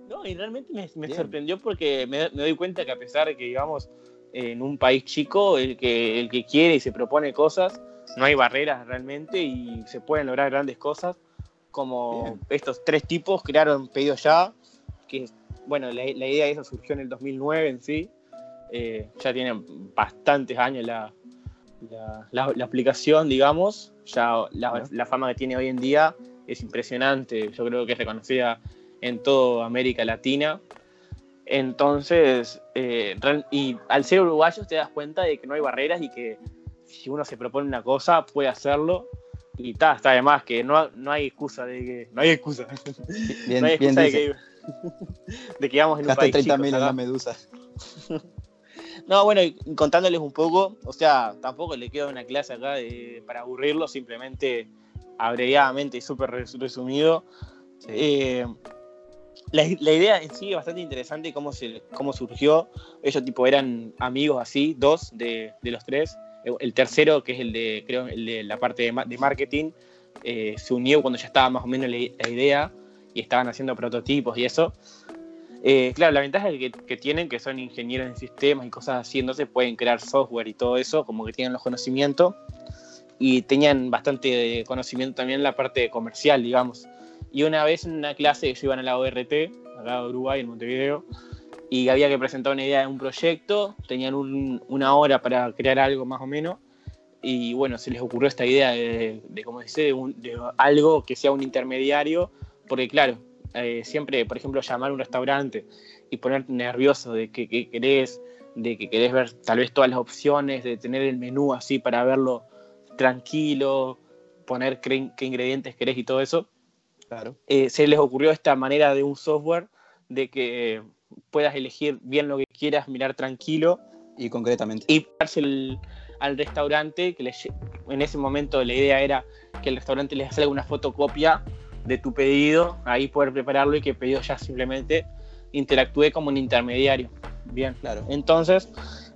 No, 0.09 0.25
y 0.25 0.35
realmente 0.35 0.71
me, 0.73 1.09
sorprendió 1.09 1.57
porque 1.57 2.05
me, 2.07 2.29
me, 2.29 2.43
doy 2.43 2.55
cuenta 2.55 2.85
que 2.85 2.91
a 2.91 2.97
pesar 2.97 3.27
de 3.27 3.35
que, 3.35 3.45
digamos, 3.45 3.89
en 4.33 4.61
un 4.61 4.77
país 4.77 5.05
chico, 5.05 5.57
el 5.57 5.77
que, 5.77 6.19
el 6.19 6.29
que 6.29 6.45
quiere 6.45 6.75
y 6.75 6.79
se 6.79 6.91
propone 6.91 7.33
cosas, 7.33 7.81
no 8.17 8.25
hay 8.25 8.35
barreras 8.35 8.85
realmente 8.85 9.41
y 9.41 9.83
se 9.87 10.01
pueden 10.01 10.27
lograr 10.27 10.51
grandes 10.51 10.77
cosas, 10.77 11.17
como 11.71 12.39
estos 12.49 12.83
tres 12.85 13.03
tipos 13.03 13.43
crearon 13.43 13.87
Pedido 13.87 14.15
Ya, 14.15 14.53
que 15.07 15.25
bueno, 15.67 15.91
la, 15.91 16.05
idea 16.05 16.45
de 16.45 16.51
eso 16.51 16.63
surgió 16.63 16.93
en 16.93 17.01
el 17.01 17.09
2009 17.09 17.69
en 17.69 17.81
sí, 17.81 18.09
eh, 18.71 19.09
ya 19.19 19.33
tiene 19.33 19.61
bastantes 19.95 20.57
años 20.57 20.85
la, 20.85 21.13
la, 22.31 22.53
aplicación, 22.63 23.29
digamos, 23.29 23.93
ya 24.05 24.45
la, 24.51 25.05
fama 25.05 25.29
que 25.29 25.35
tiene 25.35 25.57
hoy 25.57 25.67
en 25.67 25.77
día 25.77 26.15
es 26.47 26.61
impresionante, 26.61 27.51
yo 27.51 27.65
creo 27.65 27.85
que 27.85 27.93
es 27.93 27.97
reconocida 27.97 28.59
en 29.01 29.21
toda 29.21 29.65
América 29.65 30.05
Latina. 30.05 30.59
Entonces, 31.45 32.61
eh, 32.73 33.15
y 33.51 33.77
al 33.87 34.03
ser 34.03 34.21
uruguayos 34.21 34.67
te 34.67 34.75
das 34.75 34.89
cuenta 34.89 35.23
de 35.23 35.37
que 35.39 35.45
no 35.47 35.53
hay 35.53 35.61
barreras 35.61 36.01
y 36.01 36.09
que 36.09 36.39
si 36.85 37.09
uno 37.09 37.23
se 37.23 37.37
propone 37.37 37.67
una 37.67 37.83
cosa 37.83 38.25
puede 38.25 38.49
hacerlo. 38.49 39.07
Y 39.57 39.71
está, 39.71 39.93
está 39.93 40.11
además 40.11 40.43
que 40.43 40.63
no, 40.63 40.89
no 40.89 41.11
hay 41.11 41.27
excusa 41.27 41.65
de 41.65 41.79
que. 41.79 42.09
No 42.13 42.21
hay 42.21 42.31
excusa. 42.31 42.67
Bien, 43.47 43.61
no 43.61 43.67
hay 43.67 43.73
excusa 43.73 44.01
de, 44.01 44.11
que, 44.11 44.35
de 45.59 45.69
que 45.69 45.79
vamos 45.79 45.99
en 45.99 46.09
un 46.09 46.15
país 46.15 46.31
30 46.31 46.57
mil 46.57 46.73
en 46.73 46.79
la 46.79 46.93
medusa. 46.93 47.35
No, 49.07 49.23
bueno, 49.23 49.41
contándoles 49.75 50.19
un 50.19 50.31
poco, 50.31 50.77
o 50.83 50.93
sea, 50.93 51.35
tampoco 51.41 51.75
le 51.75 51.89
queda 51.89 52.07
una 52.07 52.23
clase 52.23 52.53
acá 52.53 52.73
de, 52.73 53.23
para 53.27 53.41
aburrirlo, 53.41 53.87
simplemente 53.87 54.67
abreviadamente 55.19 55.97
y 55.97 56.01
súper 56.01 56.31
resumido. 56.31 57.23
Eh, 57.87 58.45
la, 59.51 59.63
idea 59.63 60.21
en 60.21 60.33
sí 60.33 60.49
es 60.49 60.55
bastante 60.55 60.81
interesante 60.81 61.33
cómo, 61.33 61.51
se, 61.51 61.81
cómo 61.93 62.13
surgió. 62.13 62.69
Ellos 63.03 63.23
tipo 63.23 63.45
eran 63.47 63.93
amigos 63.99 64.41
así, 64.41 64.75
dos 64.77 65.11
de, 65.13 65.53
los 65.61 65.85
tres. 65.85 66.17
El 66.59 66.73
tercero, 66.73 67.23
que 67.23 67.33
es 67.33 67.39
el 67.39 67.53
de, 67.53 67.83
creo, 67.87 68.07
el 68.07 68.25
de 68.25 68.43
la 68.43 68.57
parte 68.57 68.83
de, 68.83 69.17
marketing, 69.17 69.71
eh, 70.23 70.55
se 70.57 70.73
unió 70.73 71.01
cuando 71.01 71.17
ya 71.17 71.27
estaba 71.27 71.49
más 71.49 71.63
o 71.63 71.67
menos 71.67 71.89
la, 71.89 71.97
idea 72.29 72.71
y 73.13 73.21
estaban 73.21 73.47
haciendo 73.47 73.75
prototipos 73.75 74.37
y 74.37 74.45
eso. 74.45 74.73
Eh, 75.63 75.93
claro, 75.95 76.13
la 76.13 76.21
ventaja 76.21 76.49
que, 76.51 76.71
que, 76.71 76.97
tienen, 76.97 77.27
que 77.29 77.39
son 77.39 77.57
ingenieros 77.57 78.07
en 78.07 78.15
sistemas 78.15 78.67
y 78.67 78.69
cosas 78.69 79.07
así, 79.07 79.23
pueden 79.51 79.75
crear 79.75 79.99
software 79.99 80.47
y 80.47 80.53
todo 80.53 80.77
eso, 80.77 81.05
como 81.05 81.25
que 81.25 81.33
tienen 81.33 81.53
los 81.53 81.63
conocimientos. 81.63 82.35
Y 83.17 83.43
tenían 83.43 83.89
bastante 83.89 84.63
conocimiento 84.67 85.15
también 85.15 85.39
en 85.39 85.43
la 85.43 85.55
parte 85.55 85.89
comercial, 85.89 86.43
digamos. 86.43 86.85
Y 87.35 87.43
una 87.43 87.65
vez 87.65 87.83
en 87.83 87.95
una 87.95 88.15
clase, 88.15 88.47
ellos 88.47 88.63
iban 88.63 88.79
a 88.79 88.81
la 88.81 88.97
ORT, 88.97 89.33
acá 89.77 90.01
de 90.01 90.07
Uruguay, 90.07 90.39
en 90.39 90.47
Montevideo, 90.47 91.03
y 91.69 91.89
había 91.89 92.07
que 92.07 92.17
presentar 92.17 92.53
una 92.53 92.63
idea 92.63 92.79
de 92.79 92.87
un 92.87 92.97
proyecto, 92.97 93.75
tenían 93.89 94.13
una 94.15 94.95
hora 94.95 95.21
para 95.21 95.51
crear 95.51 95.77
algo 95.77 96.05
más 96.05 96.21
o 96.21 96.27
menos, 96.27 96.59
y 97.21 97.53
bueno, 97.53 97.77
se 97.77 97.91
les 97.91 98.01
ocurrió 98.01 98.29
esta 98.29 98.45
idea 98.45 98.71
de, 98.71 99.21
como 99.43 99.59
dice, 99.59 99.93
de, 100.15 100.39
algo 100.55 101.03
que 101.03 101.17
sea 101.17 101.33
un 101.33 101.43
intermediario, 101.43 102.31
porque 102.69 102.87
claro, 102.87 103.17
eh, 103.53 103.81
siempre, 103.83 104.25
por 104.25 104.37
ejemplo, 104.37 104.61
llamar 104.61 104.91
a 104.91 104.93
un 104.93 104.99
restaurante 104.99 105.65
y 106.09 106.15
ponerte 106.15 106.53
nervioso 106.53 107.11
de 107.11 107.31
que, 107.31 107.49
querés, 107.69 108.21
de 108.55 108.77
que 108.77 108.89
querés 108.89 109.11
ver 109.11 109.33
tal 109.41 109.57
vez 109.57 109.73
todas 109.73 109.89
las 109.89 109.99
opciones, 109.99 110.63
de 110.63 110.77
tener 110.77 111.01
el 111.01 111.17
menú 111.17 111.53
así 111.53 111.79
para 111.79 112.05
verlo 112.05 112.43
tranquilo, 112.97 113.99
poner 114.47 114.79
qué 114.79 115.11
ingredientes 115.19 115.75
querés 115.75 115.97
y 115.97 116.05
todo 116.05 116.21
eso, 116.21 116.47
Claro. 117.07 117.35
Eh, 117.47 117.69
se 117.69 117.87
les 117.87 117.99
ocurrió 117.99 118.31
esta 118.31 118.55
manera 118.55 118.93
de 118.93 119.03
un 119.03 119.15
software 119.15 119.67
de 120.09 120.29
que 120.29 120.81
puedas 121.31 121.55
elegir 121.55 121.99
bien 122.01 122.27
lo 122.27 122.37
que 122.37 122.45
quieras, 122.45 122.87
mirar 122.87 123.13
tranquilo. 123.15 123.79
Y 124.17 124.29
concretamente. 124.29 124.85
Y 124.87 125.07
al 126.19 126.37
restaurante, 126.37 127.13
que 127.15 127.33
en 127.89 128.01
ese 128.01 128.17
momento 128.17 128.63
la 128.63 128.73
idea 128.73 129.01
era 129.01 129.25
que 129.61 129.69
el 129.69 129.75
restaurante 129.75 130.15
les 130.15 130.37
haga 130.37 130.47
una 130.47 130.63
fotocopia 130.63 131.43
de 131.85 131.97
tu 131.97 132.13
pedido, 132.13 132.77
ahí 132.85 133.07
poder 133.07 133.31
prepararlo 133.33 133.75
y 133.75 133.81
que 133.81 133.91
el 133.91 133.97
pedido 133.97 134.21
ya 134.21 134.37
simplemente 134.37 135.05
interactúe 135.51 136.11
como 136.11 136.29
un 136.29 136.37
intermediario. 136.37 137.09
Bien, 137.45 137.75
claro. 137.79 138.05
Entonces, 138.09 138.69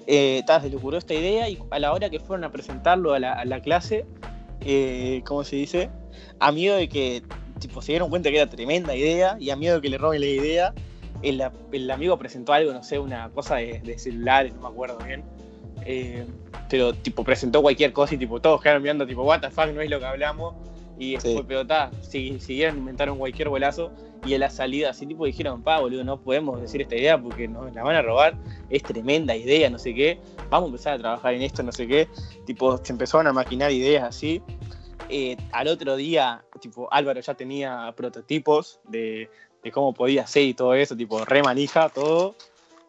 eh, 0.07 0.43
se 0.47 0.69
les 0.69 0.75
ocurrió 0.75 0.99
esta 0.99 1.13
idea 1.13 1.49
y 1.49 1.57
a 1.71 1.79
la 1.79 1.93
hora 1.93 2.09
que 2.09 2.19
fueron 2.19 2.43
a 2.43 2.51
presentarlo 2.51 3.13
a 3.13 3.19
la, 3.19 3.61
clase, 3.61 4.05
eh, 4.61 5.21
¿cómo 5.25 5.43
se 5.43 5.55
dice? 5.55 5.89
A 6.39 6.51
miedo 6.51 6.75
de 6.75 6.89
que 6.89 7.23
tipo, 7.59 7.81
se 7.81 7.91
dieron 7.91 8.09
cuenta 8.09 8.29
que 8.29 8.37
era 8.37 8.49
tremenda 8.49 8.95
idea 8.95 9.37
y 9.39 9.49
a 9.49 9.55
miedo 9.55 9.75
de 9.75 9.81
que 9.81 9.89
le 9.89 9.97
roben 9.97 10.21
la 10.21 10.27
idea, 10.27 10.73
el, 11.21 11.91
amigo 11.91 12.17
presentó 12.17 12.53
algo, 12.53 12.71
no 12.73 12.83
sé, 12.83 12.99
una 12.99 13.29
cosa 13.29 13.55
de, 13.55 13.97
celulares, 13.97 14.53
no 14.55 14.61
me 14.61 14.67
acuerdo 14.67 14.97
bien. 15.05 15.23
Eh, 15.85 16.25
pero 16.69 16.93
tipo 16.93 17.23
presentó 17.23 17.61
cualquier 17.61 17.93
cosa 17.93 18.15
y 18.15 18.17
tipo 18.17 18.39
todos 18.39 18.61
quedaron 18.61 18.83
mirando 18.83 19.07
tipo 19.07 19.23
what 19.23 19.39
the 19.39 19.49
fuck 19.49 19.67
no 19.73 19.81
es 19.81 19.89
lo 19.89 19.97
que 19.97 20.05
hablamos 20.05 20.53
y 20.99 21.13
después 21.13 21.45
pero 21.47 21.61
está 21.61 21.89
siguieron 22.01 22.77
inventaron 22.77 23.17
cualquier 23.17 23.47
bolazo 23.47 23.91
y 24.25 24.33
en 24.33 24.41
la 24.41 24.49
salida 24.49 24.89
así 24.89 25.05
tipo 25.05 25.25
dijeron 25.25 25.63
pa 25.63 25.79
boludo 25.79 26.03
no 26.03 26.19
podemos 26.19 26.61
decir 26.61 26.81
esta 26.81 26.95
idea 26.95 27.19
porque 27.19 27.47
nos 27.47 27.73
la 27.73 27.83
van 27.83 27.95
a 27.95 28.01
robar 28.01 28.35
es 28.69 28.83
tremenda 28.83 29.35
idea 29.35 29.69
no 29.69 29.79
sé 29.79 29.95
qué 29.95 30.19
vamos 30.49 30.67
a 30.67 30.71
empezar 30.71 30.93
a 30.95 30.97
trabajar 30.99 31.33
en 31.33 31.41
esto 31.43 31.63
no 31.63 31.71
sé 31.71 31.87
qué 31.87 32.07
tipo 32.45 32.77
se 32.77 32.91
empezaron 32.91 33.27
a 33.27 33.33
maquinar 33.33 33.71
ideas 33.71 34.03
así 34.03 34.41
eh, 35.09 35.37
al 35.51 35.67
otro 35.67 35.95
día, 35.95 36.43
tipo, 36.61 36.87
Álvaro 36.91 37.19
ya 37.19 37.33
tenía 37.33 37.91
prototipos 37.97 38.79
de, 38.87 39.29
cómo 39.73 39.93
podía 39.93 40.27
ser 40.27 40.43
y 40.43 40.53
todo 40.53 40.75
eso, 40.75 40.95
tipo, 40.95 41.25
re 41.25 41.41
manija, 41.41 41.89
todo. 41.89 42.35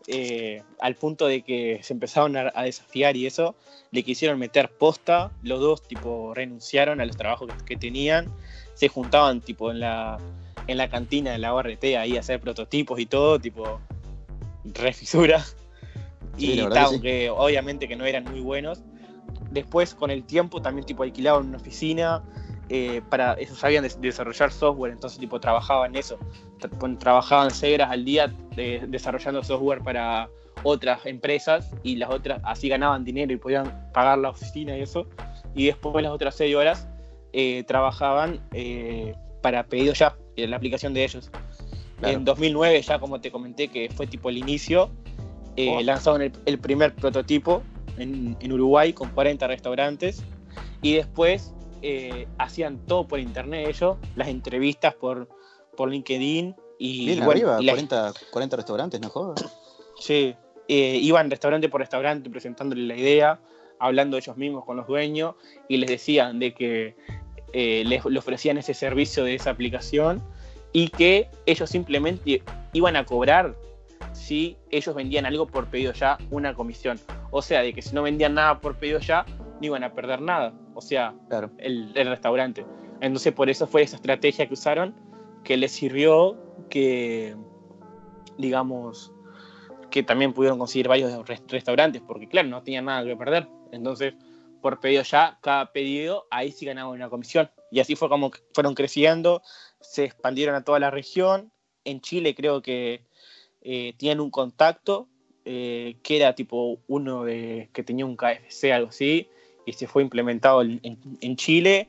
Eh, 0.07 0.63
al 0.81 0.97
punto 0.97 1.27
de 1.27 1.43
que 1.43 1.81
se 1.83 1.93
empezaron 1.93 2.37
a, 2.37 2.63
desafiar 2.63 3.17
y 3.17 3.27
eso, 3.27 3.55
le 3.91 4.03
quisieron 4.03 4.39
meter 4.39 4.69
posta, 4.69 5.31
los 5.43 5.61
dos 5.61 5.83
tipo 5.83 6.35
renunciaron 6.35 7.01
a 7.01 7.07
los 7.07 7.17
trabajos 7.17 7.51
que, 7.65 7.77
tenían, 7.77 8.27
se 8.75 8.89
juntaban 8.89 9.41
tipo 9.41 9.71
en 9.71 9.81
la, 9.81 10.19
en 10.67 10.79
la 10.79 10.91
cantina 10.91 11.33
de 11.33 11.39
la 11.39 11.55
ORT 11.55 11.85
ahí 11.99 12.17
a 12.17 12.21
hacer 12.21 12.41
prototipos 12.41 12.99
y 12.99 13.07
todo, 13.07 13.39
tipo 13.39 13.81
re 14.65 14.93
fisura. 14.93 15.45
y 16.37 16.61
aunque 16.61 17.31
obviamente 17.31 17.87
que 17.87 17.97
no 17.97 18.05
eran 18.05 18.25
muy 18.25 18.41
buenos, 18.41 18.83
Después, 19.51 19.95
con 19.95 20.11
el 20.11 20.25
tiempo, 20.25 20.63
también 20.63 20.87
tipo 20.87 21.03
alquilaban 21.03 21.47
una 21.47 21.57
oficina. 21.57 22.23
Eh, 22.69 23.03
para 23.09 23.33
eso 23.35 23.57
sabían 23.57 23.85
desarrollar 24.01 24.53
software, 24.53 24.93
entonces 24.93 25.19
tipo 25.19 25.41
trabajaban 25.41 25.97
eso. 25.97 26.19
Trabajaban 26.99 27.51
cegas 27.51 27.91
al 27.91 28.05
día 28.05 28.33
desarrollando 28.87 29.43
software 29.43 29.83
para 29.83 30.29
otras 30.63 31.05
empresas 31.05 31.71
y 31.83 31.97
las 31.97 32.11
otras 32.11 32.41
así 32.45 32.69
ganaban 32.69 33.03
dinero 33.05 33.33
y 33.33 33.37
podían 33.39 33.91
pagar 33.93 34.19
la 34.19 34.31
oficina 34.31 34.77
y 34.77 34.83
eso. 34.83 35.07
Y 35.55 35.67
después 35.67 36.01
las 36.03 36.13
otras 36.13 36.37
seis 36.37 36.55
horas 36.55 36.87
eh, 37.33 37.65
trabajaban 37.67 38.41
para 39.43 39.65
pedido 39.65 39.93
ya, 39.95 40.15
en 40.37 40.51
la 40.51 40.57
aplicación 40.57 40.95
de 40.95 41.05
ellos. 41.05 41.29
En 42.03 42.25
2009, 42.25 42.81
ya 42.83 42.99
como 42.99 43.21
te 43.21 43.31
comenté, 43.33 43.69
que 43.69 43.91
fue 43.91 44.07
tipo 44.07 44.31
el 44.31 44.39
inicio, 44.39 44.91
oh. 45.57 45.81
lanzaron 45.83 46.23
el, 46.23 46.59
primer 46.59 46.95
prototipo 46.95 47.63
en, 48.01 48.37
en, 48.41 48.53
Uruguay 48.53 48.93
con 48.93 49.11
40 49.11 49.47
restaurantes 49.47 50.23
y 50.83 50.95
después 50.95 51.55
hacían 52.39 52.79
todo 52.87 53.09
por 53.09 53.21
internet 53.21 53.67
ellos, 53.69 53.97
las 54.15 54.29
entrevistas 54.29 54.95
por, 54.95 55.29
por 55.77 55.91
LinkedIn 55.91 56.55
y... 56.79 57.07
Bien, 57.07 57.23
arriba, 57.23 57.57
40, 57.57 58.13
40 58.31 58.57
restaurantes, 58.57 59.01
¿no 59.01 59.09
jodas? 59.09 59.47
Sí, 59.99 60.35
eh, 60.73 60.99
iban 61.03 61.29
restaurante 61.31 61.69
por 61.69 61.81
restaurante 61.81 62.31
presentándole 62.31 62.83
la 62.87 62.97
idea, 62.97 63.41
hablando 63.81 64.17
ellos 64.17 64.37
mismos 64.37 64.65
con 64.65 64.77
los 64.77 64.87
dueños 64.87 65.35
y 65.69 65.79
les 65.79 65.91
decían 65.91 66.39
de 66.39 66.55
que 66.55 66.95
eh, 67.53 67.83
les, 67.85 68.05
ofrecían 68.05 68.57
ese 68.57 68.73
servicio 68.73 69.25
de 69.25 69.35
esa 69.35 69.51
aplicación 69.51 70.23
y 70.73 70.89
que 70.89 71.29
ellos 71.45 71.69
simplemente 71.69 72.45
iban 72.73 72.95
a 72.95 73.05
cobrar 73.05 73.57
si 74.13 74.57
ellos 74.71 74.95
vendían 74.95 75.27
algo 75.27 75.49
por 75.49 75.67
pedido 75.67 75.93
ya 75.93 76.19
una 76.31 76.55
comisión. 76.55 77.01
O 77.31 77.43
sea, 77.43 77.63
de 77.63 77.73
que 77.73 77.83
si 77.83 77.95
no 77.95 78.03
vendían 78.03 78.35
nada 78.35 78.61
por 78.61 78.77
pedido 78.77 78.99
ya, 78.99 79.25
no 79.27 79.67
iban 79.67 79.85
a 79.85 79.93
perder 79.93 80.21
nada. 80.21 80.53
O 80.75 80.81
sea, 80.81 81.15
el, 81.59 81.93
el, 81.95 82.09
restaurante. 82.09 82.65
Entonces, 83.01 83.33
por 83.33 83.49
eso 83.51 83.67
fue 83.67 83.83
esa 83.83 83.97
estrategia 83.97 84.47
que 84.47 84.55
usaron 84.55 84.95
que 85.45 85.57
les 85.57 85.73
sirvió 85.73 86.37
que, 86.69 87.37
digamos, 88.39 89.13
que 89.91 90.03
también 90.03 90.33
pudieron 90.33 90.59
conseguir 90.59 90.89
varios 90.89 91.27
restaurantes, 91.49 92.03
porque 92.07 92.29
claro, 92.29 92.49
no 92.49 92.63
tenían 92.63 92.87
nada 92.87 93.05
que 93.05 93.17
perder. 93.17 93.49
Entonces, 93.73 94.15
por 94.61 94.81
pedido 94.81 95.03
ya, 95.03 95.39
cada 95.41 95.73
pedido, 95.73 96.27
ahí 96.31 96.53
sí 96.53 96.67
ganaban 96.67 96.95
una 96.95 97.09
comisión. 97.09 97.51
Y 97.71 97.81
así 97.81 97.97
fue 97.97 98.09
como 98.09 98.31
fueron 98.55 98.75
creciendo, 98.75 99.43
se 99.81 100.05
expandieron 100.05 100.55
a 100.55 100.65
toda 100.65 100.79
la 100.79 100.91
región. 100.91 101.53
En 101.85 102.01
Chile 102.01 102.35
creo 102.35 102.63
que 102.63 103.07
eh, 103.63 103.95
tienen 103.97 104.21
un 104.21 104.31
contacto 104.31 105.09
eh, 105.45 105.97
que 106.03 106.17
era 106.17 106.35
tipo 106.35 106.79
uno 106.89 107.25
de, 107.25 107.69
que 107.73 107.83
tenía 107.83 108.07
un 108.07 108.17
KFC, 108.17 108.73
algo 108.73 108.89
así, 108.89 109.29
y 109.67 109.73
se 109.73 109.87
fue 109.87 110.03
implementado 110.03 110.63
en, 110.63 110.81
en 110.83 111.37
Chile. 111.37 111.89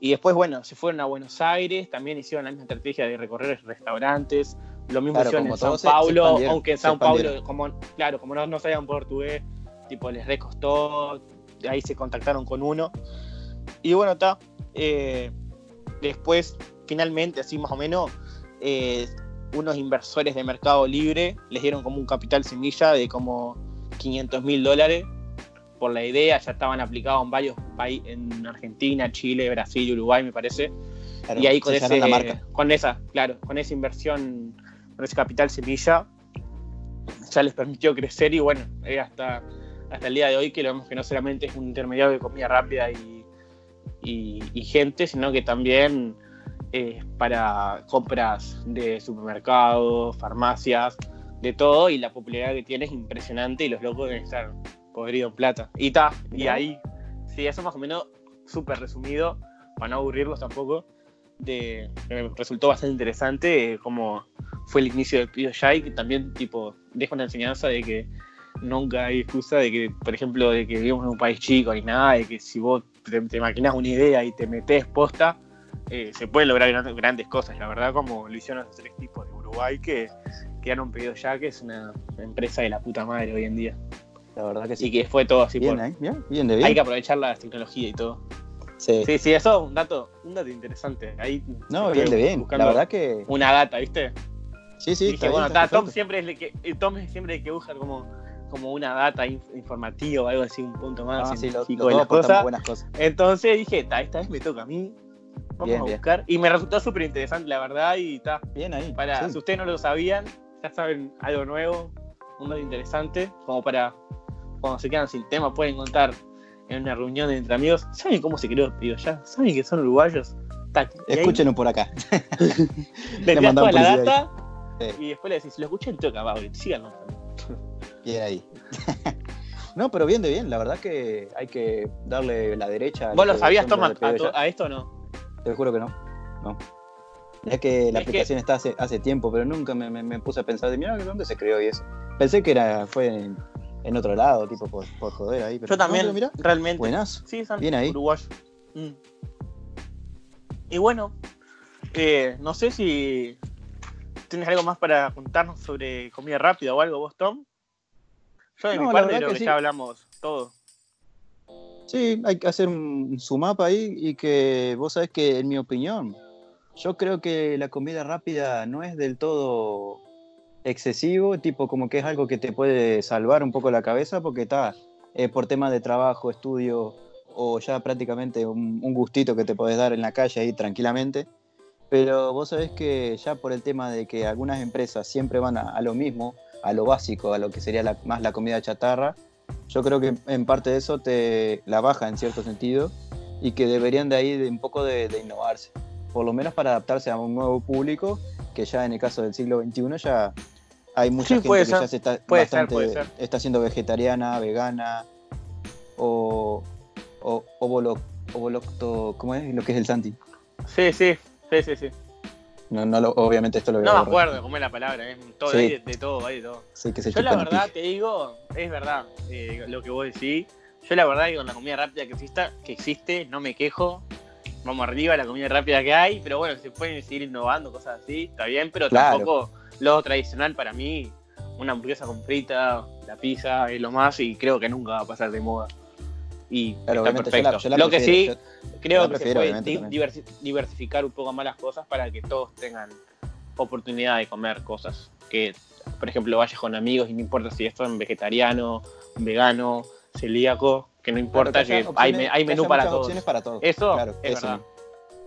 Y 0.00 0.10
después, 0.10 0.34
bueno, 0.34 0.64
se 0.64 0.74
fueron 0.74 1.00
a 1.00 1.04
Buenos 1.04 1.40
Aires, 1.40 1.88
también 1.88 2.18
hicieron 2.18 2.44
la 2.44 2.50
misma 2.50 2.64
estrategia 2.64 3.06
de 3.06 3.16
recorrer 3.16 3.60
restaurantes, 3.64 4.56
lo 4.88 5.00
mismo 5.00 5.20
hicieron 5.20 5.46
en 5.46 5.56
Sao 5.56 5.78
Paulo, 5.78 6.26
aunque 6.26 6.72
en 6.72 6.78
Sao 6.78 6.98
Paulo, 6.98 7.42
como, 7.44 7.78
claro, 7.96 8.20
como 8.20 8.34
no, 8.34 8.46
no 8.46 8.58
sabían 8.58 8.86
portugués, 8.86 9.42
tipo 9.88 10.10
les 10.10 10.26
recostó, 10.26 11.22
ahí 11.68 11.80
se 11.80 11.94
contactaron 11.94 12.44
con 12.44 12.62
uno. 12.62 12.90
Y 13.82 13.94
bueno, 13.94 14.12
está. 14.12 14.38
Eh, 14.74 15.30
después, 16.00 16.56
finalmente, 16.86 17.40
así 17.40 17.58
más 17.58 17.70
o 17.70 17.76
menos, 17.76 18.10
eh, 18.60 19.06
unos 19.54 19.76
inversores 19.76 20.34
de 20.34 20.44
Mercado 20.44 20.86
Libre 20.86 21.36
les 21.50 21.62
dieron 21.62 21.82
como 21.82 21.96
un 21.96 22.06
capital 22.06 22.44
semilla 22.44 22.92
de 22.92 23.08
como 23.08 23.56
500 23.98 24.42
mil 24.42 24.62
dólares 24.62 25.04
por 25.78 25.92
la 25.92 26.04
idea, 26.04 26.38
ya 26.38 26.52
estaban 26.52 26.80
aplicados 26.80 27.24
en 27.24 27.30
varios 27.30 27.56
países, 27.76 28.08
en 28.08 28.46
Argentina, 28.46 29.10
Chile, 29.10 29.50
Brasil, 29.50 29.92
Uruguay, 29.92 30.22
me 30.22 30.32
parece. 30.32 30.72
y 31.36 31.46
ahí 31.46 31.58
con, 31.58 31.74
ese, 31.74 32.40
con 32.52 32.70
esa, 32.70 33.00
claro, 33.12 33.40
con 33.40 33.58
esa 33.58 33.74
inversión 33.74 34.54
ese 35.04 35.16
capital 35.16 35.50
semilla, 35.50 36.06
ya 37.30 37.42
les 37.42 37.54
permitió 37.54 37.94
crecer 37.94 38.34
y 38.34 38.40
bueno, 38.40 38.60
hasta, 39.00 39.42
hasta 39.90 40.06
el 40.06 40.14
día 40.14 40.28
de 40.28 40.36
hoy 40.36 40.50
que 40.50 40.62
lo 40.62 40.70
vemos 40.70 40.88
que 40.88 40.94
no 40.94 41.02
solamente 41.02 41.46
es 41.46 41.56
un 41.56 41.68
intermediario 41.68 42.12
de 42.12 42.18
comida 42.18 42.48
rápida 42.48 42.90
y, 42.90 43.24
y, 44.02 44.64
gente, 44.64 45.06
sino 45.06 45.32
que 45.32 45.42
también 45.42 46.14
para 47.18 47.84
compras 47.88 48.62
de 48.66 49.00
supermercados, 49.00 50.16
farmacias, 50.16 50.96
de 51.42 51.52
todo, 51.52 51.90
y 51.90 51.98
la 51.98 52.12
popularidad 52.12 52.54
que 52.54 52.62
tiene 52.62 52.84
es 52.86 52.92
impresionante 52.92 53.64
y 53.64 53.68
los 53.68 53.82
locos 53.82 54.08
deben 54.08 54.24
estar 54.24 54.52
podridos 54.94 55.30
en 55.30 55.36
plata. 55.36 55.70
Y 55.76 55.90
ta, 55.90 56.12
y 56.32 56.46
ahí, 56.46 56.78
sí, 57.26 57.46
eso 57.46 57.62
más 57.62 57.74
o 57.74 57.78
menos 57.78 58.08
súper 58.46 58.78
resumido, 58.78 59.38
para 59.76 59.90
no 59.90 59.96
aburrirlos 59.96 60.40
tampoco, 60.40 60.86
de, 61.38 61.90
me 62.08 62.30
resultó 62.36 62.68
bastante 62.68 62.92
interesante 62.92 63.78
como 63.82 64.24
fue 64.68 64.80
el 64.80 64.88
inicio 64.88 65.18
del 65.18 65.50
y 65.76 65.82
que 65.82 65.90
también 65.90 66.32
tipo 66.34 66.76
deja 66.94 67.14
una 67.14 67.24
enseñanza 67.24 67.68
de 67.68 67.82
que 67.82 68.08
nunca 68.60 69.06
hay 69.06 69.20
excusa 69.20 69.56
de 69.56 69.72
que, 69.72 69.90
por 70.04 70.14
ejemplo, 70.14 70.50
de 70.50 70.66
que 70.66 70.76
vivimos 70.76 71.04
en 71.04 71.10
un 71.10 71.18
país 71.18 71.40
chico 71.40 71.74
ni 71.74 71.82
nada, 71.82 72.12
de 72.12 72.24
que 72.24 72.38
si 72.38 72.60
vos 72.60 72.84
te, 73.02 73.20
te 73.22 73.40
maquinas 73.40 73.74
una 73.74 73.88
idea 73.88 74.22
y 74.24 74.32
te 74.32 74.46
metes 74.46 74.86
posta, 74.86 75.36
eh, 75.90 76.10
se 76.14 76.26
pueden 76.26 76.48
lograr 76.48 76.72
grandes, 76.94 77.28
cosas, 77.28 77.58
la 77.58 77.68
verdad, 77.68 77.92
como 77.92 78.28
lo 78.28 78.34
hicieron 78.34 78.64
los 78.64 78.74
tres 78.74 78.94
tipos 78.96 79.26
de 79.26 79.32
Uruguay 79.34 79.78
que, 79.78 80.08
que 80.62 80.72
han 80.72 80.90
pedido 80.90 81.14
ya, 81.14 81.38
que 81.38 81.48
es 81.48 81.62
una 81.62 81.92
empresa 82.18 82.62
de 82.62 82.70
la 82.70 82.80
puta 82.80 83.04
madre 83.04 83.34
hoy 83.34 83.44
en 83.44 83.56
día. 83.56 83.76
La 84.36 84.44
verdad 84.44 84.66
que 84.66 84.76
sí. 84.76 84.86
Y 84.86 84.90
que 84.90 85.08
fue 85.08 85.24
todo 85.24 85.42
así 85.42 85.58
bien, 85.58 85.76
por... 85.76 86.00
bien, 86.00 86.24
bien 86.30 86.48
de 86.48 86.56
bien. 86.56 86.66
Hay 86.66 86.74
que 86.74 86.80
aprovechar 86.80 87.18
la 87.18 87.34
tecnología 87.34 87.88
y 87.88 87.92
todo. 87.92 88.20
Sí. 88.78 89.04
sí, 89.06 89.18
sí, 89.18 89.32
eso 89.32 89.62
es 89.62 89.68
un 89.68 89.74
dato, 89.74 90.10
un 90.24 90.34
dato 90.34 90.48
interesante. 90.48 91.14
Ahí 91.18 91.42
no, 91.70 91.92
bien 91.92 92.10
de 92.10 92.16
bien. 92.16 92.46
La 92.50 92.66
verdad 92.66 92.88
que. 92.88 93.24
Una 93.28 93.52
data, 93.52 93.78
¿viste? 93.78 94.12
Sí, 94.78 94.96
sí. 94.96 95.12
Dije, 95.12 95.28
bueno, 95.28 95.48
Tom 95.70 95.86
siempre 95.86 96.18
es 96.18 96.26
el 96.26 96.36
que, 96.36 96.52
eh, 96.64 96.74
Tom 96.74 96.96
es 96.98 97.12
siempre 97.12 97.36
el 97.36 97.44
que 97.44 97.52
busca 97.52 97.74
como, 97.74 98.10
como 98.50 98.72
una 98.72 98.94
data 98.94 99.24
informativa 99.26 100.24
o 100.24 100.26
algo 100.26 100.42
así, 100.42 100.62
un 100.62 100.72
punto 100.72 101.04
más 101.04 101.30
ah, 101.30 101.36
sí, 101.36 101.50
lo, 101.50 101.64
buenas 101.84 102.08
cosas. 102.08 102.86
Entonces 102.98 103.58
dije, 103.58 103.86
esta 103.88 104.18
vez 104.18 104.28
me 104.28 104.40
toca 104.40 104.62
a 104.62 104.66
mí. 104.66 104.92
Vamos 105.66 105.88
a 105.88 105.92
buscar. 105.92 106.24
Y 106.26 106.38
me 106.38 106.48
resultó 106.48 106.80
súper 106.80 107.02
interesante, 107.02 107.48
la 107.48 107.60
verdad, 107.60 107.96
y 107.96 108.16
está. 108.16 108.40
Bien 108.54 108.74
ahí. 108.74 108.92
Para, 108.92 109.28
si 109.28 109.38
ustedes 109.38 109.58
no 109.58 109.64
lo 109.64 109.78
sabían, 109.78 110.24
ya 110.62 110.70
saben 110.70 111.12
algo 111.20 111.44
nuevo, 111.44 111.90
un 112.38 112.48
dato 112.48 112.60
interesante, 112.60 113.32
como 113.46 113.62
para 113.62 113.94
cuando 114.60 114.78
se 114.78 114.88
quedan 114.88 115.08
sin 115.08 115.28
tema, 115.28 115.52
pueden 115.52 115.76
contar 115.76 116.12
en 116.68 116.82
una 116.82 116.94
reunión 116.94 117.30
entre 117.30 117.54
amigos. 117.54 117.86
¿Saben 117.92 118.20
cómo 118.22 118.38
se 118.38 118.48
creó 118.48 118.72
el 118.80 118.96
ya? 118.96 119.24
¿Saben 119.24 119.54
que 119.54 119.64
son 119.64 119.80
uruguayos? 119.80 120.36
Escúchenlo 121.06 121.54
por 121.54 121.68
acá. 121.68 121.90
Le 123.20 123.52
toda 123.52 123.72
la 123.72 123.96
data 123.96 124.30
y 124.98 125.10
después 125.10 125.28
le 125.28 125.36
decís, 125.36 125.58
lo 125.58 125.66
escuché 125.66 125.90
en 125.90 125.96
toca, 125.96 126.22
va, 126.22 126.34
síganlo. 126.52 126.92
Bien 128.04 128.22
ahí. 128.22 128.48
no, 129.76 129.90
pero 129.90 130.06
bien 130.06 130.22
de 130.22 130.30
bien, 130.30 130.50
la 130.50 130.58
verdad 130.58 130.78
que 130.78 131.28
hay 131.36 131.46
que 131.46 131.88
darle 132.06 132.56
la 132.56 132.68
derecha. 132.68 133.12
¿Vos 133.14 133.26
lo 133.26 133.36
sabías, 133.36 133.66
Tomás, 133.66 133.92
a, 134.34 134.46
esto 134.46 134.64
o 134.64 134.68
no? 134.68 135.01
Te 135.44 135.54
juro 135.54 135.72
que 135.72 135.80
no. 135.80 135.86
No. 136.42 136.56
Es 137.44 137.60
que 137.60 137.90
la 137.90 138.00
aplicación 138.00 138.38
está 138.38 138.54
hace, 138.54 138.74
hace 138.78 138.98
tiempo, 138.98 139.32
pero 139.32 139.44
nunca 139.44 139.74
me, 139.74 139.90
me, 139.90 140.20
puse 140.20 140.40
a 140.40 140.42
pensar 140.44 140.70
de, 140.70 140.78
mira, 140.78 140.96
¿dónde 140.98 141.24
se 141.24 141.36
creó 141.36 141.60
y 141.60 141.66
eso? 141.66 141.82
Pensé 142.18 142.42
que 142.42 142.52
era, 142.52 142.86
fue 142.86 143.08
en, 143.08 143.96
otro 143.96 144.14
lado, 144.14 144.46
tipo 144.46 144.66
por, 144.66 144.84
por 145.00 145.12
joder 145.12 145.42
ahí. 145.42 145.58
Pero 145.58 145.70
Yo 145.70 145.78
también, 145.78 146.14
realmente. 146.34 146.78
Buenas. 146.78 147.24
Sí, 147.26 147.44
son 147.44 147.58
Bien 147.58 147.74
ahí. 147.74 147.90
uruguayo. 147.90 148.26
Mm. 148.74 148.90
Y 150.70 150.78
bueno, 150.78 151.12
eh, 151.94 152.36
no 152.40 152.54
sé 152.54 152.70
si 152.70 153.38
¿Tienes 154.32 154.48
algo 154.48 154.62
más 154.62 154.78
para 154.78 155.10
contarnos 155.10 155.60
sobre 155.60 156.10
comida 156.10 156.38
rápida 156.38 156.72
o 156.72 156.80
algo 156.80 157.00
vos, 157.00 157.14
Tom? 157.14 157.44
Yo 158.56 158.70
de 158.70 158.78
mi 158.78 158.90
parte 158.90 159.16
creo 159.18 159.28
que, 159.34 159.44
ya 159.44 159.56
hablamos 159.56 160.06
todo. 160.22 160.54
Sí, 161.86 162.22
hay 162.24 162.38
que 162.38 162.48
hacer 162.48 162.68
un, 162.68 163.18
su 163.18 163.38
mapa 163.38 163.66
ahí 163.66 163.94
y 163.96 164.14
que 164.14 164.76
vos 164.78 164.94
sabés 164.94 165.10
que 165.10 165.38
en 165.38 165.48
mi 165.48 165.58
opinión, 165.58 166.16
yo 166.76 166.96
creo 166.96 167.20
que 167.20 167.58
la 167.58 167.68
comida 167.68 168.04
rápida 168.04 168.66
no 168.66 168.82
es 168.82 168.96
del 168.96 169.18
todo 169.18 170.00
excesivo, 170.64 171.38
tipo 171.38 171.68
como 171.68 171.88
que 171.88 171.98
es 171.98 172.04
algo 172.04 172.26
que 172.26 172.38
te 172.38 172.52
puede 172.52 173.02
salvar 173.02 173.42
un 173.42 173.52
poco 173.52 173.70
la 173.70 173.82
cabeza 173.82 174.20
porque 174.20 174.42
está 174.42 174.74
eh, 175.14 175.28
por 175.28 175.46
temas 175.46 175.72
de 175.72 175.80
trabajo, 175.80 176.30
estudio 176.30 176.94
o 177.34 177.58
ya 177.58 177.80
prácticamente 177.80 178.46
un, 178.46 178.80
gustito 178.94 179.34
que 179.36 179.44
te 179.44 179.54
podés 179.54 179.76
dar 179.76 179.92
en 179.92 180.00
la 180.00 180.12
calle 180.12 180.40
ahí 180.40 180.52
tranquilamente. 180.52 181.26
Pero 181.88 182.32
vos 182.32 182.48
sabés 182.48 182.70
que 182.70 183.16
ya 183.18 183.34
por 183.34 183.52
el 183.52 183.62
tema 183.62 183.90
de 183.90 184.06
que 184.06 184.26
algunas 184.26 184.62
empresas 184.62 185.06
siempre 185.06 185.38
van 185.40 185.58
a, 185.58 185.78
lo 185.82 185.92
mismo, 185.94 186.34
a 186.62 186.72
lo 186.72 186.86
básico, 186.86 187.34
a 187.34 187.38
lo 187.38 187.50
que 187.50 187.60
sería 187.60 187.98
más 188.04 188.22
la 188.22 188.32
comida 188.32 188.62
chatarra, 188.62 189.14
yo 189.68 189.82
creo 189.82 190.00
que 190.00 190.14
en 190.26 190.46
parte 190.46 190.70
de 190.70 190.76
eso 190.76 190.98
te 190.98 191.62
la 191.66 191.80
baja 191.80 192.08
en 192.08 192.18
cierto 192.18 192.42
sentido 192.42 192.90
y 193.40 193.52
que 193.52 193.66
deberían 193.66 194.08
de 194.08 194.16
ahí 194.16 194.36
de 194.36 194.48
un 194.48 194.58
poco 194.58 194.84
de, 194.84 195.08
innovarse, 195.22 195.70
por 196.12 196.24
lo 196.24 196.32
menos 196.32 196.54
para 196.54 196.70
adaptarse 196.70 197.10
a 197.10 197.16
un 197.16 197.34
nuevo 197.34 197.60
público, 197.60 198.18
que 198.54 198.64
ya 198.64 198.84
en 198.84 198.92
el 198.92 198.98
caso 198.98 199.22
del 199.22 199.34
siglo 199.34 199.62
XXI 199.62 199.96
ya 199.98 200.32
hay 200.94 201.10
mucha 201.10 201.40
gente 201.40 201.48
que 201.48 201.64
ya 201.64 201.88
se 201.88 201.96
está, 201.96 202.20
bastante, 202.28 202.94
está 203.18 203.40
siendo 203.40 203.60
vegetariana, 203.60 204.38
vegana 204.38 205.04
o, 205.96 206.62
o, 207.20 207.44
o 207.58 209.14
¿cómo 209.16 209.34
es 209.34 209.54
lo 209.54 209.62
que 209.62 209.72
es 209.72 209.78
el 209.78 209.86
Santi? 209.86 210.14
Sí, 210.66 210.92
sí, 210.92 211.16
Sí, 211.52 211.62
sí, 211.62 211.76
sí. 211.76 211.90
No, 212.72 212.86
no 212.86 213.10
obviamente 213.10 213.58
esto 213.58 213.70
lo 213.70 213.82
No 213.82 213.92
me 213.92 214.00
acuerdo 214.00 214.40
cómo 214.40 214.56
es 214.56 214.60
la 214.62 214.70
palabra, 214.70 215.10
es 215.10 215.18
todo, 215.38 215.50
hay 215.50 215.78
de, 215.78 215.96
todo, 215.98 216.24
hay 216.24 216.36
de 216.36 216.48
todo. 216.48 216.64
Yo 217.14 217.20
la 217.20 217.36
verdad 217.36 217.68
te 217.70 217.82
digo, 217.82 218.38
es 218.56 218.70
verdad 218.70 219.04
eh, 219.30 219.66
lo 219.68 219.82
que 219.82 219.90
vos 219.90 220.06
decís. 220.06 220.46
Yo 220.88 220.96
la 220.96 221.04
verdad 221.04 221.26
que 221.26 221.36
con 221.36 221.46
la 221.46 221.52
comida 221.52 221.76
rápida 221.76 222.06
que 222.06 222.14
exista, 222.14 222.50
que 222.64 222.72
existe, 222.72 223.26
no 223.26 223.40
me 223.40 223.54
quejo. 223.54 224.02
vamos 224.64 224.88
arriba, 224.88 225.18
la 225.18 225.26
comida 225.26 225.48
rápida 225.48 225.82
que 225.82 225.92
hay, 225.92 226.20
pero 226.20 226.38
bueno, 226.38 226.58
se 226.58 226.70
pueden 226.70 227.02
seguir 227.02 227.22
innovando, 227.22 227.70
cosas 227.70 228.00
así, 228.02 228.30
está 228.30 228.46
bien, 228.46 228.70
pero 228.72 228.88
tampoco 228.88 229.50
lo 229.80 230.02
tradicional 230.02 230.54
para 230.54 230.72
mí, 230.72 231.12
una 231.58 231.72
hamburguesa 231.72 232.06
con 232.06 232.24
frita, 232.24 232.86
la 233.06 233.16
pizza 233.16 233.70
es 233.70 233.82
lo 233.82 233.90
más 233.90 234.18
y 234.18 234.34
creo 234.34 234.58
que 234.58 234.70
nunca 234.70 234.92
va 234.92 235.00
a 235.00 235.06
pasar 235.06 235.30
de 235.30 235.40
moda. 235.40 235.68
Y 236.52 236.76
está 236.86 237.14
perfecto. 237.14 237.58
lo 237.78 237.88
que 237.88 238.00
sí, 238.00 238.30
creo 238.82 239.08
que 239.08 239.16
se 239.16 239.32
puede 239.32 239.62
diversificar 240.42 241.02
un 241.02 241.10
poco 241.10 241.32
más 241.32 241.46
las 241.46 241.56
cosas 241.56 241.86
para 241.86 242.10
que 242.10 242.20
todos 242.20 242.54
tengan 242.56 242.90
oportunidad 243.56 244.18
de 244.18 244.26
comer 244.26 244.62
cosas. 244.62 245.10
Que, 245.30 245.54
por 245.98 246.10
ejemplo, 246.10 246.36
vayas 246.36 246.60
con 246.60 246.74
amigos 246.74 247.08
y 247.08 247.14
no 247.14 247.20
importa 247.20 247.50
si 247.50 247.64
esto 247.64 247.84
es 247.84 247.96
vegetariano, 247.96 248.82
vegano, 249.16 249.82
celíaco, 250.14 250.90
que 251.02 251.10
no 251.12 251.18
importa, 251.18 251.64
que, 251.64 251.86
hay, 251.96 252.44
menú 252.44 252.68
para 252.68 252.84
todos. 252.84 253.10
para 253.22 253.40
todos. 253.40 253.60
Eso 253.62 253.98
es 254.22 254.34
verdad. 254.42 254.60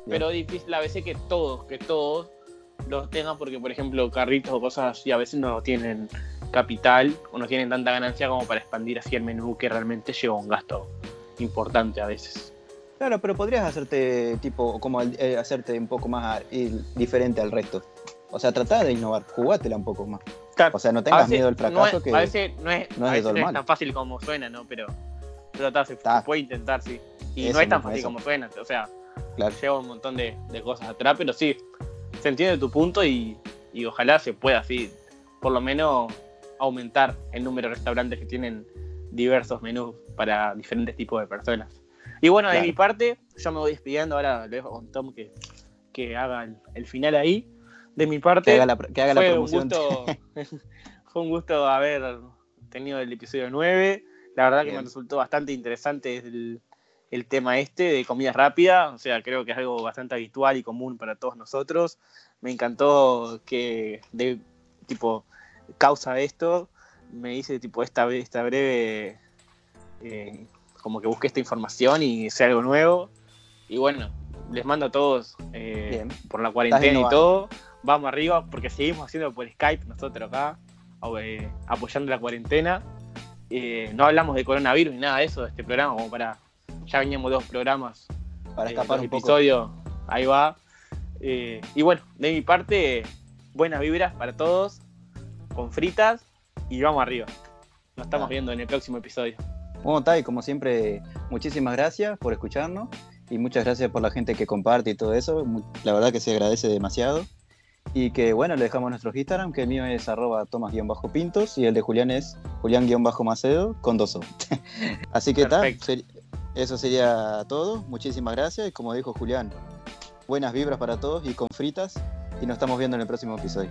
Pero 0.07 0.29
difícil 0.29 0.71
a 0.75 0.79
veces 0.79 1.03
que 1.03 1.17
todos, 1.27 1.63
que 1.63 1.79
todos 1.79 2.29
los 2.87 3.09
tengan 3.09 3.39
porque, 3.39 3.59
por 3.59 3.71
ejemplo, 3.71 4.11
carritos 4.11 4.53
o 4.53 4.61
cosas 4.61 4.99
así 4.99 5.11
a 5.11 5.17
veces 5.17 5.39
no 5.39 5.63
tienen 5.63 6.07
capital 6.55 7.13
o 7.33 7.37
no 7.37 7.47
tienen 7.47 7.67
tanta 7.67 7.91
ganancia 7.91 8.29
como 8.29 8.45
para 8.45 8.61
expandir 8.61 8.97
así 8.97 9.13
el 9.13 9.23
menú 9.23 9.57
que 9.57 9.67
realmente 9.67 10.13
lleva 10.13 10.35
un 10.35 10.47
gasto 10.47 10.87
importante 11.39 11.99
a 11.99 12.07
veces. 12.07 12.53
Claro, 12.97 13.19
pero 13.19 13.35
podrías 13.35 13.65
hacerte 13.65 14.37
tipo 14.41 14.79
como 14.79 15.01
eh, 15.01 15.35
hacerte 15.37 15.77
un 15.77 15.87
poco 15.87 16.07
más 16.07 16.43
diferente 16.95 17.41
al 17.41 17.51
resto. 17.51 17.83
O 18.31 18.39
sea, 18.39 18.53
tratar 18.53 18.85
de 18.85 18.93
innovar, 18.93 19.23
jugátela 19.35 19.75
un 19.75 19.83
poco 19.83 20.07
más. 20.07 20.21
O 20.71 20.79
sea, 20.79 20.93
no 20.93 21.03
tengas 21.03 21.27
miedo 21.27 21.49
al 21.49 21.57
fracaso 21.57 22.01
que 22.01 22.15
a 22.15 22.19
veces 22.19 22.53
no 22.61 22.71
es, 22.71 22.87
tan 22.87 23.65
fácil 23.65 23.93
como 23.93 24.21
suena, 24.21 24.49
¿no? 24.49 24.65
Pero, 24.65 24.87
se, 25.85 25.97
puede 26.23 26.39
intentar, 26.39 26.81
sí. 26.81 27.01
Y 27.35 27.49
no 27.49 27.59
es 27.59 27.67
tan 27.67 27.83
fácil 27.83 28.01
como 28.01 28.19
suena, 28.19 28.49
o 28.61 28.63
sea, 28.63 28.87
lleva 29.61 29.79
un 29.79 29.87
montón 29.87 30.15
de, 30.15 30.37
cosas 30.63 30.87
atrás, 30.87 31.15
pero 31.17 31.33
sí, 31.33 31.57
se 32.21 32.29
entiende 32.29 32.57
tu 32.57 32.71
punto 32.71 33.03
y, 33.03 33.37
ojalá 33.85 34.19
se 34.19 34.31
pueda 34.31 34.59
así, 34.59 34.89
por 35.41 35.51
lo 35.51 35.59
menos 35.59 36.13
aumentar 36.59 37.15
el 37.31 37.43
número 37.43 37.69
de 37.69 37.75
restaurantes 37.75 38.19
que 38.19 38.25
tienen 38.25 38.65
diversos 39.11 39.61
menús 39.61 39.95
para 40.15 40.55
diferentes 40.55 40.95
tipos 40.95 41.21
de 41.21 41.27
personas. 41.27 41.81
Y 42.21 42.29
bueno, 42.29 42.49
de 42.49 42.61
mi 42.61 42.71
parte, 42.71 43.19
yo 43.37 43.51
me 43.51 43.59
voy 43.59 43.71
despidiendo, 43.71 44.15
ahora 44.15 44.47
le 44.47 44.57
dejo 44.57 44.71
con 44.71 44.91
Tom 44.91 45.13
que, 45.13 45.33
que 45.91 46.15
haga 46.15 46.47
el, 46.73 46.85
final 46.85 47.15
ahí. 47.15 47.47
De 47.95 48.07
mi 48.07 48.19
parte, 48.19 48.51
que 48.51 48.61
haga 48.61 48.65
la, 48.65 48.77
que 48.77 49.01
haga 49.01 49.13
fue, 49.13 49.23
la 49.25 49.31
promoción. 49.31 49.63
Un 49.63 49.69
gusto, 49.69 50.05
fue 51.05 51.21
un 51.21 51.29
gusto 51.29 51.67
haber 51.67 52.19
tenido 52.69 52.99
el 52.99 53.11
episodio 53.11 53.49
9. 53.49 54.03
La 54.35 54.49
verdad 54.49 54.65
que 54.65 54.73
me 54.73 54.81
resultó 54.81 55.17
bastante 55.17 55.53
interesante 55.53 56.17
el, 56.17 56.61
el 57.11 57.25
tema 57.25 57.59
este 57.59 57.83
de 57.83 58.05
comida 58.05 58.33
rápida, 58.33 58.89
o 58.89 58.97
sea, 58.97 59.21
creo 59.21 59.45
que 59.45 59.51
es 59.51 59.57
algo 59.57 59.81
bastante 59.81 60.15
habitual 60.15 60.57
y 60.57 60.63
común 60.63 60.97
para 60.97 61.15
todos 61.15 61.37
nosotros. 61.37 61.99
Me 62.41 62.51
encantó 62.51 63.41
que 63.45 64.01
de 64.11 64.39
tipo 64.85 65.25
causa 65.77 66.19
esto, 66.19 66.69
me 67.11 67.35
hice 67.35 67.59
tipo 67.59 67.83
esta, 67.83 68.07
esta 68.13 68.43
breve 68.43 69.17
eh, 70.01 70.45
como 70.81 71.01
que 71.01 71.07
busque 71.07 71.27
esta 71.27 71.39
información 71.39 72.03
y 72.03 72.29
sea 72.29 72.47
algo 72.47 72.61
nuevo. 72.61 73.09
Y 73.67 73.77
bueno, 73.77 74.11
les 74.51 74.65
mando 74.65 74.87
a 74.87 74.91
todos 74.91 75.35
eh, 75.53 76.07
por 76.29 76.41
la 76.41 76.51
cuarentena 76.51 76.99
y 76.99 77.09
todo. 77.09 77.49
Vamos 77.83 78.07
arriba 78.07 78.45
porque 78.45 78.69
seguimos 78.69 79.05
haciendo 79.05 79.31
por 79.31 79.49
Skype 79.49 79.85
nosotros 79.85 80.29
acá, 80.29 80.59
eh, 81.19 81.49
apoyando 81.67 82.09
la 82.11 82.19
cuarentena. 82.19 82.83
no 83.93 84.05
hablamos 84.05 84.35
de 84.35 84.45
coronavirus 84.45 84.93
ni 84.93 84.99
nada 84.99 85.17
de 85.17 85.25
eso 85.25 85.43
de 85.43 85.49
este 85.49 85.63
programa, 85.63 85.95
como 85.95 86.09
para 86.09 86.37
ya 86.85 86.99
veníamos 86.99 87.31
dos 87.31 87.43
programas 87.45 88.07
para 88.55 88.69
escapar 88.69 88.99
un 88.99 89.05
episodio, 89.05 89.71
ahí 90.07 90.25
va. 90.25 90.55
Y 91.19 91.81
bueno, 91.81 92.01
de 92.17 92.33
mi 92.33 92.41
parte, 92.41 93.03
buenas 93.53 93.79
vibras 93.79 94.13
para 94.13 94.37
todos, 94.37 94.81
con 95.55 95.71
fritas 95.71 96.21
y 96.69 96.81
vamos 96.81 97.01
arriba. 97.01 97.25
Nos 97.95 98.07
estamos 98.07 98.29
viendo 98.29 98.51
en 98.51 98.59
el 98.59 98.67
próximo 98.67 98.97
episodio. 98.97 99.35
Bueno, 99.83 100.03
Tai, 100.03 100.23
como 100.23 100.41
siempre, 100.41 101.01
muchísimas 101.29 101.75
gracias 101.75 102.17
por 102.17 102.33
escucharnos 102.33 102.89
y 103.29 103.37
muchas 103.37 103.63
gracias 103.63 103.89
por 103.89 104.01
la 104.01 104.11
gente 104.11 104.35
que 104.35 104.45
comparte 104.45 104.91
y 104.91 104.95
todo 104.95 105.13
eso. 105.13 105.45
La 105.83 105.93
verdad 105.93 106.11
que 106.11 106.19
se 106.19 106.31
agradece 106.31 106.67
demasiado. 106.67 107.25
Y 107.93 108.11
que 108.11 108.33
bueno, 108.33 108.55
le 108.55 108.63
dejamos 108.63 108.89
nuestro 108.89 109.11
Instagram, 109.13 109.53
que 109.53 109.61
el 109.61 109.67
mío 109.67 109.85
es 109.85 110.09
arroba 110.09 110.45
tomas-pintos 110.45 111.57
y 111.57 111.65
el 111.65 111.73
de 111.73 111.81
Julián 111.81 112.11
es 112.11 112.35
julián-macedo 112.61 113.75
con 113.79 113.97
dos 113.97 114.15
O. 114.15 114.21
Así 115.11 115.33
que 115.33 115.45
tal, 115.45 115.77
eso 116.55 116.77
sería 116.77 117.45
todo. 117.47 117.83
Muchísimas 117.83 118.35
gracias. 118.35 118.67
Y 118.67 118.71
como 118.71 118.93
dijo 118.93 119.13
Julián, 119.13 119.51
buenas 120.27 120.51
vibras 120.51 120.79
para 120.79 120.99
todos 120.99 121.25
y 121.27 121.35
con 121.35 121.47
fritas. 121.53 121.93
Y 122.41 122.45
nos 122.45 122.55
estamos 122.55 122.77
viendo 122.77 122.95
en 122.95 123.01
el 123.01 123.07
próximo 123.07 123.37
episodio. 123.37 123.69